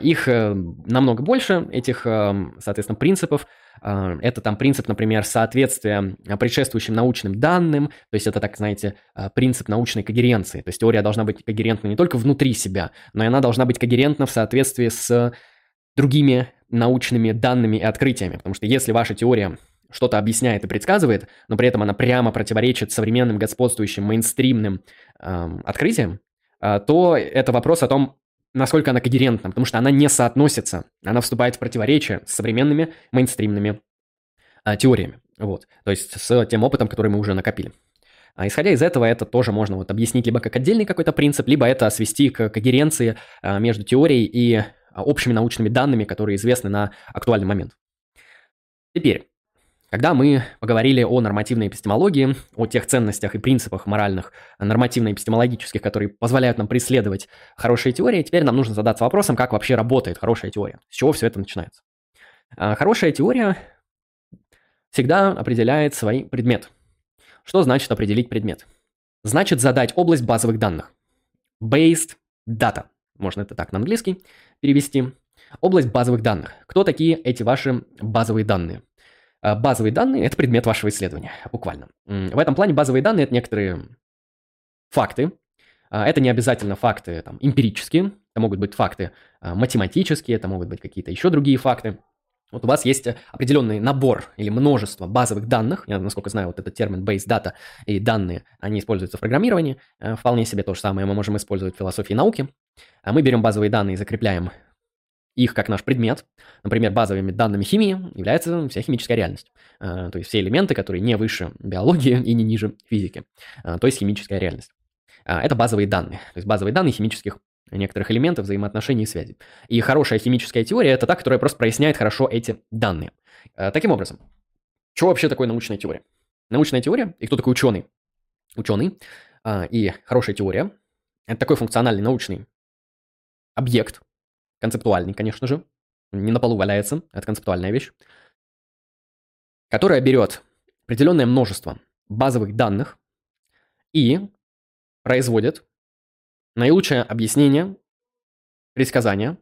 Их 0.00 0.26
намного 0.26 1.22
больше, 1.22 1.68
этих, 1.70 2.02
соответственно, 2.02 2.96
принципов, 2.96 3.46
а, 3.80 4.16
это 4.20 4.40
там 4.40 4.56
принцип, 4.56 4.88
например, 4.88 5.24
соответствия 5.24 6.16
предшествующим 6.38 6.94
научным 6.94 7.38
данным, 7.38 7.88
то 7.88 8.14
есть 8.14 8.26
это, 8.26 8.40
так 8.40 8.56
знаете, 8.56 8.94
а, 9.14 9.30
принцип 9.30 9.68
научной 9.68 10.02
когеренции. 10.02 10.60
То 10.60 10.68
есть 10.68 10.80
теория 10.80 11.02
должна 11.02 11.24
быть 11.24 11.44
когерентна 11.44 11.88
не 11.88 11.96
только 11.96 12.16
внутри 12.16 12.54
себя, 12.54 12.90
но 13.12 13.24
и 13.24 13.26
она 13.26 13.40
должна 13.40 13.64
быть 13.64 13.78
когерентна 13.78 14.26
в 14.26 14.30
соответствии 14.30 14.88
с 14.88 15.32
другими 15.96 16.48
научными 16.70 17.32
данными 17.32 17.78
и 17.78 17.82
открытиями. 17.82 18.36
Потому 18.36 18.54
что 18.54 18.66
если 18.66 18.92
ваша 18.92 19.14
теория 19.14 19.58
что-то 19.90 20.18
объясняет 20.18 20.64
и 20.64 20.66
предсказывает, 20.66 21.28
но 21.48 21.56
при 21.56 21.68
этом 21.68 21.82
она 21.82 21.94
прямо 21.94 22.30
противоречит 22.30 22.92
современным 22.92 23.38
господствующим 23.38 24.04
мейнстримным 24.04 24.82
э, 25.18 25.48
открытиям, 25.64 26.12
э, 26.12 26.18
то 26.60 27.16
это 27.16 27.52
вопрос 27.52 27.82
о 27.82 27.88
том, 27.88 28.16
насколько 28.54 28.90
она 28.90 29.00
когерентна, 29.00 29.50
потому 29.50 29.64
что 29.64 29.78
она 29.78 29.90
не 29.90 30.08
соотносится, 30.08 30.84
она 31.04 31.20
вступает 31.20 31.56
в 31.56 31.58
противоречие 31.58 32.22
с 32.26 32.34
современными 32.34 32.92
мейнстримными 33.12 33.80
а, 34.64 34.76
теориями, 34.76 35.20
вот, 35.38 35.66
то 35.84 35.90
есть 35.90 36.20
с 36.20 36.46
тем 36.46 36.64
опытом, 36.64 36.88
который 36.88 37.10
мы 37.10 37.18
уже 37.18 37.34
накопили. 37.34 37.72
А 38.34 38.46
исходя 38.46 38.70
из 38.70 38.82
этого, 38.82 39.04
это 39.04 39.24
тоже 39.24 39.50
можно 39.50 39.76
вот 39.76 39.90
объяснить 39.90 40.26
либо 40.26 40.38
как 40.38 40.54
отдельный 40.54 40.84
какой-то 40.84 41.12
принцип, 41.12 41.48
либо 41.48 41.66
это 41.66 41.90
свести 41.90 42.30
к 42.30 42.48
когеренции 42.50 43.16
а, 43.42 43.58
между 43.58 43.84
теорией 43.84 44.24
и 44.24 44.64
а, 44.92 45.02
общими 45.02 45.32
научными 45.32 45.68
данными, 45.68 46.04
которые 46.04 46.36
известны 46.36 46.70
на 46.70 46.92
актуальный 47.08 47.46
момент. 47.46 47.72
Теперь, 48.94 49.28
когда 49.90 50.12
мы 50.12 50.42
поговорили 50.60 51.02
о 51.02 51.20
нормативной 51.20 51.68
эпистемологии, 51.68 52.36
о 52.56 52.66
тех 52.66 52.86
ценностях 52.86 53.34
и 53.34 53.38
принципах 53.38 53.86
моральных, 53.86 54.32
нормативно-эпистемологических, 54.58 55.80
которые 55.80 56.10
позволяют 56.10 56.58
нам 56.58 56.68
преследовать 56.68 57.28
хорошие 57.56 57.92
теории, 57.92 58.22
теперь 58.22 58.44
нам 58.44 58.56
нужно 58.56 58.74
задаться 58.74 59.04
вопросом, 59.04 59.34
как 59.34 59.52
вообще 59.52 59.76
работает 59.76 60.18
хорошая 60.18 60.50
теория, 60.50 60.78
с 60.90 60.96
чего 60.96 61.12
все 61.12 61.26
это 61.26 61.38
начинается. 61.38 61.82
А, 62.56 62.74
хорошая 62.74 63.12
теория 63.12 63.56
всегда 64.90 65.30
определяет 65.32 65.94
свой 65.94 66.24
предмет. 66.24 66.70
Что 67.44 67.62
значит 67.62 67.90
определить 67.90 68.28
предмет? 68.28 68.66
Значит 69.24 69.60
задать 69.60 69.92
область 69.96 70.24
базовых 70.24 70.58
данных. 70.58 70.92
Based 71.62 72.16
data. 72.48 72.84
Можно 73.16 73.42
это 73.42 73.54
так 73.54 73.72
на 73.72 73.78
английский 73.78 74.22
перевести. 74.60 75.12
Область 75.60 75.88
базовых 75.88 76.20
данных. 76.20 76.52
Кто 76.66 76.84
такие 76.84 77.16
эти 77.16 77.42
ваши 77.42 77.84
базовые 78.00 78.44
данные? 78.44 78.82
А, 79.40 79.54
базовые 79.54 79.92
данные– 79.92 80.24
это 80.26 80.36
предмет 80.36 80.66
вашего 80.66 80.90
исследования, 80.90 81.32
буквально. 81.52 81.88
В 82.06 82.38
этом 82.38 82.54
плане 82.54 82.72
базовые 82.72 83.02
данные– 83.02 83.24
это 83.24 83.34
некоторые 83.34 83.86
факты. 84.90 85.32
А, 85.90 86.06
это 86.06 86.20
не 86.20 86.28
обязательно 86.28 86.76
факты 86.76 87.22
там, 87.22 87.38
эмпирические, 87.40 88.12
это 88.32 88.40
могут 88.40 88.58
быть 88.58 88.74
факты 88.74 89.12
а, 89.40 89.54
математические, 89.54 90.36
это 90.36 90.48
могут 90.48 90.68
быть 90.68 90.80
какие-то 90.80 91.10
еще 91.10 91.30
другие 91.30 91.56
факты. 91.56 91.98
Вот 92.50 92.64
у 92.64 92.68
вас 92.68 92.86
есть 92.86 93.06
определенный 93.30 93.78
набор 93.78 94.32
или 94.38 94.48
множество 94.48 95.06
базовых 95.06 95.48
данных. 95.48 95.84
Я, 95.86 95.98
насколько 95.98 96.30
знаю, 96.30 96.46
вот 96.46 96.58
этот 96.58 96.74
термин 96.74 97.04
base 97.04 97.28
data 97.28 97.52
и 97.84 98.00
данные, 98.00 98.44
они 98.58 98.80
используются 98.80 99.18
в 99.18 99.20
программировании. 99.20 99.78
Вполне 100.16 100.46
себе 100.46 100.62
то 100.62 100.72
же 100.72 100.80
самое 100.80 101.06
мы 101.06 101.12
можем 101.12 101.36
использовать 101.36 101.74
в 101.74 101.78
философии 101.78 102.14
науки. 102.14 102.48
Мы 103.04 103.20
берем 103.20 103.42
базовые 103.42 103.68
данные 103.68 103.94
и 103.94 103.96
закрепляем 103.98 104.50
их 105.38 105.54
как 105.54 105.68
наш 105.68 105.84
предмет. 105.84 106.26
Например, 106.64 106.90
базовыми 106.90 107.30
данными 107.30 107.62
химии 107.62 108.10
является 108.14 108.68
вся 108.68 108.82
химическая 108.82 109.16
реальность. 109.16 109.52
А, 109.78 110.10
то 110.10 110.18
есть 110.18 110.28
все 110.28 110.40
элементы, 110.40 110.74
которые 110.74 111.00
не 111.00 111.16
выше 111.16 111.52
биологии 111.60 112.20
и 112.22 112.34
не 112.34 112.42
ниже 112.42 112.74
физики. 112.86 113.22
А, 113.62 113.78
то 113.78 113.86
есть 113.86 113.98
химическая 113.98 114.38
реальность. 114.38 114.72
А, 115.24 115.40
это 115.40 115.54
базовые 115.54 115.86
данные. 115.86 116.18
То 116.34 116.38
есть 116.38 116.46
базовые 116.46 116.74
данные 116.74 116.92
химических 116.92 117.38
некоторых 117.70 118.10
элементов, 118.10 118.46
взаимоотношений 118.46 119.04
и 119.04 119.06
связи. 119.06 119.36
И 119.68 119.80
хорошая 119.80 120.18
химическая 120.18 120.64
теория– 120.64 120.90
это 120.92 121.06
та, 121.06 121.14
которая 121.14 121.38
просто 121.38 121.58
проясняет 121.58 121.96
хорошо 121.96 122.28
эти 122.30 122.60
данные. 122.70 123.12
Таким 123.54 123.92
образом, 123.92 124.18
что 124.94 125.06
вообще 125.06 125.28
такое 125.28 125.46
научная 125.46 125.76
теория? 125.76 126.02
Научная 126.50 126.80
теория, 126.80 127.14
и 127.18 127.26
кто 127.26 127.36
такой 127.36 127.52
ученый? 127.52 127.84
Ученый 128.56 128.98
и 129.70 129.92
хорошая 130.06 130.34
теория– 130.34 130.72
это 131.26 131.40
такой 131.40 131.56
функциональный 131.56 132.00
научный 132.00 132.46
объект, 133.54 134.00
концептуальный, 134.60 135.14
конечно 135.14 135.46
же, 135.46 135.64
не 136.12 136.32
на 136.32 136.40
полу 136.40 136.56
валяется, 136.56 137.02
это 137.12 137.26
концептуальная 137.26 137.70
вещь, 137.70 137.92
которая 139.68 140.00
берет 140.00 140.42
определенное 140.84 141.26
множество 141.26 141.78
базовых 142.08 142.56
данных 142.56 142.98
и 143.92 144.20
производит 145.02 145.66
наилучшее 146.54 147.02
объяснение, 147.02 147.76
предсказания 148.72 149.36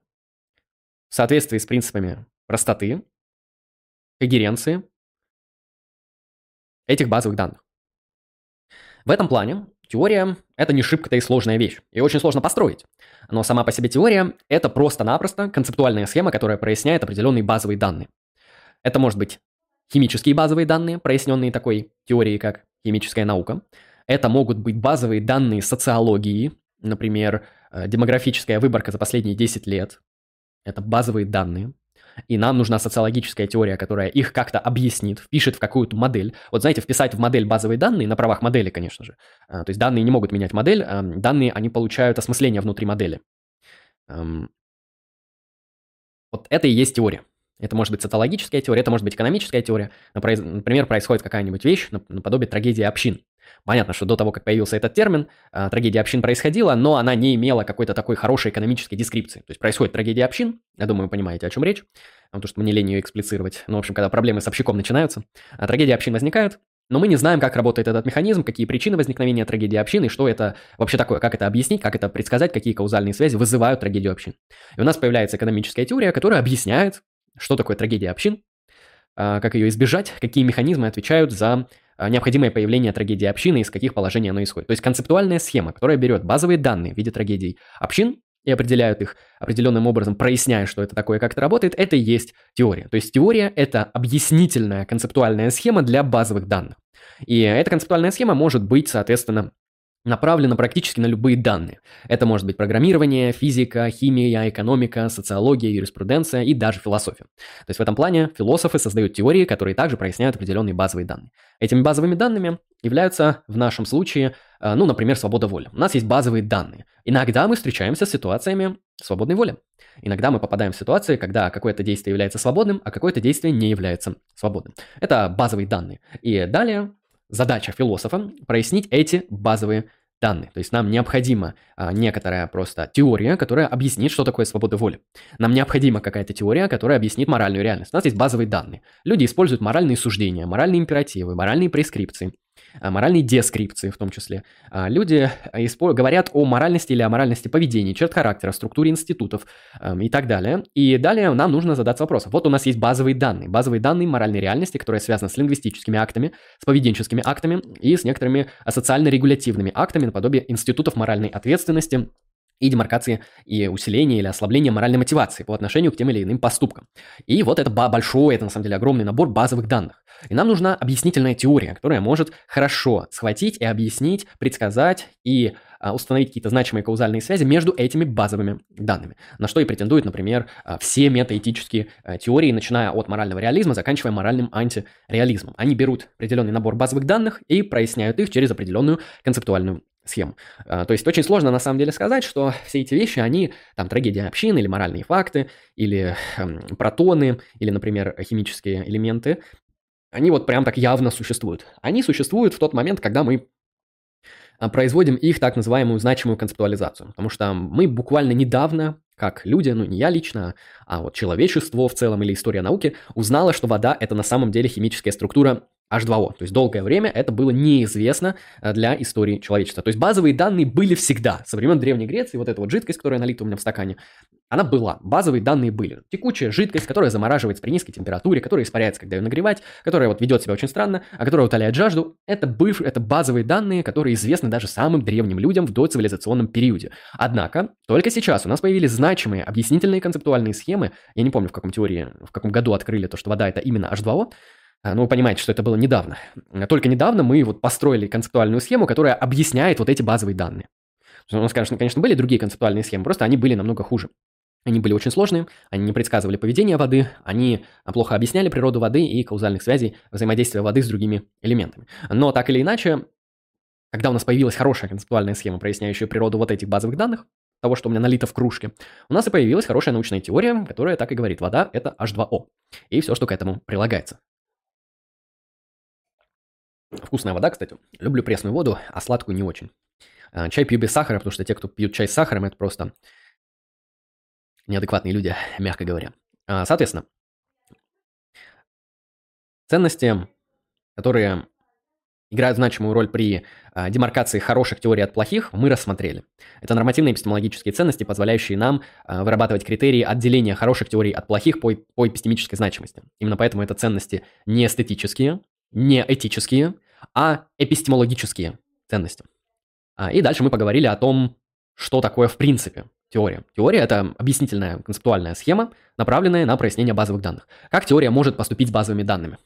в 1.09 1.14
соответствии 1.14 1.59
с 1.59 1.67
принципами 1.67 2.27
простоты, 2.47 3.05
когеренции 4.19 4.83
этих 6.87 7.09
базовых 7.09 7.37
данных. 7.37 7.64
В 9.05 9.11
этом 9.11 9.29
плане 9.29 9.67
Теория– 9.89 10.37
это 10.57 10.72
не 10.72 10.82
шибко-то 10.82 11.16
и 11.16 11.20
сложная 11.20 11.57
вещь, 11.57 11.78
и 11.93 12.01
очень 12.01 12.20
сложно 12.20 12.41
построить. 12.41 12.84
Но 13.30 13.43
сама 13.43 13.64
по 13.64 13.72
себе 13.72 13.89
теория– 13.89 14.32
это 14.49 14.68
просто-напросто 14.68 15.49
концептуальная 15.49 16.07
схема, 16.07 16.30
которая 16.30 16.59
проясняет 16.59 17.05
определенные 17.05 17.43
базовые 17.43 17.78
данные. 17.78 18.09
Это 18.82 18.99
может 18.99 19.18
быть 19.18 19.41
химические 19.93 20.34
базовые 20.34 20.66
данные, 20.66 20.99
проясненные 20.99 21.53
такой 21.53 21.93
теорией, 22.07 22.39
как 22.39 22.64
химическая 22.87 23.24
наука. 23.24 23.62
Это 24.07 24.28
могут 24.28 24.59
быть 24.59 24.76
базовые 24.76 25.20
данные 25.20 25.62
социологии, 25.62 26.53
например, 26.80 27.47
э, 27.70 27.89
демографическая 27.89 28.61
выборка 28.61 28.93
за 28.93 28.99
последние 28.99 29.34
10 29.34 29.66
лет. 29.66 30.01
Это 30.64 30.80
базовые 30.80 31.26
данные 31.26 31.72
и 32.29 32.39
нам 32.39 32.59
нужна 32.59 32.79
социологическая 32.79 33.47
теория, 33.47 33.77
которая 33.77 34.09
их 34.09 34.33
как-то 34.33 34.59
объяснит, 34.59 35.19
впишет 35.19 35.57
в 35.57 35.59
какую-то 35.59 35.97
модель. 35.97 36.35
Вот 36.51 36.62
знаете, 36.62 36.81
вписать 36.81 37.14
в 37.14 37.19
модель 37.19 37.45
базовые 37.45 37.79
данные, 37.79 38.09
на 38.09 38.17
правах 38.17 38.43
модели, 38.43 38.71
конечно 38.71 39.05
же. 39.05 39.17
А, 39.49 39.64
то 39.64 39.71
есть 39.71 39.79
данные 39.79 40.05
не 40.05 40.11
могут 40.11 40.33
менять 40.33 40.53
модель, 40.53 40.83
а 40.83 41.03
данные, 41.03 41.53
они 41.53 41.69
получают 41.69 42.19
осмысление 42.19 42.61
внутри 42.61 42.87
модели. 42.87 43.21
Вот 46.33 46.47
это 46.51 46.67
и 46.67 46.71
есть 46.71 46.97
теория. 46.97 47.23
Это 47.59 47.75
может 47.75 47.91
быть 47.91 48.03
социологическая 48.03 48.61
теория, 48.61 48.83
это 48.83 48.91
может 48.91 49.05
быть 49.05 49.14
экономическая 49.14 49.62
теория. 49.62 49.91
Например, 50.12 50.87
происходит 50.87 51.23
какая-нибудь 51.23 51.64
вещь, 51.64 51.89
наподобие 51.91 52.49
трагедии 52.49 52.83
общин. 52.83 53.23
Понятно, 53.65 53.93
что 53.95 54.07
до 54.07 54.17
того, 54.17 54.33
как 54.33 54.45
появился 54.45 54.77
этот 54.77 54.95
термин, 54.95 55.29
а, 55.53 55.69
трагедия 55.71 56.01
общин 56.01 56.23
происходила, 56.23 56.75
но 56.75 56.97
она 56.97 57.15
не 57.15 57.35
имела 57.35 57.65
какой-то 57.65 57.95
такой 57.95 58.17
хорошей 58.17 58.51
экономической 58.51 58.97
дескрипции. 58.97 59.41
То 59.41 59.51
есть 59.51 59.61
происходит 59.61 59.93
трагедия 59.93 60.25
общин, 60.25 60.61
я 60.77 60.87
думаю, 60.87 61.05
вы 61.05 61.11
понимаете, 61.11 61.47
о 61.47 61.51
чем 61.51 61.65
речь, 61.65 61.85
потому 62.31 62.49
что 62.49 62.61
мне 62.61 62.73
лень 62.73 62.91
ее 62.93 63.01
эксплицировать. 63.01 63.65
Ну, 63.67 63.77
в 63.77 63.79
общем, 63.81 63.95
когда 63.95 64.09
проблемы 64.09 64.41
с 64.41 64.49
общиком 64.49 64.77
начинаются, 64.77 65.23
а 65.53 65.67
трагедия 65.67 65.95
общин 65.95 66.13
возникает, 66.13 66.59
но 66.89 67.01
мы 67.01 67.09
не 67.09 67.17
знаем, 67.17 67.41
как 67.41 67.57
работает 67.57 67.89
этот 67.89 68.07
механизм, 68.07 68.45
какие 68.45 68.65
причины 68.65 68.97
возникновения 68.97 69.45
трагедии 69.45 69.77
общин 69.77 70.05
и 70.05 70.09
что 70.09 70.29
это 70.29 70.55
вообще 70.79 70.97
такое, 70.97 71.19
как 71.19 71.35
это 71.35 71.47
объяснить, 71.47 71.81
как 71.81 71.97
это 71.97 72.09
предсказать, 72.09 72.53
какие 72.53 72.75
каузальные 72.75 73.13
связи 73.13 73.37
вызывают 73.37 73.81
трагедию 73.81 74.13
общин. 74.13 74.35
И 74.77 74.81
у 74.81 74.85
нас 74.85 74.97
появляется 74.97 75.37
экономическая 75.37 75.85
теория, 75.85 76.13
которая 76.13 76.39
объясняет, 76.39 77.03
что 77.37 77.57
такое 77.57 77.77
трагедия 77.77 78.11
общин, 78.11 78.43
как 79.17 79.55
ее 79.55 79.69
избежать, 79.69 80.12
какие 80.21 80.45
механизмы 80.45 80.87
отвечают 80.87 81.33
за 81.33 81.67
а, 81.99 82.11
необходимое 82.11 82.51
появление 82.51 82.93
трагедии 82.93 83.27
общины, 83.27 83.61
из 83.61 83.71
каких 83.71 83.95
положений 83.95 84.31
оно 84.31 84.43
исходит. 84.43 84.69
То 84.69 84.73
есть 84.73 84.83
концептуальная 84.83 85.39
схема, 85.39 85.73
которая 85.73 85.97
берет 85.97 86.25
базовые 86.25 86.59
данные 86.59 86.93
в 86.93 86.97
виде 86.97 87.11
трагедий 87.11 87.59
общин 87.81 88.21
и 88.45 88.51
определяют 88.51 89.01
их 89.01 89.17
определенным 89.41 89.87
образом, 89.87 90.14
проясняя, 90.14 90.67
что 90.67 90.83
это 90.83 90.95
такое, 90.95 91.19
как 91.19 91.33
это 91.33 91.41
работает, 91.41 91.75
это 91.77 91.97
и 91.97 92.01
есть 92.01 92.35
теория. 92.55 92.89
То 92.89 92.97
есть 92.97 93.12
теория– 93.12 93.53
это 93.57 93.85
объяснительная 93.85 94.85
концептуальная 94.85 95.51
схема 95.51 95.83
для 95.83 96.03
базовых 96.03 96.47
данных. 96.47 96.77
И 97.27 97.41
эта 97.41 97.71
концептуальная 97.71 98.11
схема 98.11 98.35
может 98.35 98.62
быть, 98.62 98.89
соответственно, 98.89 99.53
направлена 100.07 100.57
практически 100.57 101.01
на 101.01 101.07
любые 101.07 101.37
данные. 101.37 101.81
Это 102.09 102.25
может 102.27 102.47
быть 102.47 102.57
программирование, 102.57 103.33
физика, 103.33 103.91
химия, 103.91 104.49
экономика, 104.49 105.09
социология, 105.09 105.71
юриспруденция 105.71 106.43
и 106.43 106.55
даже 106.55 106.81
философия. 106.81 107.25
То 107.25 107.69
есть 107.69 107.79
в 107.79 107.83
этом 107.83 107.95
плане 107.95 108.31
философы 108.37 108.79
создают 108.79 109.15
теории, 109.15 109.45
которые 109.45 109.75
также 109.75 109.97
проясняют 109.97 110.37
определенные 110.37 110.75
базовые 110.75 111.07
данные. 111.07 111.31
Этими 111.61 111.83
базовыми 111.83 112.15
данными 112.15 112.59
являются 112.83 113.43
в 113.49 113.57
нашем 113.57 113.85
случае, 113.85 114.35
э, 114.61 114.75
ну, 114.75 114.87
например, 114.87 115.17
свобода 115.17 115.49
воли. 115.49 115.69
У 115.73 115.79
нас 115.79 115.95
есть 115.95 116.07
базовые 116.07 116.43
данные. 116.43 116.87
Иногда 117.05 117.49
мы 117.49 117.57
встречаемся 117.57 118.07
с 118.07 118.11
ситуациями 118.11 118.79
свободной 119.03 119.35
воли. 119.35 119.57
Иногда 120.03 120.31
мы 120.31 120.39
попадаем 120.39 120.73
в 120.73 120.77
ситуации, 120.77 121.17
когда 121.17 121.51
какое-то 121.51 121.83
действие 121.83 122.13
является 122.13 122.39
свободным, 122.39 122.81
а 122.85 122.91
какое-то 122.91 123.21
действие 123.21 123.53
не 123.53 123.71
является 123.71 124.17
свободным. 124.35 124.75
Это 125.01 125.29
базовые 125.29 125.67
данные. 125.67 126.01
И 126.23 126.47
далее 126.47 126.93
задача 127.29 127.73
философа 127.73 128.31
прояснить 128.47 128.89
эти 128.91 129.25
базовые 129.31 129.91
данные. 130.21 130.51
То 130.53 130.59
есть 130.59 130.73
нам 130.73 130.91
необходима 130.91 131.55
а, 131.77 131.93
некоторая 131.93 132.47
просто 132.47 132.91
теория, 132.93 133.37
которая 133.37 133.67
объяснит, 133.67 134.11
что 134.11 134.25
такое 134.25 134.47
свобода 134.47 134.77
воли. 134.77 135.01
Нам 135.39 135.53
необходима 135.53 136.01
какая-то 136.01 136.33
теория, 136.33 136.69
которая 136.69 136.99
объяснит 136.99 137.29
моральную 137.29 137.62
реальность. 137.62 137.93
У 137.93 137.97
нас 137.97 138.05
есть 138.05 138.17
базовые 138.17 138.47
данные. 138.47 138.83
Люди 139.05 139.25
используют 139.25 139.61
моральные 139.61 139.97
суждения, 139.97 140.47
моральные 140.47 140.81
императивы, 140.81 141.35
моральные 141.35 141.71
прескрипции. 141.71 142.33
А, 142.81 142.91
моральные 142.91 143.22
дескрипции 143.22 143.91
в 143.91 143.97
том 143.97 144.11
числе. 144.11 144.43
А, 144.70 144.89
люди 144.89 145.31
говорят 145.53 146.31
о 146.33 146.45
моральности 146.45 146.93
или 146.93 147.03
о 147.03 147.09
моральности 147.09 147.49
поведения, 147.49 147.95
черт 147.95 148.14
характера, 148.14 148.53
структуре 148.53 148.91
институтов 148.91 149.47
и 150.01 150.09
так 150.09 150.27
далее. 150.27 150.64
И 150.74 150.97
далее 150.99 151.33
нам 151.33 151.53
нужно 151.53 151.74
задаться 151.74 152.05
вопросом. 152.05 152.33
Вот 152.33 152.47
у 152.47 152.51
нас 152.51 152.66
есть 152.66 152.79
базовые 152.79 153.14
данные. 153.14 153.49
Базовые 153.49 153.81
данные 153.81 154.09
моральной 154.09 154.41
реальности, 154.41 154.79
которые 154.79 155.01
связаны 155.01 155.29
с 155.29 155.37
лингвистическими 155.37 155.99
актами, 155.99 156.33
с 156.61 156.64
поведенческими 156.64 157.22
актами 157.24 157.62
и 157.81 157.97
с 157.97 158.05
некоторыми 158.05 158.47
социально-регулятивными 158.68 159.72
актами 159.74 160.07
наподобие 160.07 160.51
институтов 160.51 160.97
моральной 160.97 161.29
ответственности, 161.29 162.09
и 162.59 162.69
демаркации 162.69 163.23
и 163.45 163.69
усиления 163.69 164.19
или 164.19 164.27
ослабления 164.27 164.73
моральной 164.73 164.99
мотивации 164.99 165.45
по 165.45 165.55
отношению 165.55 165.93
к 165.93 165.97
тем 165.97 166.11
или 166.11 166.23
иным 166.23 166.39
поступкам. 166.39 166.87
И 167.27 167.43
вот 167.43 167.59
это 167.59 167.71
большой, 167.71 168.35
это 168.35 168.45
на 168.45 168.51
самом 168.51 168.65
деле 168.65 168.77
огромный 168.77 169.05
набор 169.05 169.29
базовых 169.29 169.67
данных. 169.67 170.03
И 170.29 170.35
нам 170.35 170.49
нужна 170.49 170.75
объяснительная 170.75 171.35
теория, 171.35 171.75
которая 171.75 172.01
может 172.01 172.33
хорошо 172.47 173.07
схватить 173.11 173.59
и 173.59 173.65
объяснить, 173.65 174.27
предсказать 174.39 175.09
и 175.25 175.55
а, 175.79 175.95
установить 175.95 176.29
какие-то 176.29 176.49
значимые 176.49 176.83
каузальные 176.83 177.21
связи 177.21 177.45
между 177.45 177.75
этими 177.77 178.05
базовыми 178.05 178.61
данными. 178.71 179.17
На 179.39 179.49
что 179.49 179.61
и 179.61 179.65
претендуют, 179.65 180.05
например, 180.05 180.47
а, 180.65 180.79
все 180.79 181.11
метаэтические 181.11 181.89
а, 182.03 182.19
теории, 182.19 182.53
начиная 182.53 182.91
от 182.91 183.09
морального 183.09 183.39
реализма, 183.39 183.75
заканчивая 183.75 184.13
моральным 184.13 184.49
антиреализмом. 184.53 185.55
Они 185.57 185.75
берут 185.75 186.09
определенный 186.17 186.53
набор 186.53 186.77
базовых 186.77 187.05
данных 187.05 187.43
и 187.49 187.63
проясняют 187.63 188.19
их 188.19 188.31
через 188.31 188.51
определенную 188.51 189.01
концептуальную 189.23 189.83
схему. 190.09 190.37
То 190.65 190.91
есть 190.91 191.07
очень 191.07 191.23
сложно 191.23 191.51
на 191.51 191.59
самом 191.59 191.79
деле 191.79 191.93
сказать, 191.93 192.25
что 192.25 192.53
все 192.65 192.81
эти 192.81 192.95
вещи, 192.95 193.19
они 193.19 193.53
там 193.75 193.89
трагедия 193.89 194.27
общины 194.27 194.59
или 194.59 194.67
моральные 194.67 195.05
факты, 195.05 195.51
или 195.75 196.17
э, 196.37 196.59
протоны, 196.77 197.39
или, 197.59 197.71
например, 197.71 198.15
химические 198.23 198.89
элементы, 198.89 199.39
они 200.11 200.31
вот 200.31 200.47
прям 200.47 200.65
так 200.65 200.77
явно 200.77 201.11
существуют. 201.11 201.67
Они 201.83 202.03
существуют 202.03 202.55
в 202.55 202.59
тот 202.59 202.73
момент, 202.73 203.01
когда 203.01 203.23
мы 203.23 203.49
а, 204.59 204.69
производим 204.69 205.17
их 205.17 205.41
так 205.41 205.57
называемую 205.57 205.99
значимую 205.99 206.37
концептуализацию. 206.37 207.09
Потому 207.09 207.29
что 207.29 207.53
мы 207.53 207.89
буквально 207.89 208.33
недавно, 208.33 209.01
как 209.17 209.45
люди, 209.45 209.71
ну 209.71 209.85
не 209.85 209.99
я 209.99 210.11
лично, 210.11 210.55
а 210.87 211.03
вот 211.03 211.15
человечество 211.15 211.89
в 211.89 211.95
целом 211.95 212.23
или 212.23 212.33
история 212.33 212.63
науки, 212.63 212.97
узнала, 213.15 213.53
что 213.53 213.67
вода 213.67 213.97
это 213.99 214.15
на 214.15 214.23
самом 214.23 214.51
деле 214.51 214.69
химическая 214.69 215.13
структура 215.13 215.69
H2O. 215.93 216.30
То 216.30 216.43
есть 216.43 216.53
долгое 216.53 216.82
время 216.82 217.11
это 217.11 217.32
было 217.32 217.51
неизвестно 217.51 218.37
э, 218.61 218.72
для 218.72 219.01
истории 219.01 219.39
человечества. 219.39 219.82
То 219.82 219.89
есть 219.89 219.99
базовые 219.99 220.34
данные 220.34 220.66
были 220.66 220.95
всегда. 220.95 221.43
Со 221.47 221.57
времен 221.57 221.78
Древней 221.78 222.07
Греции 222.07 222.39
вот 222.39 222.49
эта 222.49 222.61
вот 222.61 222.70
жидкость, 222.70 222.99
которая 222.99 223.20
налита 223.20 223.45
у 223.45 223.47
меня 223.47 223.57
в 223.57 223.61
стакане, 223.61 223.97
она 224.49 224.62
была. 224.64 224.99
Базовые 225.03 225.43
данные 225.43 225.70
были. 225.70 226.03
Текучая 226.11 226.51
жидкость, 226.51 226.87
которая 226.87 227.11
замораживается 227.11 227.62
при 227.62 227.70
низкой 227.70 227.93
температуре, 227.93 228.41
которая 228.41 228.64
испаряется, 228.64 229.01
когда 229.01 229.16
ее 229.16 229.22
нагревать, 229.22 229.62
которая 229.84 230.09
вот 230.09 230.20
ведет 230.20 230.43
себя 230.43 230.53
очень 230.53 230.68
странно, 230.68 231.03
а 231.12 231.24
которая 231.24 231.47
утоляет 231.47 231.74
жажду. 231.74 232.16
Это, 232.26 232.47
быв... 232.47 232.80
это 232.80 233.01
базовые 233.01 233.45
данные, 233.45 233.82
которые 233.82 234.14
известны 234.14 234.49
даже 234.49 234.68
самым 234.68 235.03
древним 235.03 235.39
людям 235.39 235.66
в 235.66 235.72
доцивилизационном 235.72 236.49
периоде. 236.49 236.93
Однако, 237.12 237.70
только 237.89 238.11
сейчас 238.11 238.47
у 238.47 238.49
нас 238.49 238.61
появились 238.61 238.93
значимые 238.93 239.43
объяснительные 239.43 240.01
концептуальные 240.01 240.55
схемы. 240.55 240.93
Я 241.14 241.24
не 241.24 241.30
помню, 241.30 241.49
в 241.49 241.53
каком 241.53 241.70
теории, 241.70 242.09
в 242.22 242.30
каком 242.30 242.53
году 242.53 242.72
открыли 242.72 243.09
то, 243.09 243.16
что 243.16 243.30
вода 243.30 243.49
это 243.49 243.61
именно 243.61 243.87
H2O, 243.93 244.26
а, 244.26 244.30
ну, 244.95 245.03
вы 245.03 245.09
понимаете, 245.09 245.43
что 245.43 245.53
это 245.53 245.62
было 245.62 245.76
недавно. 245.76 246.18
Только 246.68 246.89
недавно 246.89 247.22
мы 247.22 247.43
вот 247.45 247.61
построили 247.61 248.07
концептуальную 248.07 248.61
схему, 248.61 248.87
которая 248.87 249.14
объясняет 249.14 249.78
вот 249.78 249.89
эти 249.89 250.03
базовые 250.03 250.34
данные. 250.34 250.68
У 251.32 251.37
нас, 251.37 251.53
конечно, 251.53 251.76
конечно, 251.76 252.01
были 252.01 252.14
другие 252.14 252.39
концептуальные 252.39 252.84
схемы, 252.84 253.05
просто 253.05 253.24
они 253.24 253.37
были 253.37 253.55
намного 253.55 253.82
хуже. 253.82 254.11
Они 254.64 254.80
были 254.80 254.93
очень 254.93 255.12
сложные, 255.12 255.47
они 255.70 255.84
не 255.84 255.93
предсказывали 255.93 256.37
поведение 256.37 256.76
воды, 256.76 257.09
они 257.24 257.64
плохо 257.84 258.16
объясняли 258.16 258.49
природу 258.49 258.80
воды 258.80 259.05
и 259.05 259.22
каузальных 259.22 259.62
связей 259.62 259.97
взаимодействия 260.11 260.61
воды 260.61 260.82
с 260.82 260.89
другими 260.89 261.22
элементами. 261.41 261.87
Но 262.11 262.32
так 262.32 262.51
или 262.51 262.62
иначе, 262.62 263.07
когда 263.93 264.11
у 264.11 264.12
нас 264.12 264.24
появилась 264.24 264.57
хорошая 264.57 264.89
концептуальная 264.89 265.34
схема, 265.34 265.61
проясняющая 265.61 266.09
природу 266.09 266.39
вот 266.39 266.51
этих 266.51 266.68
базовых 266.68 266.97
данных, 266.97 267.26
того, 267.62 267.76
что 267.76 267.89
у 267.89 267.91
меня 267.91 268.01
налито 268.01 268.26
в 268.26 268.34
кружке, 268.34 268.72
у 269.09 269.14
нас 269.14 269.26
и 269.28 269.30
появилась 269.30 269.66
хорошая 269.66 269.93
научная 269.93 270.20
теория, 270.20 270.64
которая 270.64 270.97
так 270.97 271.12
и 271.12 271.14
говорит, 271.14 271.41
вода– 271.41 271.70
это 271.72 271.95
H2O, 271.99 272.47
и 272.91 273.01
все, 273.01 273.14
что 273.14 273.26
к 273.26 273.32
этому 273.32 273.61
прилагается. 273.66 274.18
Вкусная 277.03 277.35
вода, 277.35 277.51
кстати. 277.51 277.77
Люблю 277.99 278.23
пресную 278.23 278.53
воду, 278.53 278.79
а 278.89 279.01
сладкую 279.01 279.37
не 279.37 279.43
очень. 279.43 279.71
А, 280.33 280.49
чай 280.49 280.65
пью 280.65 280.79
без 280.79 280.93
сахара, 280.93 281.19
потому 281.19 281.33
что 281.33 281.45
те, 281.45 281.55
кто 281.55 281.69
пьют 281.69 281.95
чай 281.95 282.07
с 282.07 282.13
сахаром, 282.13 282.45
это 282.45 282.57
просто 282.57 282.93
неадекватные 284.67 285.13
люди, 285.13 285.35
мягко 285.59 285.85
говоря. 285.85 286.13
А, 286.47 286.65
соответственно, 286.67 287.07
ценности, 289.69 290.29
которые 290.95 291.47
играют 292.31 292.57
значимую 292.57 292.93
роль 292.93 293.09
при 293.09 293.45
а, 293.73 293.89
демаркации 293.89 294.39
хороших 294.39 294.81
теорий 294.81 295.03
от 295.03 295.15
плохих, 295.15 295.53
мы 295.53 295.69
рассмотрели. 295.69 296.25
Это 296.61 296.75
нормативные 296.75 297.15
эпистемологические 297.15 297.73
ценности, 297.73 298.05
позволяющие 298.05 298.59
нам 298.59 298.83
вырабатывать 299.07 299.65
критерии 299.65 300.03
отделения 300.03 300.55
хороших 300.55 300.89
теорий 300.89 301.13
от 301.13 301.27
плохих 301.29 301.61
по, 301.61 301.75
по 301.75 302.07
эпистемической 302.07 302.57
значимости. 302.57 303.03
Именно 303.21 303.37
поэтому 303.37 303.63
это 303.63 303.75
ценности 303.75 304.23
не 304.45 304.67
эстетические, 304.67 305.41
не 305.71 306.05
этические, 306.07 306.75
а 307.15 307.47
эпистемологические 307.59 308.59
ценности. 308.89 309.25
А, 309.97 310.13
и 310.13 310.21
дальше 310.23 310.43
мы 310.43 310.51
поговорили 310.51 310.87
о 310.87 310.97
том, 310.97 311.37
что 311.75 312.01
такое 312.01 312.29
в 312.29 312.37
принципе 312.37 312.87
теория. 313.09 313.45
Теория– 313.55 313.79
это 313.81 314.15
объяснительная 314.19 314.79
концептуальная 314.79 315.35
схема, 315.35 315.73
направленная 315.97 316.47
на 316.47 316.57
прояснение 316.57 316.95
базовых 316.95 317.23
данных. 317.23 317.49
Как 317.71 317.85
теория 317.87 318.11
может 318.11 318.37
поступить 318.37 318.69
с 318.69 318.73
базовыми 318.73 319.03
данными? 319.03 319.39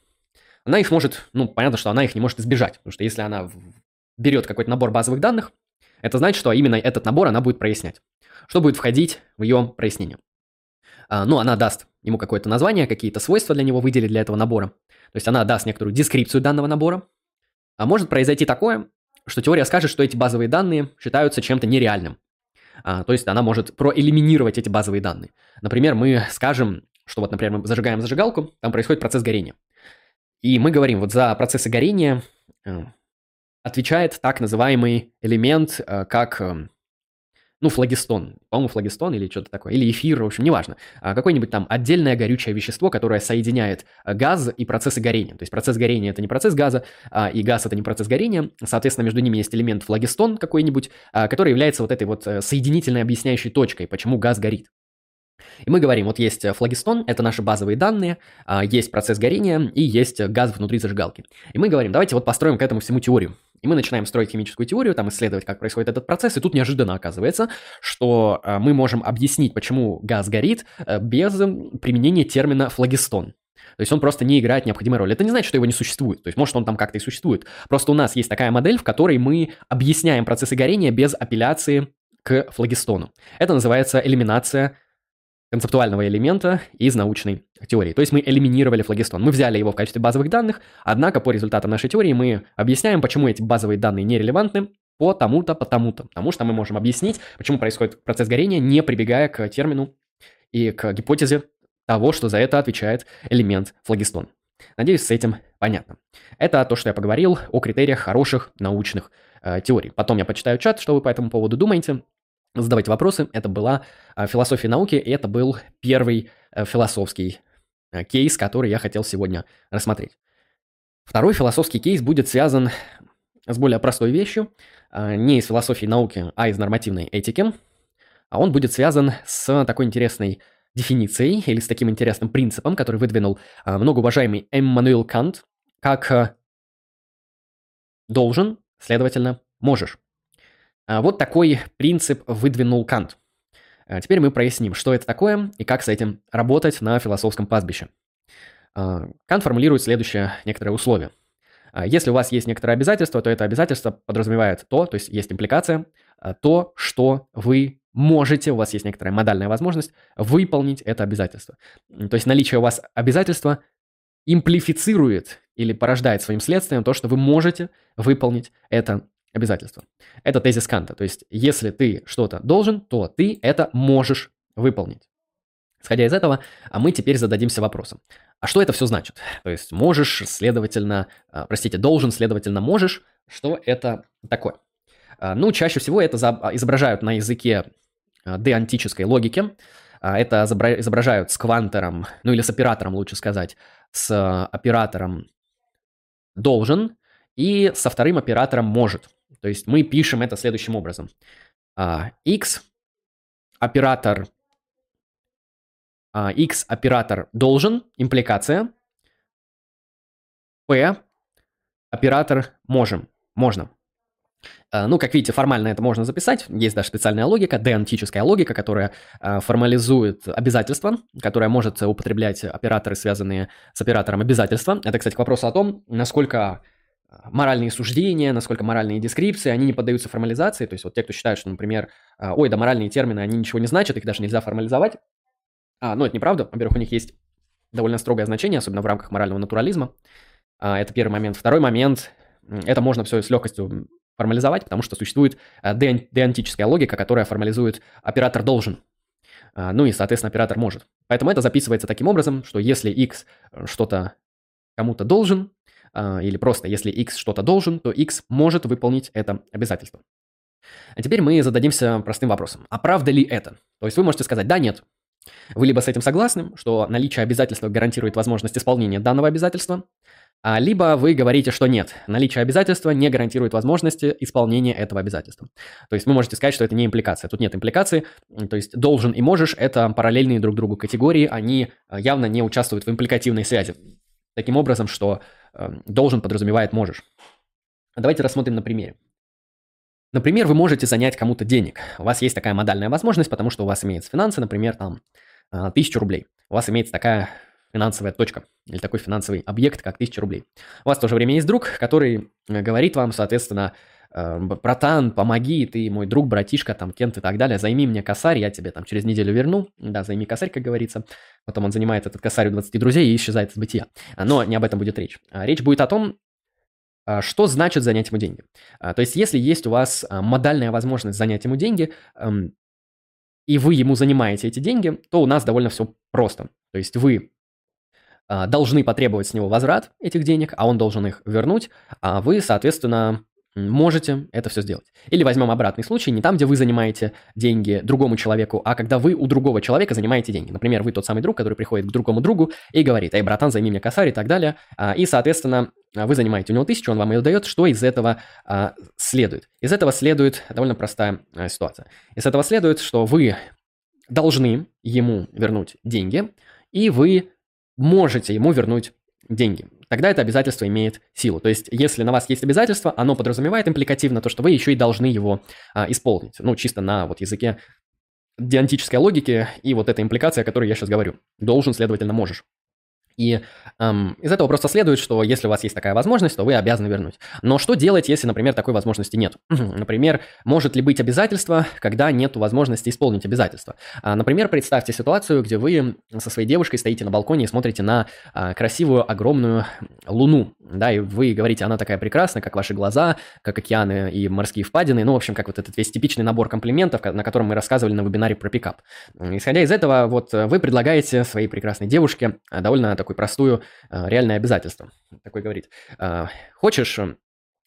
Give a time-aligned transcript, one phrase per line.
[0.63, 3.49] Она их может, ну, понятно, что она их не может избежать, потому что если она
[4.17, 5.51] берет какой-то набор базовых данных,
[6.01, 8.01] это значит, что именно этот набор она будет прояснять.
[8.47, 10.17] Что будет входить в ее прояснение?
[11.09, 14.67] А, ну, она даст ему какое-то название, какие-то свойства для него выделит для этого набора.
[14.67, 17.03] То есть она даст некоторую дескрипцию данного набора.
[17.77, 18.87] А может произойти такое,
[19.25, 22.17] что теория скажет, что эти базовые данные считаются чем-то нереальным.
[22.83, 25.31] А, то есть она может проэлиминировать эти базовые данные.
[25.61, 29.55] Например, мы скажем, что вот, например, мы зажигаем зажигалку, там происходит процесс горения.
[30.41, 32.23] И мы говорим, вот за процессы горения
[32.65, 32.83] э,
[33.63, 36.67] отвечает так называемый элемент, э, как э,
[37.61, 41.67] ну, флагистон, по-моему, флагистон или что-то такое, или эфир, в общем, неважно, а какое-нибудь там
[41.69, 45.35] отдельное горючее вещество, которое соединяет э, газ и процессы горения.
[45.35, 48.49] То есть процесс горения это не процесс газа, а, и газ это не процесс горения,
[48.63, 53.03] соответственно, между ними есть элемент флагистон какой-нибудь, а, который является вот этой вот э, соединительной
[53.03, 54.67] объясняющей точкой, почему газ горит.
[55.65, 58.17] И мы говорим, вот есть э, флагистон, это наши базовые данные,
[58.63, 61.25] есть процесс горения и есть газ внутри зажигалки.
[61.53, 63.35] И мы говорим, давайте вот построим к этому всему теорию.
[63.61, 66.95] И мы начинаем строить химическую теорию, там исследовать, как происходит этот процесс, и тут неожиданно
[66.95, 67.49] оказывается,
[67.79, 71.33] что э, мы можем объяснить, почему газ горит э, без
[71.79, 73.33] применения термина флагистон.
[73.77, 75.13] То есть он просто не играет необходимой роли.
[75.13, 76.23] Это не значит, что его не существует.
[76.23, 77.45] То есть может он там как-то и существует.
[77.69, 81.87] Просто у нас есть такая модель, в которой мы объясняем процессы горения без апелляции
[82.23, 83.11] к флагистону.
[83.39, 84.77] Это называется элиминация
[85.51, 87.93] концептуального элемента из научной теории.
[87.93, 89.21] То есть мы элиминировали флагистон.
[89.21, 93.27] Мы взяли его в качестве базовых данных, однако по результатам нашей теории мы объясняем, почему
[93.27, 96.03] эти базовые данные нерелевантны по тому-то, по тому-то.
[96.05, 99.93] Потому что мы можем объяснить, почему происходит процесс горения, не прибегая к термину
[100.51, 101.43] и к гипотезе
[101.85, 104.29] того, что за это отвечает элемент флагистон.
[104.77, 105.97] Надеюсь, с этим понятно.
[106.37, 109.91] Это то, что я поговорил о критериях хороших научных э, теорий.
[109.91, 112.03] Потом я почитаю чат, что вы по этому поводу думаете.
[112.55, 113.29] Задавайте вопросы.
[113.33, 113.85] Это была
[114.15, 117.39] э, философия науки, и это был первый э, философский
[117.91, 120.17] э, кейс, который я хотел сегодня рассмотреть.
[121.05, 122.69] Второй философский кейс будет связан
[123.47, 124.53] с более простой вещью,
[124.91, 127.53] э, не из философии науки, а из нормативной этики.
[128.29, 130.41] А он будет связан с такой интересной
[130.75, 135.43] дефиницией или с таким интересным принципом, который выдвинул а, многоуважаемый Эммануил Кант,
[135.81, 136.35] как а,
[138.07, 139.97] должен, следовательно, можешь.
[140.91, 143.17] А, вот такой принцип выдвинул Кант.
[144.01, 147.87] Теперь мы проясним, что это такое и как с этим работать на философском пастбище.
[148.73, 151.11] Кант формулирует следующее некоторое условие.
[151.85, 155.85] Если у вас есть некоторое обязательство, то это обязательство подразумевает то, то есть есть импликация,
[156.41, 161.55] то, что вы можете, у вас есть некоторая модальная возможность выполнить это обязательство.
[161.89, 163.59] То есть наличие у вас обязательства
[164.25, 169.83] имплифицирует или порождает своим следствием то, что вы можете выполнить это обязательство.
[170.23, 170.93] Это тезис Канта.
[170.93, 175.07] То есть если ты что-то должен, то ты это можешь выполнить.
[175.81, 178.01] Исходя из этого, а мы теперь зададимся вопросом.
[178.39, 179.17] А что это все значит?
[179.43, 183.01] То есть можешь, следовательно, а, простите, должен, следовательно, можешь.
[183.27, 184.55] Что это такое?
[185.17, 186.17] А, ну, чаще всего это
[186.53, 187.65] изображают на языке
[188.25, 189.55] деантической логики.
[190.01, 193.57] А, это изображают с квантером, ну или с оператором, лучше сказать,
[193.91, 195.27] с оператором
[196.35, 196.97] должен
[197.35, 199.09] и со вторым оператором может.
[199.41, 201.09] То есть мы пишем это следующим образом.
[202.25, 202.63] x
[203.59, 204.27] а, оператор
[206.35, 208.71] x а, оператор должен, импликация,
[210.67, 210.95] p
[211.89, 213.69] оператор можем, можно.
[214.71, 216.45] Э, ну, как видите, формально это можно записать.
[216.49, 223.81] Есть даже специальная логика, деонтическая логика, которая формализует обязательства, которая может употреблять операторы, связанные с
[223.81, 224.79] оператором обязательства.
[224.83, 226.61] Это, кстати, к вопросу о том, насколько
[227.25, 230.65] моральные суждения, насколько моральные дескрипции, они не поддаются формализации.
[230.65, 231.89] То есть вот те, кто считают, что, например,
[232.19, 234.97] ой, да моральные термины, они ничего не значат, их даже нельзя формализовать.
[235.81, 236.47] А, ну, это неправда.
[236.51, 237.13] Во-первых, у них есть
[237.71, 239.93] довольно строгое значение, особенно в рамках морального натурализма.
[240.59, 241.37] Это первый момент.
[241.37, 242.11] Второй момент,
[242.47, 243.87] это можно все с легкостью
[244.21, 248.83] формализовать, потому что существует э, деонтическая логика, которая формализует оператор должен.
[249.55, 250.85] А, ну и, соответственно, оператор может.
[251.07, 254.13] Поэтому это записывается таким образом, что если x э, что-то
[254.77, 255.60] кому-то должен, а,
[255.95, 260.01] или просто если x что-то должен, то x может выполнить это обязательство.
[260.95, 262.65] А теперь мы зададимся простым вопросом.
[262.69, 263.57] А правда ли это?
[263.79, 264.83] То есть вы можете сказать «да», «нет».
[265.53, 269.83] Вы либо с этим согласны, что наличие обязательства гарантирует возможность исполнения данного обязательства,
[270.43, 275.47] а, либо вы говорите, что нет, наличие обязательства не гарантирует возможности исполнения этого обязательства.
[275.89, 277.29] То есть вы можете сказать, что это не импликация.
[277.29, 278.05] Тут нет импликации,
[278.49, 282.87] то есть должен и можешь– это параллельные друг другу категории, они а, явно не участвуют
[282.87, 283.75] в импликативной связи.
[284.35, 285.21] Таким образом, что
[285.85, 287.03] должен подразумевает можешь.
[287.95, 288.95] Давайте рассмотрим на примере.
[290.13, 291.79] Например, вы можете занять кому-то денег.
[291.97, 295.01] У вас есть такая модальная возможность, потому что у вас имеется финансы, например, там,
[295.51, 296.27] а, тысячу рублей.
[296.49, 297.29] У вас имеется такая
[297.73, 300.43] финансовая точка или такой финансовый объект, как 1000 рублей.
[300.83, 305.11] У вас в то же время есть друг, который э, говорит вам, соответственно, э, братан,
[305.11, 308.71] помоги, ты мой друг, братишка, там, Кент и так далее, займи мне косарь, я тебе
[308.71, 309.69] там через неделю верну.
[309.77, 311.05] Да, займи косарь, как говорится.
[311.45, 313.87] Потом он занимает этот косарь у 20 друзей и исчезает из бытия.
[314.17, 315.19] Но не об этом будет речь.
[315.31, 316.17] А речь будет о том,
[317.05, 318.43] а, что значит занять ему деньги.
[318.79, 322.53] А, то есть, если есть у вас модальная возможность занять ему деньги, эм,
[323.47, 326.49] и вы ему занимаете эти деньги, то у нас довольно все просто.
[326.71, 327.31] То есть вы
[328.27, 331.69] а, должны потребовать с него возврат этих денег, а он должен их вернуть,
[332.01, 333.25] а вы, соответственно,
[333.55, 334.85] можете это все сделать.
[335.09, 339.13] Или возьмем обратный случай, не там, где вы занимаете деньги другому человеку, а когда вы
[339.13, 340.51] у другого человека занимаете деньги.
[340.51, 343.69] Например, вы тот самый друг, который приходит к другому другу и говорит, эй, братан, займи
[343.69, 344.55] мне косарь и так далее.
[344.77, 347.45] А, и, соответственно, вы занимаете у него тысячу, он вам ее дает.
[347.45, 348.21] Что из этого
[348.95, 349.49] следует?
[349.59, 351.87] Из этого следует довольно простая ситуация.
[352.15, 353.35] Из этого следует, что вы
[354.07, 356.29] должны ему вернуть деньги,
[356.71, 357.31] и вы
[357.77, 358.93] можете ему вернуть
[359.27, 359.65] деньги.
[359.91, 361.41] Тогда это обязательство имеет силу.
[361.41, 364.77] То есть, если на вас есть обязательство, оно подразумевает импликативно то, что вы еще и
[364.77, 365.41] должны его
[365.73, 366.35] а, исполнить.
[366.39, 367.57] Ну, чисто на вот языке
[368.39, 371.15] диантической логики и вот эта импликация, о которой я сейчас говорю.
[371.39, 372.45] Должен, следовательно, можешь.
[373.17, 373.41] И
[373.79, 376.87] эм, из этого просто следует, что если у вас есть такая возможность, то вы обязаны
[376.87, 377.19] вернуть.
[377.41, 379.37] Но что делать, если, например, такой возможности нет?
[379.49, 383.75] например, может ли быть обязательство, когда нет возможности исполнить обязательство?
[384.01, 388.07] А, например, представьте ситуацию, где вы со своей девушкой стоите на балконе и смотрите на
[388.33, 389.65] а, красивую огромную
[390.07, 394.63] луну, да, и вы говорите, она такая прекрасная, как ваши глаза, как океаны и морские
[394.63, 397.93] впадины, ну, в общем, как вот этот весь типичный набор комплиментов, на котором мы рассказывали
[397.93, 398.81] на вебинаре про пикап.
[399.19, 404.89] Исходя из этого, вот вы предлагаете своей прекрасной девушке довольно такую простую э, реальное обязательство.
[405.23, 406.99] Такой говорит, «Э, хочешь,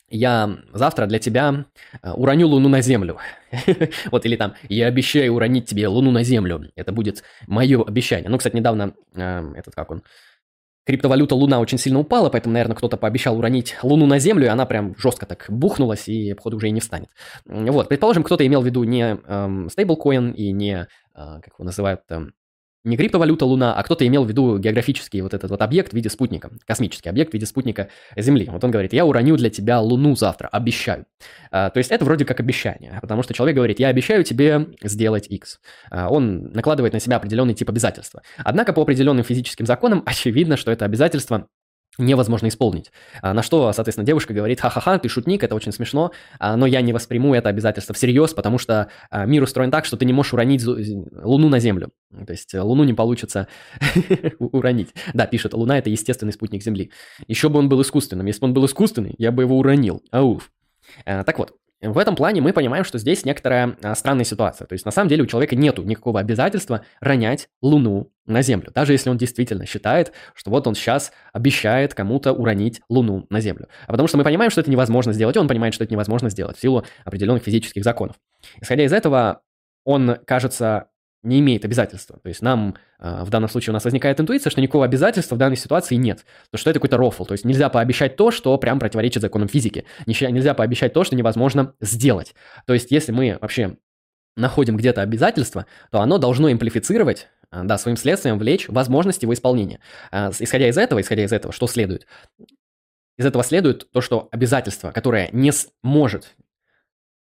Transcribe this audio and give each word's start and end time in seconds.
я 0.08 0.58
завтра 0.72 1.06
для 1.06 1.18
тебя 1.18 1.66
э, 2.02 2.10
уроню 2.12 2.48
Луну 2.48 2.68
на 2.68 2.80
Землю. 2.80 3.18
вот, 4.10 4.26
или 4.26 4.36
там, 4.36 4.54
я 4.68 4.86
обещаю 4.86 5.34
уронить 5.34 5.66
тебе 5.66 5.88
Луну 5.88 6.10
на 6.10 6.22
Землю. 6.22 6.70
Это 6.76 6.92
будет 6.92 7.22
мое 7.46 7.82
обещание. 7.82 8.30
Ну, 8.30 8.38
кстати, 8.38 8.56
недавно, 8.56 8.94
этот 9.14 9.74
как 9.74 9.90
он, 9.90 10.02
криптовалюта 10.86 11.34
Луна 11.34 11.60
очень 11.60 11.78
сильно 11.78 11.98
упала, 11.98 12.28
поэтому, 12.28 12.52
наверное, 12.52 12.76
кто-то 12.76 12.96
пообещал 12.96 13.38
уронить 13.38 13.76
Луну 13.82 14.06
на 14.06 14.18
Землю, 14.18 14.44
и 14.44 14.48
она 14.48 14.66
прям 14.66 14.94
жестко 14.98 15.26
так 15.26 15.46
бухнулась, 15.48 16.08
и, 16.08 16.34
походу, 16.34 16.58
уже 16.58 16.68
и 16.68 16.72
не 16.72 16.80
встанет. 16.80 17.08
Вот, 17.46 17.88
предположим, 17.88 18.22
кто-то 18.22 18.46
имел 18.46 18.60
в 18.60 18.66
виду 18.66 18.84
не 18.84 19.18
эм, 19.26 19.70
стейблкоин 19.70 20.32
и 20.32 20.52
не, 20.52 20.82
э, 20.82 20.86
как 21.14 21.54
его 21.58 21.64
называют, 21.64 22.02
эм, 22.10 22.34
не 22.84 22.96
криптовалюта 22.96 23.46
Луна, 23.46 23.74
а 23.74 23.82
кто-то 23.82 24.06
имел 24.06 24.24
в 24.24 24.28
виду 24.28 24.58
географический 24.58 25.22
вот 25.22 25.32
этот 25.32 25.50
вот 25.50 25.62
объект 25.62 25.92
в 25.92 25.94
виде 25.94 26.10
спутника, 26.10 26.50
космический 26.66 27.08
объект 27.08 27.30
в 27.30 27.34
виде 27.34 27.46
спутника 27.46 27.88
Земли. 28.16 28.46
Вот 28.50 28.62
он 28.62 28.70
говорит, 28.70 28.92
я 28.92 29.06
уроню 29.06 29.36
для 29.36 29.50
тебя 29.50 29.80
Луну 29.80 30.14
завтра, 30.16 30.48
обещаю. 30.48 31.06
А, 31.50 31.70
то 31.70 31.78
есть 31.78 31.90
это 31.90 32.04
вроде 32.04 32.24
как 32.24 32.40
обещание, 32.40 32.98
потому 33.00 33.22
что 33.22 33.32
человек 33.32 33.56
говорит, 33.56 33.80
я 33.80 33.88
обещаю 33.88 34.22
тебе 34.22 34.68
сделать 34.82 35.26
X. 35.28 35.60
А, 35.90 36.10
он 36.10 36.52
накладывает 36.52 36.92
на 36.92 37.00
себя 37.00 37.16
определенный 37.16 37.54
тип 37.54 37.70
обязательства. 37.70 38.22
Однако 38.36 38.72
по 38.72 38.82
определенным 38.82 39.24
физическим 39.24 39.64
законам 39.64 40.02
очевидно, 40.06 40.56
что 40.56 40.70
это 40.70 40.84
обязательство 40.84 41.48
невозможно 41.98 42.48
исполнить. 42.48 42.90
А, 43.22 43.34
на 43.34 43.42
что, 43.42 43.72
соответственно, 43.72 44.06
девушка 44.06 44.34
говорит, 44.34 44.60
ха-ха-ха, 44.60 44.98
ты 44.98 45.08
шутник, 45.08 45.42
это 45.42 45.54
очень 45.54 45.72
смешно, 45.72 46.12
а, 46.38 46.56
но 46.56 46.66
я 46.66 46.80
не 46.80 46.92
восприму 46.92 47.34
это 47.34 47.48
обязательство 47.48 47.94
всерьез, 47.94 48.34
потому 48.34 48.58
что 48.58 48.88
а, 49.10 49.26
мир 49.26 49.42
устроен 49.42 49.70
так, 49.70 49.84
что 49.84 49.96
ты 49.96 50.04
не 50.04 50.12
можешь 50.12 50.32
уронить 50.32 50.64
Луну 50.64 51.48
на 51.48 51.58
Землю. 51.58 51.90
То 52.26 52.32
есть 52.32 52.54
э, 52.54 52.60
Луну 52.60 52.84
не 52.84 52.94
получится 52.94 53.48
уронить. 54.38 54.94
Да, 55.14 55.26
пишет, 55.26 55.54
Луна– 55.54 55.78
это 55.80 55.90
естественный 55.90 56.32
спутник 56.32 56.62
Земли. 56.62 56.90
Еще 57.26 57.48
бы 57.48 57.58
он 57.58 57.68
был 57.68 57.82
искусственным. 57.82 58.26
Если 58.26 58.40
бы 58.40 58.46
он 58.46 58.54
был 58.54 58.64
искусственный, 58.66 59.14
я 59.18 59.32
бы 59.32 59.42
его 59.42 59.58
уронил. 59.58 60.02
Ауф. 60.12 60.50
Так 61.04 61.38
вот, 61.38 61.54
в 61.84 61.98
этом 61.98 62.16
плане 62.16 62.40
мы 62.40 62.52
понимаем, 62.52 62.84
что 62.84 62.98
здесь 62.98 63.24
некоторая 63.24 63.76
а, 63.82 63.94
странная 63.94 64.24
ситуация. 64.24 64.66
То 64.66 64.72
есть 64.72 64.84
на 64.84 64.90
самом 64.90 65.08
деле 65.08 65.22
у 65.22 65.26
человека 65.26 65.54
нет 65.56 65.78
никакого 65.78 66.20
обязательства 66.20 66.84
ронять 67.00 67.48
Луну 67.62 68.10
на 68.26 68.42
Землю, 68.42 68.70
даже 68.74 68.92
если 68.92 69.10
он 69.10 69.18
действительно 69.18 69.66
считает, 69.66 70.12
что 70.34 70.50
вот 70.50 70.66
он 70.66 70.74
сейчас 70.74 71.12
обещает 71.32 71.94
кому-то 71.94 72.32
уронить 72.32 72.80
Луну 72.88 73.26
на 73.28 73.40
Землю. 73.40 73.68
А 73.86 73.90
потому 73.90 74.08
что 74.08 74.16
мы 74.16 74.24
понимаем, 74.24 74.50
что 74.50 74.60
это 74.60 74.70
невозможно 74.70 75.12
сделать, 75.12 75.36
и 75.36 75.38
он 75.38 75.48
понимает, 75.48 75.74
что 75.74 75.84
это 75.84 75.92
невозможно 75.92 76.30
сделать 76.30 76.56
в 76.56 76.60
силу 76.60 76.84
определенных 77.04 77.42
физических 77.42 77.84
законов. 77.84 78.16
Исходя 78.60 78.84
из 78.84 78.92
этого, 78.92 79.42
он, 79.84 80.16
кажется, 80.26 80.88
не 81.24 81.40
имеет 81.40 81.64
обязательства. 81.64 82.18
То 82.22 82.28
есть 82.28 82.42
нам, 82.42 82.76
а, 82.98 83.24
в 83.24 83.30
данном 83.30 83.48
случае 83.48 83.72
у 83.72 83.74
нас 83.74 83.84
возникает 83.84 84.20
интуиция, 84.20 84.50
что 84.50 84.60
никакого 84.60 84.84
обязательства 84.84 85.34
в 85.34 85.38
данной 85.38 85.56
ситуации 85.56 85.96
нет. 85.96 86.24
То 86.50 86.58
что 86.58 86.70
это 86.70 86.78
какой-то 86.78 86.96
рофл. 86.96 87.24
То 87.24 87.32
есть 87.32 87.44
нельзя 87.44 87.68
пообещать 87.68 88.16
то, 88.16 88.30
что 88.30 88.56
прям 88.58 88.78
противоречит 88.78 89.22
законам 89.22 89.48
физики. 89.48 89.84
Нельзя 90.06 90.54
пообещать 90.54 90.92
то, 90.92 91.02
что 91.02 91.16
невозможно 91.16 91.74
сделать. 91.80 92.34
То 92.66 92.74
есть 92.74 92.90
если 92.90 93.12
мы 93.12 93.38
вообще 93.40 93.76
находим 94.36 94.76
где-то 94.76 95.02
обязательство, 95.02 95.66
то 95.90 96.00
оно 96.00 96.18
должно 96.18 96.50
имплифицировать, 96.50 97.28
а, 97.50 97.64
да, 97.64 97.78
своим 97.78 97.96
следствием 97.96 98.38
влечь 98.38 98.68
возможность 98.68 99.22
его 99.22 99.32
исполнения. 99.32 99.80
А, 100.10 100.30
исходя 100.38 100.68
из 100.68 100.76
этого, 100.76 101.00
исходя 101.00 101.24
из 101.24 101.32
этого, 101.32 101.52
что 101.52 101.66
следует? 101.66 102.06
Из 103.16 103.24
этого 103.24 103.44
следует 103.44 103.90
то, 103.92 104.00
что 104.00 104.28
обязательство, 104.32 104.90
которое 104.90 105.28
не 105.32 105.52
сможет 105.52 106.34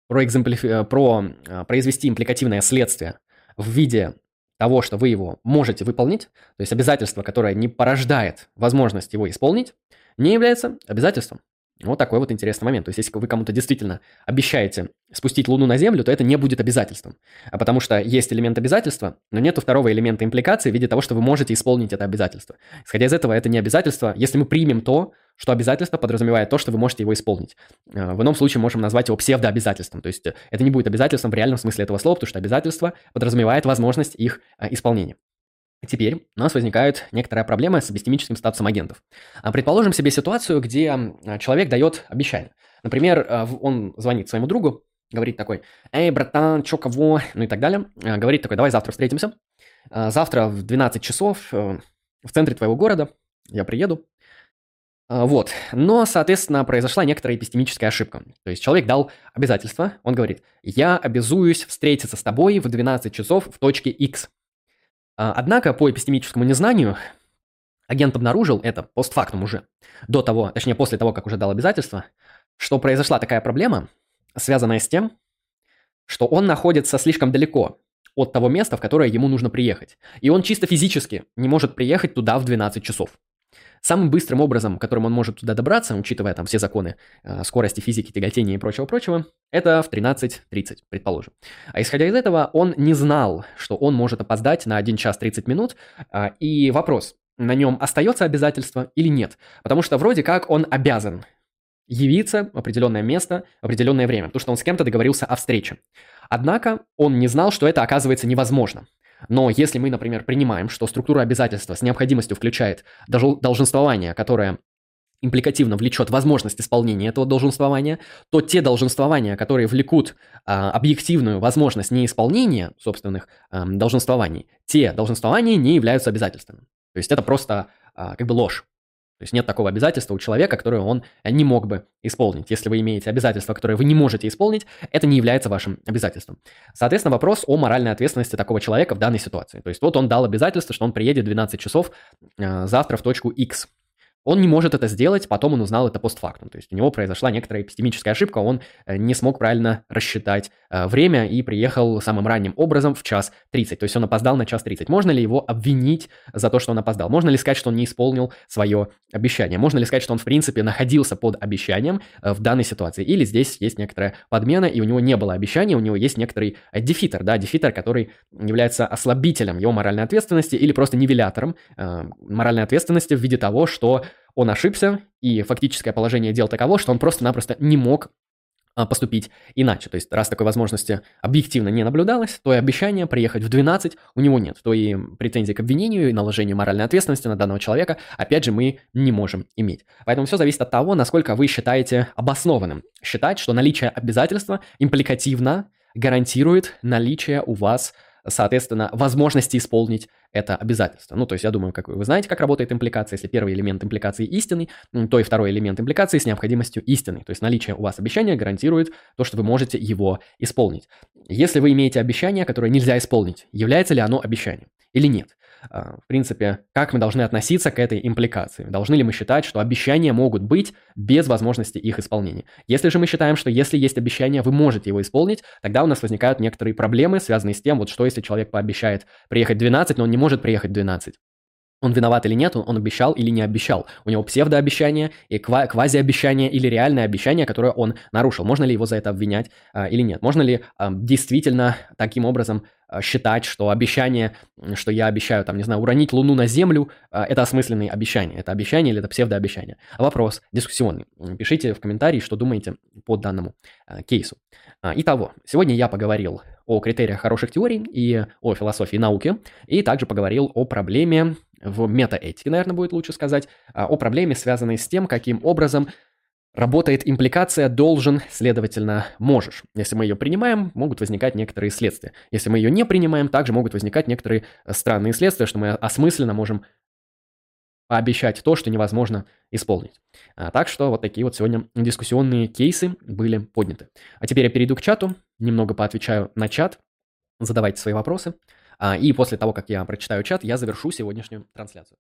проэкземплифи... 0.09 0.67
Э, 0.67 0.85
про... 0.85 1.25
произвести 1.67 2.09
импликативное 2.09 2.61
следствие 2.61 3.19
в 3.57 3.69
виде 3.69 4.15
того, 4.59 4.83
что 4.83 4.97
вы 4.99 5.09
его 5.09 5.39
можете 5.43 5.85
выполнить, 5.85 6.25
то 6.57 6.61
есть 6.61 6.73
обязательство, 6.73 7.23
которое 7.23 7.55
не 7.55 7.69
порождает 7.69 8.49
возможность 8.57 9.13
его 9.13 9.29
исполнить, 9.29 9.75
не 10.19 10.35
является 10.35 10.79
обязательством. 10.87 11.41
Вот 11.83 11.99
такой 11.99 12.19
вот 12.19 12.31
интересный 12.31 12.67
момент. 12.67 12.85
То 12.85 12.91
есть, 12.91 12.99
если 12.99 13.11
вы 13.17 13.27
кому-то 13.27 13.53
действительно 13.53 14.01
обещаете 14.27 14.91
спустить 15.13 15.49
Луну 15.49 15.67
на 15.67 15.79
Землю, 15.79 16.05
то 16.05 16.13
это 16.13 16.23
не 16.23 16.37
будет 16.37 16.61
обязательством. 16.61 17.17
А 17.51 17.57
потому 17.57 17.81
что 17.81 17.99
есть 17.99 18.33
элемент 18.33 18.59
обязательства, 18.59 19.17
но 19.33 19.41
нет 19.41 19.59
второго 19.59 19.91
элемента 19.91 20.25
импликации 20.25 20.71
в 20.71 20.75
виде 20.75 20.89
того, 20.89 21.01
что 21.01 21.15
вы 21.15 21.23
можете 21.23 21.55
исполнить 21.55 21.93
это 21.93 22.05
обязательство. 22.05 22.57
Исходя 22.85 23.07
из 23.07 23.13
этого, 23.13 23.33
это 23.33 23.49
не 23.49 23.59
обязательство, 23.59 24.13
если 24.17 24.37
мы 24.37 24.45
примем 24.45 24.83
то, 24.83 25.13
что 25.37 25.53
обязательство 25.53 25.97
подразумевает 25.97 26.51
то, 26.51 26.59
что 26.59 26.71
вы 26.71 26.77
можете 26.77 27.03
его 27.03 27.15
исполнить. 27.15 27.57
Э, 27.95 28.13
в 28.13 28.23
ином 28.23 28.35
случае 28.35 28.61
можем 28.61 28.83
назвать 28.83 29.09
его 29.09 29.17
псевдообязательством. 29.17 30.03
То 30.03 30.09
есть 30.09 30.27
э, 30.27 30.35
это 30.51 30.63
не 30.63 30.71
будет 30.71 30.87
обязательством 30.87 31.31
в 31.31 31.35
реальном 31.35 31.57
смысле 31.57 31.85
этого 31.85 31.97
слова, 31.97 32.17
потому 32.17 32.29
что 32.29 32.39
обязательство 32.39 32.93
подразумевает 33.15 33.65
возможность 33.65 34.15
их 34.17 34.41
э, 34.59 34.69
исполнения. 34.71 35.17
Теперь 35.87 36.27
у 36.37 36.41
нас 36.41 36.55
возникает 36.55 37.07
некоторая 37.11 37.45
проблема 37.45 37.81
с 37.81 37.91
эпистемическим 37.91 38.37
статусом 38.37 38.67
агентов. 38.67 39.03
А, 39.43 39.51
предположим 39.51 39.93
себе 39.93 40.11
ситуацию, 40.11 40.61
где 40.61 40.95
человек 41.39 41.69
дает 41.69 42.05
обещание. 42.09 42.53
Например, 42.83 43.49
он 43.61 43.95
звонит 43.97 44.29
своему 44.29 44.47
другу, 44.47 44.85
говорит 45.11 45.37
такой, 45.37 45.63
«Эй, 45.93 46.11
братан, 46.11 46.63
чё, 46.63 46.77
кого?» 46.77 47.21
Ну 47.35 47.45
и 47.45 47.47
так 47.47 47.61
далее. 47.61 47.87
Говорит 47.97 48.43
такой, 48.43 48.57
давай 48.57 48.71
завтра 48.71 48.93
встретимся. 48.93 49.33
Завтра 49.91 50.47
в 50.47 50.63
12 50.63 51.03
часов 51.03 51.51
в 51.51 51.81
центре 52.31 52.55
твоего 52.55 52.77
города 52.77 53.09
я 53.49 53.65
приеду. 53.65 54.07
Вот. 55.09 55.51
Но, 55.73 56.07
соответственно, 56.07 56.65
произошла 56.65 57.05
некоторая 57.05 57.37
эпистемическая 57.37 57.89
ошибка. 57.89 58.23
То 58.45 58.51
есть 58.51 58.63
человек 58.63 58.87
дал 58.87 59.11
обязательство, 59.35 59.95
он 60.03 60.15
говорит, 60.15 60.43
я 60.63 60.97
обязуюсь 60.97 61.65
встретиться 61.65 62.17
с 62.17 62.23
тобой 62.23 62.61
в 62.61 62.69
12 62.69 63.13
часов 63.13 63.49
в 63.53 63.59
точке 63.59 63.91
X. 63.91 64.31
А, 65.17 65.33
однако 65.33 65.73
по 65.73 65.91
эпистемическому 65.91 66.45
незнанию 66.45 66.97
агент 67.87 68.15
обнаружил 68.17 68.61
это 68.63 68.83
постфактум 68.83 69.43
уже, 69.43 69.67
до 70.09 70.23
того, 70.23 70.51
точнее 70.51 70.75
после 70.75 70.99
того, 70.99 71.13
как 71.13 71.27
уже 71.27 71.37
дал 71.37 71.51
обязательство, 71.51 72.05
что 72.57 72.79
произошла 72.79 73.19
такая 73.19 73.41
проблема, 73.41 73.89
связанная 74.37 74.79
с 74.79 74.89
тем, 74.89 75.13
что 76.07 76.27
он 76.27 76.47
находится 76.47 76.99
слишком 76.99 77.33
далеко 77.33 77.81
от 78.15 78.33
того 78.33 78.49
места, 78.49 78.77
в 78.77 78.81
которое 78.81 79.09
ему 79.09 79.29
нужно 79.29 79.51
приехать. 79.51 79.99
И 80.21 80.31
он 80.31 80.43
чисто 80.43 80.67
физически 80.67 81.25
не 81.37 81.49
может 81.49 81.75
приехать 81.75 82.15
туда 82.15 82.39
в 82.39 82.45
12 82.45 82.83
часов. 82.83 83.11
Самым 83.81 84.11
быстрым 84.11 84.41
образом, 84.41 84.79
которым 84.79 85.07
он 85.07 85.13
может 85.13 85.41
туда 85.41 85.55
добраться, 85.55 85.95
учитывая 85.95 86.35
там 86.35 86.45
все 86.45 86.59
законы 86.59 86.97
э, 87.25 87.43
скорости 87.45 87.81
физики, 87.81 88.13
тяготения 88.13 88.55
и 88.55 88.59
прочего-прочего, 88.59 89.27
это 89.53 89.83
в 89.83 89.91
13.30, 89.91 90.79
предположим. 90.91 91.33
А 91.73 91.81
исходя 91.81 92.07
из 92.07 92.15
этого, 92.15 92.51
он 92.53 92.75
не 92.77 92.93
знал, 92.93 93.47
что 93.57 93.77
он 93.77 93.95
может 93.95 94.21
опоздать 94.21 94.67
на 94.67 94.77
1 94.77 94.97
час 94.97 95.17
30 95.17 95.49
минут. 95.49 95.77
Э, 96.13 96.31
и 96.41 96.71
вопрос, 96.71 97.17
на 97.39 97.55
нем 97.55 97.79
остается 97.81 98.27
обязательство 98.27 98.93
или 98.95 99.09
нет? 99.09 99.39
Потому 99.63 99.81
что 99.81 99.97
вроде 99.97 100.23
как 100.23 100.51
он 100.51 100.67
обязан 100.71 101.25
явиться 101.87 102.51
в 102.53 102.59
определенное 102.59 103.03
место 103.03 103.45
в 103.63 103.65
определенное 103.65 104.07
время, 104.07 104.29
потому 104.29 104.41
что 104.41 104.53
он 104.53 104.57
с 104.59 104.63
кем-то 104.63 104.85
договорился 104.85 105.27
о 105.27 105.37
встрече. 105.37 105.79
Однако 106.29 106.81
он 106.97 107.19
не 107.19 107.27
знал, 107.27 107.51
что 107.51 107.67
это 107.67 107.83
оказывается 107.83 108.27
невозможно. 108.27 108.87
Но 109.29 109.51
если 109.51 109.79
мы, 109.79 109.91
например, 109.91 110.25
принимаем, 110.25 110.69
что 110.69 110.87
структура 110.87 111.21
обязательства 111.21 111.75
с 111.75 111.83
необходимостью 111.83 112.37
включает 112.37 112.85
долженствование, 113.09 114.15
которое 114.15 114.59
импликативно 115.23 115.77
влечет 115.77 116.11
возможность 116.11 116.61
исполнения 116.61 117.09
этого 117.09 117.27
долженствования, 117.27 117.99
то 118.31 118.41
те 118.41 118.63
долженствования, 118.63 119.37
которые 119.37 119.67
влекут 119.67 120.17
а, 120.47 120.71
объективную 120.71 121.41
возможность 121.41 121.91
неисполнения 121.91 122.73
собственных 122.79 123.29
а, 123.51 123.67
долженствований, 123.67 124.47
те 124.65 124.93
долженствования 124.93 125.57
не 125.57 125.75
являются 125.75 126.11
обязательствами. 126.11 126.61
То 126.95 126.99
есть 126.99 127.13
это 127.13 127.23
просто 127.23 127.67
а, 127.95 128.17
как 128.17 128.27
бы 128.27 128.33
ложь. 128.33 128.65
То 129.21 129.25
есть 129.25 129.35
нет 129.35 129.45
такого 129.45 129.69
обязательства 129.69 130.15
у 130.15 130.19
человека, 130.19 130.57
которое 130.57 130.81
он 130.81 131.05
не 131.25 131.45
мог 131.45 131.67
бы 131.67 131.85
исполнить. 132.03 132.49
Если 132.49 132.71
вы 132.71 132.81
имеете 132.81 133.11
обязательство, 133.11 133.53
которое 133.53 133.77
вы 133.77 133.85
не 133.85 133.95
можете 133.95 134.27
исполнить, 134.27 134.67
это 134.91 135.07
не 135.07 135.19
является 135.19 135.51
вашим 135.51 135.79
обязательством. 135.87 136.39
Соответственно, 136.73 137.13
вопрос 137.13 137.45
о 137.47 137.59
моральной 137.59 137.93
ответственности 137.93 138.37
такого 138.37 138.63
человека 138.63 138.95
в 138.95 138.99
данной 138.99 139.19
ситуации. 139.19 139.61
То 139.61 139.69
есть 139.69 139.83
вот 139.83 139.95
он 139.99 140.09
дал 140.09 140.25
обязательство, 140.25 140.75
что 140.75 140.87
он 140.87 140.95
приедет 140.95 141.25
в 141.25 141.27
12 141.27 141.61
часов 141.61 141.91
э, 142.39 142.67
завтра 142.67 142.97
в 142.97 143.03
точку 143.03 143.29
X. 143.29 143.69
он 144.25 144.41
не 144.41 144.49
может 144.49 144.75
это 144.75 144.87
сделать, 144.87 145.29
потом 145.29 145.55
он 145.55 145.63
узнал 145.63 145.89
это 145.89 145.99
постфактум. 145.99 146.51
То 146.51 146.59
есть 146.59 146.73
у 146.73 146.77
него 146.77 146.91
произошла 146.91 147.31
некоторая 147.31 147.63
эпистемическая 147.63 148.13
ошибка, 148.13 148.39
он 148.39 148.61
э, 148.87 148.97
не 148.97 149.15
смог 149.15 149.39
правильно 149.39 149.85
рассчитать 149.89 150.51
э, 150.71 150.87
время 150.87 151.27
и 151.27 151.41
приехал 151.43 152.01
самым 152.01 152.27
ранним 152.27 152.53
образом 152.57 152.95
в 152.95 153.03
час 153.03 153.33
30. 153.51 153.79
То 153.79 153.85
есть 153.85 153.97
он 153.97 154.05
опоздал 154.05 154.37
на 154.37 154.45
час 154.45 154.63
30. 154.63 154.89
Можно 154.89 155.11
ли 155.11 155.23
его 155.23 155.45
обвинить 155.49 156.11
за 156.33 156.51
то, 156.51 156.59
что 156.59 156.73
он 156.73 156.79
опоздал? 156.79 157.09
Можно 157.09 157.31
ли 157.31 157.39
сказать, 157.39 157.57
что 157.57 157.71
он 157.71 157.77
не 157.77 157.85
исполнил 157.85 158.33
свое 158.47 158.89
обещание? 159.13 159.59
Можно 159.59 159.79
ли 159.79 159.87
сказать, 159.87 160.03
что 160.03 160.13
он 160.13 160.19
в 160.19 160.25
принципе 160.25 160.63
находился 160.63 161.17
под 161.17 161.43
обещанием 161.43 162.03
э, 162.23 162.33
в 162.33 162.41
данной 162.41 162.65
ситуации? 162.65 163.05
Или 163.05 163.25
здесь 163.25 163.57
есть 163.61 163.79
некоторая 163.79 164.15
подмена, 164.29 164.67
и 164.67 164.81
у 164.81 164.85
него 164.85 165.01
не 165.01 165.17
было 165.17 165.33
обещания, 165.33 165.77
у 165.77 165.81
него 165.81 165.97
есть 165.97 166.19
некоторый 166.19 166.59
дефитер, 166.75 167.23
да, 167.23 167.39
дефитер, 167.39 167.73
который 167.73 168.11
является 168.39 168.87
ослабителем 168.87 169.59
его 169.59 169.73
моральной 169.73 170.03
ответственности 170.03 170.57
или 170.57 170.73
просто 170.73 170.97
нивелятором 170.97 171.57
моральной 171.77 172.63
ответственности 172.63 173.15
в 173.15 173.21
виде 173.21 173.37
того, 173.37 173.67
что 173.67 174.05
он 174.35 174.51
ошибся, 174.51 175.01
и 175.21 175.43
фактическое 175.43 175.93
положение 175.93 176.33
дел 176.33 176.49
таково, 176.49 176.79
что 176.79 176.93
он 176.93 176.99
просто-напросто 176.99 177.57
не 177.59 177.77
мог 177.77 178.11
а, 178.77 178.87
поступить 178.87 179.31
иначе. 179.55 179.91
То 179.91 179.97
есть, 179.97 180.13
раз 180.13 180.29
такой 180.29 180.45
возможности 180.45 181.01
объективно 181.21 181.69
не 181.69 181.83
наблюдалось, 181.83 182.41
то 182.43 182.55
и 182.55 182.57
обещание 182.57 183.07
приехать 183.07 183.43
в 183.43 183.49
12 183.49 183.97
у 184.15 184.21
него 184.21 184.39
нет. 184.39 184.59
То 184.63 184.73
и 184.73 184.97
претензии 185.19 185.53
к 185.53 185.61
обвинению 185.61 186.09
и 186.09 186.13
наложению 186.13 186.57
моральной 186.57 186.85
ответственности 186.85 187.27
на 187.27 187.37
данного 187.37 187.59
человека, 187.59 187.99
опять 188.17 188.45
же, 188.45 188.53
мы 188.53 188.79
не 188.95 189.11
можем 189.13 189.47
иметь. 189.57 189.85
Поэтому 190.07 190.27
все 190.27 190.37
зависит 190.37 190.61
от 190.61 190.71
того, 190.71 190.95
насколько 190.95 191.35
вы 191.35 191.49
считаете 191.49 192.09
обоснованным 192.15 192.85
считать, 193.03 193.39
что 193.39 193.53
наличие 193.53 193.91
обязательства 193.91 194.61
импликативно 194.79 195.69
гарантирует 195.95 196.77
наличие 196.83 197.43
у 197.43 197.55
вас 197.55 197.93
соответственно, 198.27 198.91
возможности 198.93 199.57
исполнить 199.57 200.09
это 200.33 200.57
обязательство. 200.57 201.17
Ну, 201.17 201.27
то 201.27 201.35
есть 201.35 201.45
я 201.45 201.51
думаю, 201.51 201.73
как 201.73 201.89
вы 201.89 202.05
знаете, 202.05 202.29
как 202.29 202.41
работает 202.41 202.73
импликация. 202.73 203.17
Если 203.17 203.29
первый 203.29 203.53
элемент 203.53 203.83
импликации 203.83 204.25
истинный, 204.27 204.69
то 205.11 205.19
и 205.19 205.23
второй 205.23 205.51
элемент 205.51 205.81
импликации 205.81 206.19
с 206.19 206.27
необходимостью 206.27 206.83
истинный. 206.85 207.23
То 207.25 207.31
есть 207.31 207.43
наличие 207.43 207.75
у 207.75 207.83
вас 207.83 207.99
обещания 207.99 208.37
гарантирует 208.37 208.93
то, 209.17 209.25
что 209.25 209.37
вы 209.37 209.43
можете 209.43 209.79
его 209.79 210.21
исполнить. 210.39 210.89
Если 211.29 211.61
вы 211.61 211.73
имеете 211.73 212.01
обещание, 212.01 212.45
которое 212.45 212.71
нельзя 212.71 212.97
исполнить, 212.99 213.47
является 213.53 213.95
ли 213.95 214.01
оно 214.01 214.21
обещанием 214.21 214.69
или 214.93 215.07
нет? 215.07 215.37
А, 215.69 215.99
в 216.03 216.07
принципе, 216.07 216.61
как 216.73 216.93
мы 216.93 216.99
должны 216.99 217.23
относиться 217.23 217.71
к 217.71 217.79
этой 217.79 218.01
импликации. 218.07 218.65
Должны 218.65 218.95
ли 218.95 219.03
мы 219.03 219.13
считать, 219.13 219.45
что 219.45 219.61
обещания 219.61 220.13
могут 220.13 220.43
быть 220.43 220.73
без 220.97 221.27
возможности 221.29 221.79
их 221.79 221.99
исполнения? 221.99 222.45
Если 222.67 222.89
же 222.89 222.99
мы 222.99 223.07
считаем, 223.07 223.37
что 223.37 223.51
если 223.51 223.77
есть 223.77 223.99
обещание, 223.99 224.43
вы 224.43 224.53
можете 224.53 224.91
его 224.91 225.01
исполнить, 225.01 225.43
тогда 225.63 225.85
у 225.85 225.87
нас 225.87 226.03
возникают 226.03 226.41
некоторые 226.41 226.75
проблемы, 226.75 227.21
связанные 227.21 227.55
с 227.55 227.63
тем, 227.63 227.79
вот 227.79 227.89
что 227.89 228.05
если 228.05 228.21
человек 228.21 228.51
пообещает 228.51 229.07
приехать 229.29 229.59
12, 229.59 229.99
но 229.99 230.05
он 230.05 230.11
не 230.11 230.17
может 230.17 230.43
приехать 230.43 230.73
12. 230.73 231.15
Он 231.83 231.93
виноват 231.93 232.27
или 232.27 232.35
нет, 232.35 232.57
он 232.57 232.77
обещал 232.77 233.13
или 233.13 233.31
не 233.31 233.41
обещал. 233.41 233.87
У 234.05 234.11
него 234.11 234.23
псевдообещание 234.23 235.13
и 235.29 235.39
ква- 235.39 235.67
квазиобещание 235.67 236.51
или 236.51 236.67
реальное 236.67 237.05
обещание, 237.05 237.47
которое 237.47 237.73
он 237.73 237.95
нарушил. 238.13 238.45
Можно 238.45 238.65
ли 238.65 238.75
его 238.75 238.85
за 238.85 238.97
это 238.97 239.11
обвинять 239.11 239.51
а, 239.73 239.89
или 239.89 240.03
нет? 240.03 240.21
Можно 240.21 240.43
ли 240.43 240.61
а, 240.77 240.91
действительно 240.93 241.77
таким 241.97 242.27
образом 242.27 242.65
а, 242.87 243.01
считать, 243.01 243.47
что 243.47 243.71
обещание, 243.71 244.37
что 244.75 244.91
я 244.91 245.07
обещаю, 245.07 245.43
там, 245.45 245.57
не 245.57 245.63
знаю, 245.63 245.81
уронить 245.81 246.13
Луну 246.13 246.35
на 246.35 246.47
Землю, 246.47 246.91
это 247.11 247.43
осмысленные 247.43 247.91
обещания. 247.91 248.37
Это 248.37 248.53
обещание 248.53 248.93
или 248.93 248.99
это 248.99 249.09
псевдообещание? 249.09 249.79
Вопрос 249.99 250.43
дискуссионный. 250.53 251.07
Пишите 251.39 251.73
в 251.73 251.81
комментарии, 251.81 252.21
что 252.21 252.37
думаете 252.37 252.75
по 253.07 253.17
данному 253.17 253.55
кейсу. 254.07 254.37
Итого, 254.83 255.33
сегодня 255.45 255.75
я 255.75 255.89
поговорил 255.89 256.43
о 256.67 256.81
критериях 256.81 257.21
хороших 257.21 257.51
теорий 257.51 257.85
и 257.93 258.25
о 258.41 258.55
философии 258.55 258.97
науки, 258.97 259.37
и 259.67 259.83
также 259.83 260.07
поговорил 260.07 260.51
о 260.55 260.65
проблеме 260.65 261.37
в 261.61 261.87
метаэтике, 261.89 262.51
наверное, 262.51 262.75
будет 262.75 262.93
лучше 262.93 263.13
сказать, 263.13 263.49
а, 263.73 263.87
о 263.87 263.97
проблеме, 263.97 264.35
связанной 264.35 264.79
с 264.79 264.89
тем, 264.89 265.07
каким 265.07 265.41
образом 265.45 265.89
работает 266.55 267.09
импликация 267.09 267.69
«должен», 267.69 268.23
следовательно, 268.31 269.07
«можешь». 269.19 269.63
Если 269.75 269.95
мы 269.95 270.05
ее 270.05 270.17
принимаем, 270.17 270.73
могут 270.75 271.01
возникать 271.01 271.35
некоторые 271.35 271.71
следствия. 271.71 272.13
Если 272.31 272.51
мы 272.51 272.59
ее 272.59 272.71
не 272.71 272.85
принимаем, 272.85 273.29
также 273.29 273.53
могут 273.53 273.73
возникать 273.73 274.09
некоторые 274.09 274.45
странные 274.69 275.13
следствия, 275.13 275.47
что 275.47 275.59
мы 275.59 275.71
осмысленно 275.71 276.35
можем 276.35 276.65
пообещать 277.91 278.41
то, 278.45 278.55
что 278.55 278.71
невозможно 278.71 279.27
исполнить. 279.51 280.01
А, 280.37 280.53
так 280.53 280.69
что 280.69 280.91
вот 280.91 281.01
такие 281.01 281.25
вот 281.25 281.35
сегодня 281.35 281.69
дискуссионные 281.75 282.47
кейсы 282.47 282.97
были 283.01 283.39
подняты. 283.39 283.89
А 284.21 284.29
теперь 284.29 284.45
я 284.45 284.51
перейду 284.51 284.77
к 284.77 284.81
чату, 284.81 285.17
немного 285.41 285.75
поотвечаю 285.75 286.31
на 286.37 286.49
чат, 286.49 286.79
задавайте 287.41 287.81
свои 287.81 287.93
вопросы. 287.93 288.35
А, 288.81 288.97
и 288.97 289.13
после 289.13 289.37
того, 289.37 289.53
как 289.53 289.69
я 289.69 289.85
прочитаю 289.85 290.23
чат, 290.23 290.43
я 290.43 290.57
завершу 290.57 290.91
сегодняшнюю 290.91 291.47
трансляцию. 291.53 291.99